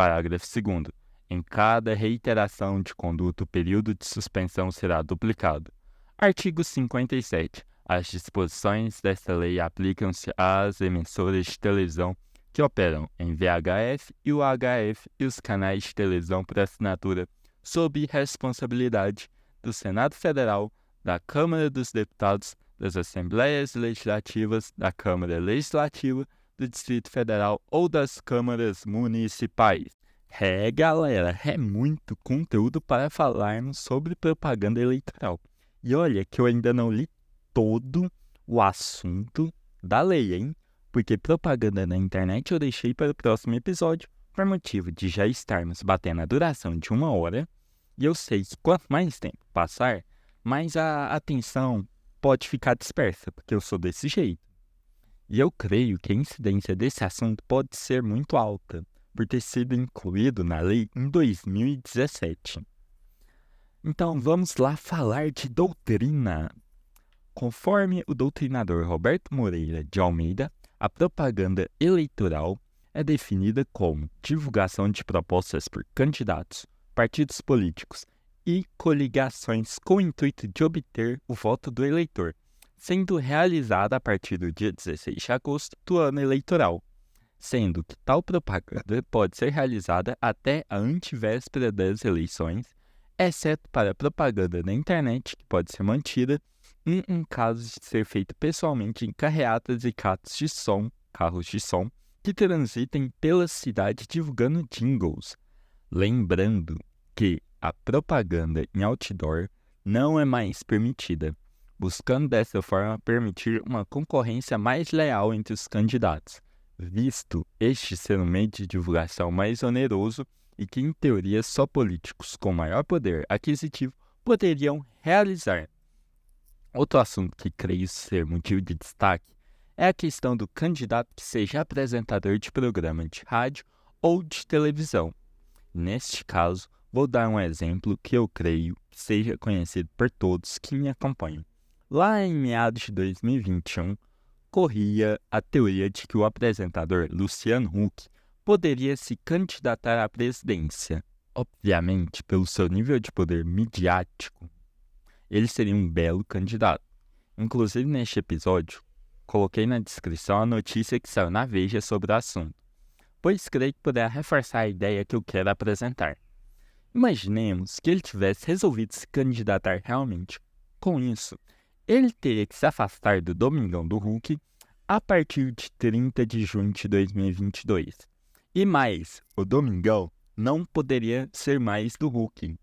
Parágrafo 0.00 0.46
2. 0.62 0.84
Em 1.28 1.42
cada 1.42 1.94
reiteração 1.94 2.80
de 2.80 2.94
conduta, 2.94 3.44
o 3.44 3.46
período 3.46 3.94
de 3.94 4.06
suspensão 4.06 4.72
será 4.72 5.02
duplicado. 5.02 5.70
Artigo 6.16 6.64
57. 6.64 7.62
As 7.84 8.06
disposições 8.06 8.98
desta 9.02 9.34
lei 9.34 9.60
aplicam-se 9.60 10.32
às 10.38 10.80
emissoras 10.80 11.44
de 11.44 11.60
televisão 11.60 12.16
que 12.50 12.62
operam 12.62 13.10
em 13.18 13.34
VHF 13.34 14.14
e 14.24 14.32
UHF 14.32 15.06
e 15.18 15.26
os 15.26 15.38
canais 15.38 15.82
de 15.82 15.94
televisão 15.94 16.42
por 16.42 16.60
assinatura 16.60 17.28
sob 17.62 18.08
responsabilidade 18.10 19.28
do 19.62 19.70
Senado 19.70 20.14
Federal, 20.14 20.72
da 21.04 21.20
Câmara 21.20 21.68
dos 21.68 21.92
Deputados, 21.92 22.56
das 22.78 22.96
Assembleias 22.96 23.74
Legislativas, 23.74 24.72
da 24.78 24.90
Câmara 24.90 25.38
Legislativa 25.38 26.26
do 26.60 26.68
Distrito 26.68 27.10
Federal 27.10 27.60
ou 27.70 27.88
das 27.88 28.20
câmaras 28.20 28.84
municipais. 28.84 29.86
É, 30.28 30.70
galera, 30.70 31.40
é 31.42 31.56
muito 31.56 32.14
conteúdo 32.22 32.82
para 32.82 33.08
falarmos 33.08 33.78
sobre 33.78 34.14
propaganda 34.14 34.78
eleitoral. 34.78 35.40
E 35.82 35.94
olha 35.94 36.22
que 36.22 36.38
eu 36.38 36.44
ainda 36.44 36.72
não 36.72 36.92
li 36.92 37.08
todo 37.54 38.12
o 38.46 38.60
assunto 38.60 39.52
da 39.82 40.02
lei, 40.02 40.34
hein? 40.34 40.54
Porque 40.92 41.16
propaganda 41.16 41.86
na 41.86 41.96
internet 41.96 42.52
eu 42.52 42.58
deixei 42.58 42.92
para 42.92 43.12
o 43.12 43.14
próximo 43.14 43.54
episódio, 43.54 44.06
por 44.32 44.44
motivo 44.44 44.92
de 44.92 45.08
já 45.08 45.26
estarmos 45.26 45.82
batendo 45.82 46.20
a 46.20 46.26
duração 46.26 46.76
de 46.76 46.90
uma 46.90 47.10
hora. 47.10 47.48
E 47.96 48.04
eu 48.04 48.14
sei 48.14 48.44
que 48.44 48.56
quanto 48.62 48.84
mais 48.88 49.18
tempo 49.18 49.38
passar, 49.52 50.04
mais 50.44 50.76
a 50.76 51.06
atenção 51.06 51.88
pode 52.20 52.46
ficar 52.48 52.74
dispersa, 52.76 53.32
porque 53.32 53.54
eu 53.54 53.60
sou 53.62 53.78
desse 53.78 54.08
jeito. 54.08 54.49
E 55.32 55.38
eu 55.38 55.48
creio 55.52 55.96
que 55.96 56.12
a 56.12 56.16
incidência 56.16 56.74
desse 56.74 57.04
assunto 57.04 57.40
pode 57.46 57.76
ser 57.76 58.02
muito 58.02 58.36
alta, 58.36 58.84
por 59.14 59.24
ter 59.24 59.40
sido 59.40 59.76
incluído 59.76 60.42
na 60.42 60.58
lei 60.58 60.88
em 60.96 61.08
2017. 61.08 62.60
Então 63.84 64.20
vamos 64.20 64.56
lá 64.56 64.76
falar 64.76 65.30
de 65.30 65.48
doutrina. 65.48 66.50
Conforme 67.32 68.02
o 68.08 68.14
doutrinador 68.14 68.84
Roberto 68.88 69.32
Moreira 69.32 69.84
de 69.84 70.00
Almeida, 70.00 70.52
a 70.80 70.88
propaganda 70.88 71.70
eleitoral 71.78 72.60
é 72.92 73.04
definida 73.04 73.64
como 73.72 74.10
divulgação 74.20 74.90
de 74.90 75.04
propostas 75.04 75.68
por 75.68 75.86
candidatos, 75.94 76.66
partidos 76.92 77.40
políticos 77.40 78.04
e 78.44 78.64
coligações 78.76 79.78
com 79.78 79.94
o 79.94 80.00
intuito 80.00 80.48
de 80.48 80.64
obter 80.64 81.22
o 81.28 81.34
voto 81.34 81.70
do 81.70 81.84
eleitor 81.84 82.34
sendo 82.80 83.18
realizada 83.18 83.96
a 83.96 84.00
partir 84.00 84.38
do 84.38 84.50
dia 84.50 84.72
16 84.72 85.14
de 85.18 85.32
agosto 85.32 85.76
do 85.84 85.98
ano 85.98 86.18
eleitoral, 86.18 86.82
sendo 87.38 87.84
que 87.84 87.94
tal 88.06 88.22
propaganda 88.22 89.02
pode 89.10 89.36
ser 89.36 89.50
realizada 89.52 90.16
até 90.18 90.64
a 90.66 90.78
antivéspera 90.78 91.70
das 91.70 92.06
eleições, 92.06 92.74
exceto 93.18 93.68
para 93.70 93.94
propaganda 93.94 94.62
na 94.62 94.72
internet, 94.72 95.36
que 95.36 95.44
pode 95.44 95.70
ser 95.70 95.82
mantida 95.82 96.40
em, 96.86 97.04
em 97.06 97.22
caso 97.22 97.62
de 97.78 97.84
ser 97.84 98.06
feito 98.06 98.34
pessoalmente 98.36 99.04
em 99.04 99.12
carreatas 99.12 99.84
e 99.84 99.92
carros 99.92 100.34
de 100.34 100.48
som, 100.48 100.90
carros 101.12 101.44
de 101.44 101.60
som, 101.60 101.90
que 102.22 102.32
transitem 102.32 103.12
pela 103.20 103.46
cidade 103.46 104.06
divulgando 104.08 104.66
jingles. 104.72 105.36
Lembrando 105.92 106.78
que 107.14 107.42
a 107.60 107.74
propaganda 107.74 108.64
em 108.74 108.82
outdoor 108.82 109.50
não 109.84 110.18
é 110.18 110.24
mais 110.24 110.62
permitida 110.62 111.36
buscando 111.80 112.28
dessa 112.28 112.60
forma 112.60 112.98
permitir 112.98 113.62
uma 113.66 113.86
concorrência 113.86 114.58
mais 114.58 114.90
leal 114.90 115.32
entre 115.32 115.54
os 115.54 115.66
candidatos, 115.66 116.42
visto 116.78 117.46
este 117.58 117.96
ser 117.96 118.20
um 118.20 118.26
meio 118.26 118.48
de 118.48 118.66
divulgação 118.66 119.30
mais 119.30 119.62
oneroso 119.62 120.26
e 120.58 120.66
que, 120.66 120.78
em 120.78 120.92
teoria, 120.92 121.42
só 121.42 121.66
políticos 121.66 122.36
com 122.36 122.52
maior 122.52 122.84
poder 122.84 123.24
aquisitivo 123.30 123.94
poderiam 124.22 124.84
realizar. 125.00 125.70
Outro 126.74 127.00
assunto 127.00 127.34
que 127.34 127.50
creio 127.50 127.88
ser 127.88 128.26
motivo 128.26 128.60
de 128.60 128.74
destaque 128.74 129.34
é 129.74 129.88
a 129.88 129.94
questão 129.94 130.36
do 130.36 130.46
candidato 130.46 131.08
que 131.16 131.22
seja 131.22 131.62
apresentador 131.62 132.38
de 132.38 132.52
programa 132.52 133.08
de 133.08 133.22
rádio 133.26 133.64
ou 134.02 134.22
de 134.22 134.46
televisão. 134.46 135.14
Neste 135.72 136.26
caso, 136.26 136.68
vou 136.92 137.06
dar 137.06 137.26
um 137.26 137.40
exemplo 137.40 137.98
que 138.02 138.18
eu 138.18 138.28
creio 138.28 138.76
seja 138.90 139.38
conhecido 139.38 139.88
por 139.96 140.10
todos 140.10 140.58
que 140.58 140.74
me 140.74 140.90
acompanham. 140.90 141.42
Lá 141.92 142.22
em 142.22 142.32
meados 142.32 142.82
de 142.82 142.92
2021, 142.92 143.96
corria 144.48 145.20
a 145.28 145.42
teoria 145.42 145.90
de 145.90 146.06
que 146.06 146.16
o 146.16 146.24
apresentador 146.24 147.08
Luciano 147.10 147.68
Huck 147.68 148.06
poderia 148.44 148.96
se 148.96 149.16
candidatar 149.16 150.00
à 150.00 150.08
presidência. 150.08 151.02
Obviamente, 151.34 152.22
pelo 152.22 152.46
seu 152.46 152.68
nível 152.68 153.00
de 153.00 153.10
poder 153.10 153.44
midiático, 153.44 154.48
ele 155.28 155.48
seria 155.48 155.74
um 155.74 155.90
belo 155.90 156.24
candidato. 156.24 156.84
Inclusive, 157.36 157.90
neste 157.90 158.20
episódio, 158.20 158.80
coloquei 159.26 159.66
na 159.66 159.80
descrição 159.80 160.40
a 160.40 160.46
notícia 160.46 161.00
que 161.00 161.10
saiu 161.10 161.28
na 161.28 161.44
Veja 161.44 161.80
sobre 161.80 162.12
o 162.12 162.14
assunto, 162.14 162.54
pois 163.20 163.48
creio 163.48 163.72
que 163.72 163.80
poderá 163.80 164.06
reforçar 164.06 164.60
a 164.60 164.68
ideia 164.68 165.04
que 165.04 165.16
eu 165.16 165.22
quero 165.22 165.50
apresentar. 165.50 166.16
Imaginemos 166.94 167.80
que 167.80 167.90
ele 167.90 168.00
tivesse 168.00 168.46
resolvido 168.46 168.92
se 168.92 169.08
candidatar 169.08 169.80
realmente. 169.82 170.38
Com 170.78 171.00
isso, 171.00 171.36
ele 171.90 172.12
teria 172.12 172.46
que 172.46 172.54
se 172.54 172.64
afastar 172.64 173.20
do 173.20 173.34
Domingão 173.34 173.84
do 173.84 173.98
Hulk 173.98 174.38
a 174.86 175.00
partir 175.00 175.50
de 175.50 175.72
30 175.72 176.24
de 176.24 176.44
junho 176.44 176.72
de 176.72 176.86
2022. 176.86 177.96
E 178.54 178.64
mais, 178.64 179.20
o 179.36 179.44
Domingão 179.44 180.08
não 180.36 180.64
poderia 180.64 181.28
ser 181.32 181.58
mais 181.58 181.94
do 181.98 182.08
Hulk, 182.08 182.56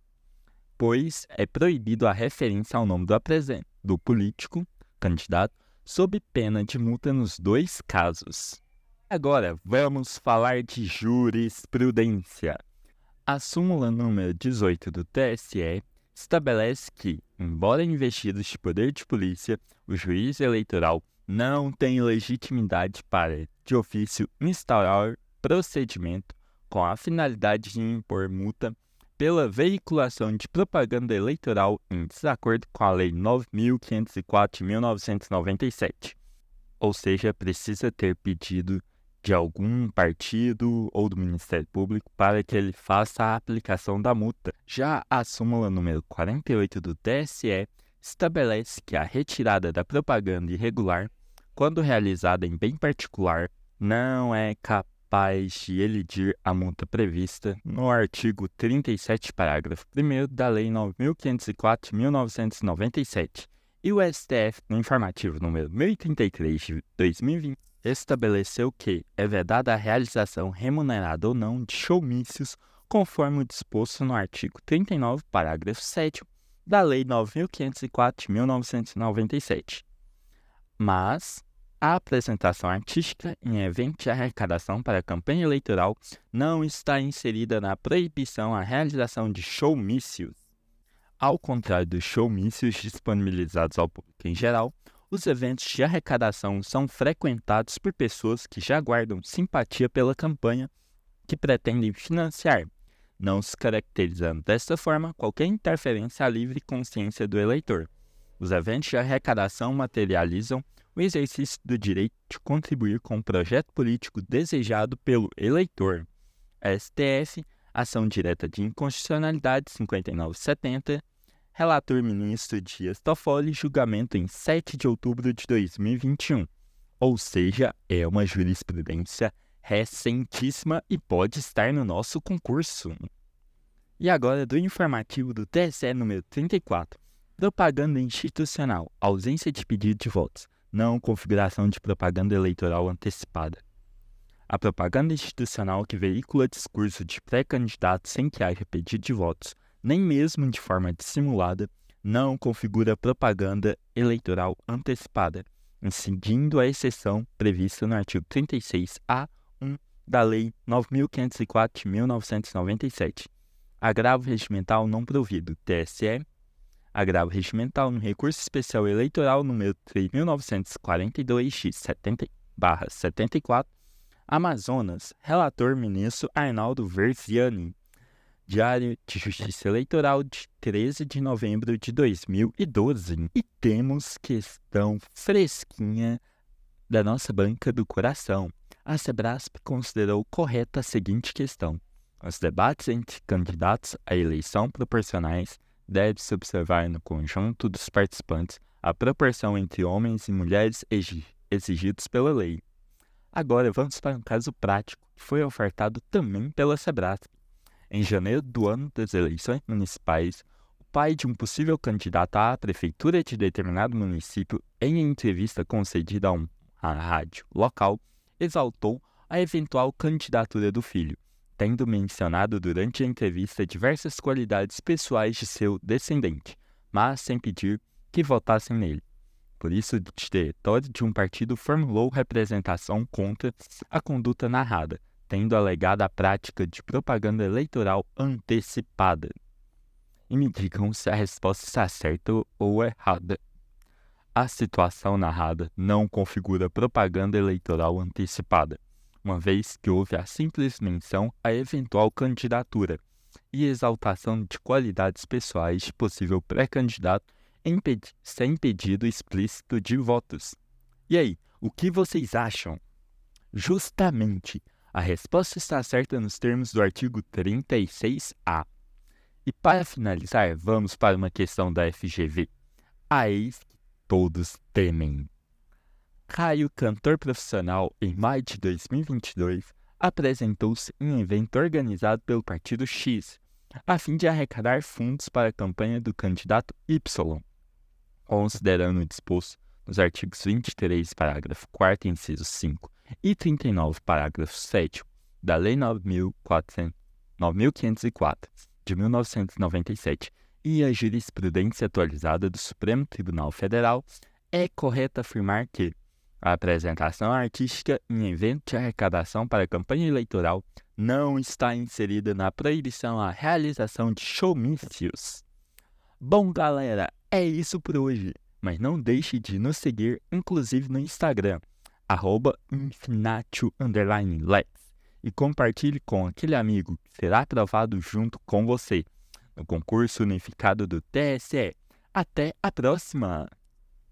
pois 0.77 1.27
é 1.29 1.45
proibido 1.45 2.07
a 2.07 2.13
referência 2.13 2.77
ao 2.77 2.85
nome 2.85 3.05
do, 3.05 3.13
do 3.83 3.99
político, 3.99 4.65
candidato, 4.97 5.53
sob 5.83 6.21
pena 6.31 6.63
de 6.63 6.79
multa 6.79 7.11
nos 7.11 7.37
dois 7.37 7.81
casos. 7.81 8.63
Agora 9.09 9.57
vamos 9.65 10.17
falar 10.17 10.63
de 10.63 10.85
jurisprudência. 10.85 12.57
A 13.25 13.41
súmula 13.41 13.91
número 13.91 14.33
18 14.33 14.89
do 14.89 15.03
TSE 15.03 15.83
estabelece 16.15 16.89
que, 16.95 17.21
embora 17.39 17.83
investidos 17.83 18.47
de 18.47 18.57
poder 18.57 18.91
de 18.91 19.05
polícia, 19.05 19.59
o 19.87 19.95
juiz 19.95 20.39
eleitoral 20.39 21.03
não 21.27 21.71
tem 21.71 22.01
legitimidade 22.01 23.03
para, 23.09 23.47
de 23.65 23.75
ofício, 23.75 24.29
instaurar 24.39 25.17
procedimento 25.41 26.35
com 26.69 26.83
a 26.83 26.95
finalidade 26.97 27.71
de 27.71 27.81
impor 27.81 28.29
multa 28.29 28.75
pela 29.17 29.49
veiculação 29.49 30.35
de 30.35 30.47
propaganda 30.47 31.13
eleitoral 31.13 31.81
em 31.89 32.05
desacordo 32.05 32.67
com 32.71 32.83
a 32.83 32.91
Lei 32.91 33.11
9.504 33.11 34.57
de 34.57 34.63
1997. 34.63 36.15
Ou 36.79 36.93
seja, 36.93 37.33
precisa 37.33 37.91
ter 37.91 38.15
pedido 38.15 38.81
de 39.27 39.33
algum 39.33 39.89
partido 39.89 40.89
ou 40.93 41.09
do 41.09 41.17
Ministério 41.17 41.67
Público 41.67 42.09
para 42.15 42.41
que 42.41 42.55
ele 42.55 42.71
faça 42.71 43.25
a 43.25 43.35
aplicação 43.35 44.01
da 44.01 44.15
multa. 44.15 44.53
Já 44.65 45.03
a 45.09 45.21
súmula 45.25 45.69
número 45.69 46.01
48 46.07 46.79
do 46.79 46.95
TSE 46.95 47.67
estabelece 48.01 48.81
que 48.85 48.95
a 48.95 49.03
retirada 49.03 49.69
da 49.69 49.83
propaganda 49.83 50.53
irregular, 50.53 51.11
quando 51.53 51.81
realizada 51.81 52.47
em 52.47 52.55
bem 52.55 52.77
particular, 52.77 53.49
não 53.77 54.33
é 54.33 54.55
capaz 54.61 55.65
de 55.65 55.81
elidir 55.81 56.33
a 56.41 56.53
multa 56.53 56.87
prevista 56.87 57.57
no 57.65 57.91
artigo 57.91 58.47
37, 58.55 59.33
parágrafo 59.33 59.85
1 59.93 60.33
da 60.33 60.47
Lei 60.47 60.69
9.504 60.69 61.89
de 61.89 61.95
1997 61.97 63.45
e 63.83 63.91
o 63.91 63.99
STF, 64.01 64.61
no 64.69 64.77
informativo 64.77 65.37
número 65.41 65.69
1033 65.69 66.61
de 66.61 66.83
2020, 66.97 67.57
estabeleceu 67.83 68.71
que 68.71 69.05
é 69.15 69.27
vedada 69.27 69.73
a 69.73 69.77
realização 69.77 70.49
remunerada 70.49 71.27
ou 71.27 71.33
não 71.33 71.63
de 71.63 71.73
showmícios, 71.73 72.57
conforme 72.87 73.39
o 73.39 73.45
disposto 73.45 74.03
no 74.03 74.13
artigo 74.13 74.59
39, 74.65 75.23
parágrafo 75.31 75.81
7 75.81 76.21
da 76.65 76.81
Lei 76.81 77.05
9.504 77.05 78.25
de 78.27 78.31
1997. 78.31 79.85
Mas 80.77 81.43
a 81.79 81.95
apresentação 81.95 82.69
artística 82.69 83.37
em 83.41 83.61
evento 83.61 84.03
de 84.03 84.09
arrecadação 84.09 84.81
para 84.81 85.03
campanha 85.03 85.43
eleitoral 85.43 85.95
não 86.33 86.63
está 86.63 86.99
inserida 86.99 87.61
na 87.61 87.77
proibição 87.77 88.55
à 88.55 88.61
realização 88.61 89.31
de 89.31 89.41
showmícios. 89.41 90.35
Ao 91.19 91.37
contrário 91.37 91.85
dos 91.85 92.03
showmícios 92.03 92.75
disponibilizados 92.75 93.77
ao 93.77 93.87
público 93.87 94.27
em 94.27 94.35
geral, 94.35 94.73
os 95.09 95.25
eventos 95.25 95.65
de 95.65 95.83
arrecadação 95.83 96.61
são 96.61 96.87
frequentados 96.87 97.77
por 97.77 97.93
pessoas 97.93 98.45
que 98.45 98.59
já 98.59 98.79
guardam 98.79 99.21
simpatia 99.23 99.87
pela 99.87 100.13
campanha 100.13 100.69
que 101.25 101.37
pretendem 101.37 101.93
financiar, 101.93 102.65
não 103.19 103.41
se 103.41 103.55
caracterizando 103.55 104.41
desta 104.43 104.77
forma 104.77 105.13
qualquer 105.13 105.45
interferência 105.45 106.25
à 106.25 106.29
livre 106.29 106.61
consciência 106.61 107.27
do 107.27 107.39
eleitor. 107.39 107.89
Os 108.39 108.51
eventos 108.51 108.89
de 108.89 108.97
arrecadação 108.97 109.73
materializam 109.73 110.63
o 110.95 111.01
exercício 111.01 111.59
do 111.63 111.77
direito 111.77 112.15
de 112.29 112.39
contribuir 112.39 112.99
com 112.99 113.17
o 113.17 113.23
projeto 113.23 113.71
político 113.73 114.21
desejado 114.21 114.97
pelo 114.97 115.29
eleitor. 115.37 116.07
STF 116.61 117.43
Ação 117.77 118.07
direta 118.07 118.49
de 118.49 118.63
inconstitucionalidade 118.63 119.69
5970. 119.69 120.99
Relator 121.59 122.03
ministro 122.03 122.61
Dias 122.61 122.99
Toffoli, 122.99 123.51
julgamento 123.51 124.15
em 124.15 124.27
7 124.27 124.77
de 124.77 124.87
outubro 124.87 125.33
de 125.33 125.43
2021. 125.47 126.45
Ou 126.99 127.17
seja, 127.17 127.73
é 127.89 128.07
uma 128.07 128.27
jurisprudência 128.27 129.33
recentíssima 129.59 130.83
e 130.87 130.99
pode 130.99 131.39
estar 131.39 131.73
no 131.73 131.83
nosso 131.83 132.21
concurso. 132.21 132.95
E 133.99 134.07
agora 134.07 134.45
do 134.45 134.55
informativo 134.55 135.33
do 135.33 135.47
TSE 135.47 135.91
número 135.95 136.21
34. 136.29 136.99
Propaganda 137.35 137.99
institucional, 137.99 138.91
ausência 139.01 139.51
de 139.51 139.65
pedido 139.65 139.97
de 139.97 140.09
votos, 140.09 140.47
não 140.71 140.99
configuração 140.99 141.67
de 141.67 141.79
propaganda 141.79 142.35
eleitoral 142.35 142.87
antecipada. 142.87 143.57
A 144.47 144.59
propaganda 144.59 145.11
institucional 145.11 145.87
que 145.87 145.97
veicula 145.97 146.47
discurso 146.47 147.03
de 147.03 147.19
pré-candidato 147.19 148.07
sem 148.07 148.29
que 148.29 148.43
haja 148.43 148.63
pedido 148.69 149.01
de 149.01 149.11
votos, 149.11 149.55
nem 149.87 150.01
mesmo 150.01 150.51
de 150.51 150.59
forma 150.59 150.91
dissimulada, 150.91 151.69
não 152.03 152.37
configura 152.37 152.97
propaganda 152.97 153.77
eleitoral 153.95 154.57
antecipada, 154.67 155.45
incidindo 155.81 156.59
a 156.59 156.67
exceção 156.67 157.25
prevista 157.37 157.87
no 157.87 157.95
artigo 157.95 158.25
36A1 158.29 159.79
da 160.05 160.23
Lei 160.23 160.53
9.504 160.67 161.69
de 161.73 161.87
1997. 161.87 163.29
Agravo 163.79 164.25
regimental 164.25 164.89
não 164.89 165.05
provido, 165.05 165.55
TSE. 165.63 166.21
Agravo 166.93 167.31
regimental 167.31 167.89
no 167.89 167.99
recurso 167.99 168.41
especial 168.41 168.89
eleitoral 168.89 169.41
número 169.41 169.73
3.942 169.89 171.61
de 171.61 171.71
70, 171.71 172.25
74 172.89 173.71
Amazonas, 174.27 175.13
relator 175.21 175.77
ministro 175.77 176.29
Arnaldo 176.35 176.85
Verziani. 176.85 177.73
Diário 178.49 178.97
de 179.05 179.19
Justiça 179.19 179.67
Eleitoral 179.67 180.23
de 180.23 180.47
13 180.61 181.03
de 181.03 181.19
novembro 181.19 181.77
de 181.77 181.91
2012. 181.91 183.29
E 183.35 183.43
temos 183.59 184.17
questão 184.17 184.97
fresquinha 185.13 186.17
da 186.89 187.03
nossa 187.03 187.33
banca 187.33 187.73
do 187.73 187.85
coração. 187.85 188.49
A 188.85 188.97
Sebrasp 188.97 189.57
considerou 189.65 190.23
correta 190.31 190.79
a 190.79 190.83
seguinte 190.83 191.33
questão: 191.33 191.77
os 192.23 192.39
debates 192.39 192.87
entre 192.87 193.19
candidatos 193.27 193.97
à 194.05 194.15
eleição 194.15 194.71
proporcionais 194.71 195.59
deve-se 195.85 196.33
observar 196.33 196.89
no 196.89 197.01
conjunto 197.01 197.67
dos 197.67 197.89
participantes 197.89 198.61
a 198.81 198.93
proporção 198.93 199.57
entre 199.57 199.83
homens 199.83 200.29
e 200.29 200.31
mulheres 200.31 200.85
exigidos 201.51 202.07
pela 202.07 202.31
lei. 202.31 202.61
Agora 203.29 203.73
vamos 203.73 203.99
para 203.99 204.15
um 204.15 204.21
caso 204.21 204.53
prático 204.53 205.05
que 205.17 205.21
foi 205.21 205.43
ofertado 205.43 205.99
também 206.09 206.49
pela 206.51 206.77
Sebrasp. 206.77 207.27
Em 207.89 208.03
janeiro 208.03 208.41
do 208.41 208.67
ano 208.67 208.91
das 208.93 209.13
eleições 209.13 209.61
municipais, 209.65 210.43
o 210.77 210.83
pai 210.91 211.15
de 211.15 211.25
um 211.25 211.33
possível 211.33 211.77
candidato 211.77 212.35
à 212.35 212.57
prefeitura 212.57 213.23
de 213.23 213.37
determinado 213.37 213.95
município, 213.95 214.61
em 214.81 214.99
entrevista 214.99 215.63
concedida 215.63 216.27
a 216.27 216.31
uma 216.33 216.49
rádio 216.81 217.45
local, 217.55 217.97
exaltou 218.37 219.01
a 219.29 219.39
eventual 219.39 219.93
candidatura 219.93 220.69
do 220.69 220.81
filho, 220.81 221.17
tendo 221.57 221.87
mencionado 221.87 222.59
durante 222.59 223.03
a 223.03 223.05
entrevista 223.05 223.65
diversas 223.65 224.19
qualidades 224.19 224.81
pessoais 224.81 225.37
de 225.37 225.45
seu 225.45 225.79
descendente, 225.81 226.57
mas 226.91 227.21
sem 227.21 227.39
pedir 227.39 227.81
que 228.11 228.21
votassem 228.21 228.75
nele. 228.75 229.01
Por 229.57 229.71
isso, 229.71 229.95
o 229.95 229.99
diretório 229.99 230.89
de 230.89 231.05
um 231.05 231.13
partido 231.13 231.55
formulou 231.55 232.09
representação 232.09 233.05
contra 233.05 233.53
a 233.89 234.01
conduta 234.01 234.49
narrada, 234.49 234.99
tendo 235.27 235.55
alegado 235.55 236.01
a 236.01 236.09
prática 236.09 236.65
de 236.65 236.81
propaganda 236.81 237.43
eleitoral 237.43 238.05
antecipada. 238.17 239.29
E 240.29 240.37
me 240.37 240.49
digam 240.49 240.93
se 240.93 241.09
a 241.09 241.15
resposta 241.15 241.65
está 241.65 241.87
certa 241.87 242.31
ou 242.57 242.83
errada. 242.83 243.39
A 244.33 244.47
situação 244.47 245.17
narrada 245.17 245.71
não 245.75 246.07
configura 246.07 246.69
propaganda 246.69 247.37
eleitoral 247.37 247.99
antecipada, 247.99 248.79
uma 249.23 249.39
vez 249.39 249.77
que 249.77 249.89
houve 249.89 250.15
a 250.15 250.25
simples 250.25 250.79
menção 250.79 251.33
à 251.43 251.53
eventual 251.53 252.11
candidatura 252.11 252.99
e 253.51 253.65
exaltação 253.65 254.43
de 254.43 254.59
qualidades 254.59 255.25
pessoais 255.25 255.83
de 255.83 255.93
possível 255.93 256.41
pré-candidato 256.41 257.33
sem 258.23 258.55
pedido 258.55 259.05
explícito 259.05 259.81
de 259.81 259.97
votos. 259.97 260.55
E 261.09 261.17
aí, 261.17 261.37
o 261.59 261.69
que 261.69 261.91
vocês 261.91 262.33
acham? 262.33 262.79
Justamente, 263.53 264.61
a 264.97 264.99
resposta 264.99 265.59
está 265.59 265.83
certa 265.83 266.19
nos 266.19 266.39
termos 266.39 266.73
do 266.73 266.81
artigo 266.81 267.21
36A. 267.31 268.65
E 269.45 269.53
para 269.53 269.85
finalizar, 269.85 270.57
vamos 270.57 270.95
para 270.95 271.15
uma 271.15 271.29
questão 271.29 271.71
da 271.71 271.83
FGV. 271.93 272.49
A 273.07 273.29
ex 273.29 273.59
que 273.59 273.77
todos 274.07 274.57
temem. 274.73 275.29
Caio, 276.25 276.67
cantor 276.75 277.19
profissional, 277.19 277.95
em 278.01 278.15
maio 278.15 278.41
de 278.41 278.57
2022, 278.57 279.71
apresentou-se 279.99 280.91
em 280.99 281.11
um 281.11 281.19
evento 281.19 281.59
organizado 281.59 282.23
pelo 282.23 282.41
Partido 282.41 282.87
X, 282.87 283.39
a 283.85 283.99
fim 283.99 284.17
de 284.17 284.27
arrecadar 284.27 284.81
fundos 284.81 285.29
para 285.29 285.49
a 285.49 285.53
campanha 285.53 286.01
do 286.01 286.11
candidato 286.11 286.73
Y, 286.87 287.39
considerando 288.25 289.01
o 289.01 289.05
disposto 289.05 289.59
nos 289.85 289.99
artigos 289.99 290.43
23, 290.43 291.13
parágrafo 291.13 291.67
4 291.71 292.09
inciso 292.09 292.43
5 292.43 292.96
e 293.23 293.35
39, 293.35 293.99
parágrafo 294.01 294.55
7 294.55 295.03
da 295.41 295.55
Lei 295.55 295.75
9.400 295.75 296.93
9504 297.39 298.49
de 298.85 298.95
1997 298.95 300.31
e 300.63 300.83
a 300.83 300.91
jurisprudência 300.91 301.85
atualizada 301.87 302.49
do 302.49 302.57
Supremo 302.57 303.05
Tribunal 303.05 303.51
Federal, 303.51 304.03
é 304.51 304.67
correto 304.67 305.21
afirmar 305.21 305.67
que 305.67 305.93
a 306.41 306.53
apresentação 306.53 307.31
artística 307.31 308.01
em 308.09 308.29
evento 308.29 308.71
de 308.71 308.77
arrecadação 308.77 309.47
para 309.47 309.67
campanha 309.67 310.07
eleitoral 310.07 310.63
não 310.95 311.37
está 311.37 311.75
inserida 311.75 312.33
na 312.33 312.51
proibição 312.51 313.19
à 313.19 313.31
realização 313.31 314.11
de 314.13 314.21
showmícios. 314.21 315.43
Bom, 316.19 316.51
galera, 316.51 317.11
é 317.29 317.43
isso 317.43 317.79
por 317.79 317.97
hoje. 317.97 318.33
Mas 318.59 318.79
não 318.79 318.99
deixe 318.99 319.39
de 319.39 319.59
nos 319.59 319.77
seguir, 319.77 320.21
inclusive 320.31 320.89
no 320.89 320.99
Instagram, 320.99 321.59
arroba 322.07 322.57
e 325.23 325.31
compartilhe 325.31 325.99
com 325.99 326.27
aquele 326.27 326.55
amigo 326.55 326.97
que 327.03 327.11
será 327.13 327.39
aprovado 327.39 327.99
junto 327.99 328.39
com 328.45 328.65
você 328.65 329.03
no 329.55 329.65
concurso 329.65 330.23
unificado 330.23 330.87
do 330.87 331.01
TSE. 331.01 331.75
Até 332.13 332.53
a 332.61 332.71
próxima! 332.71 333.49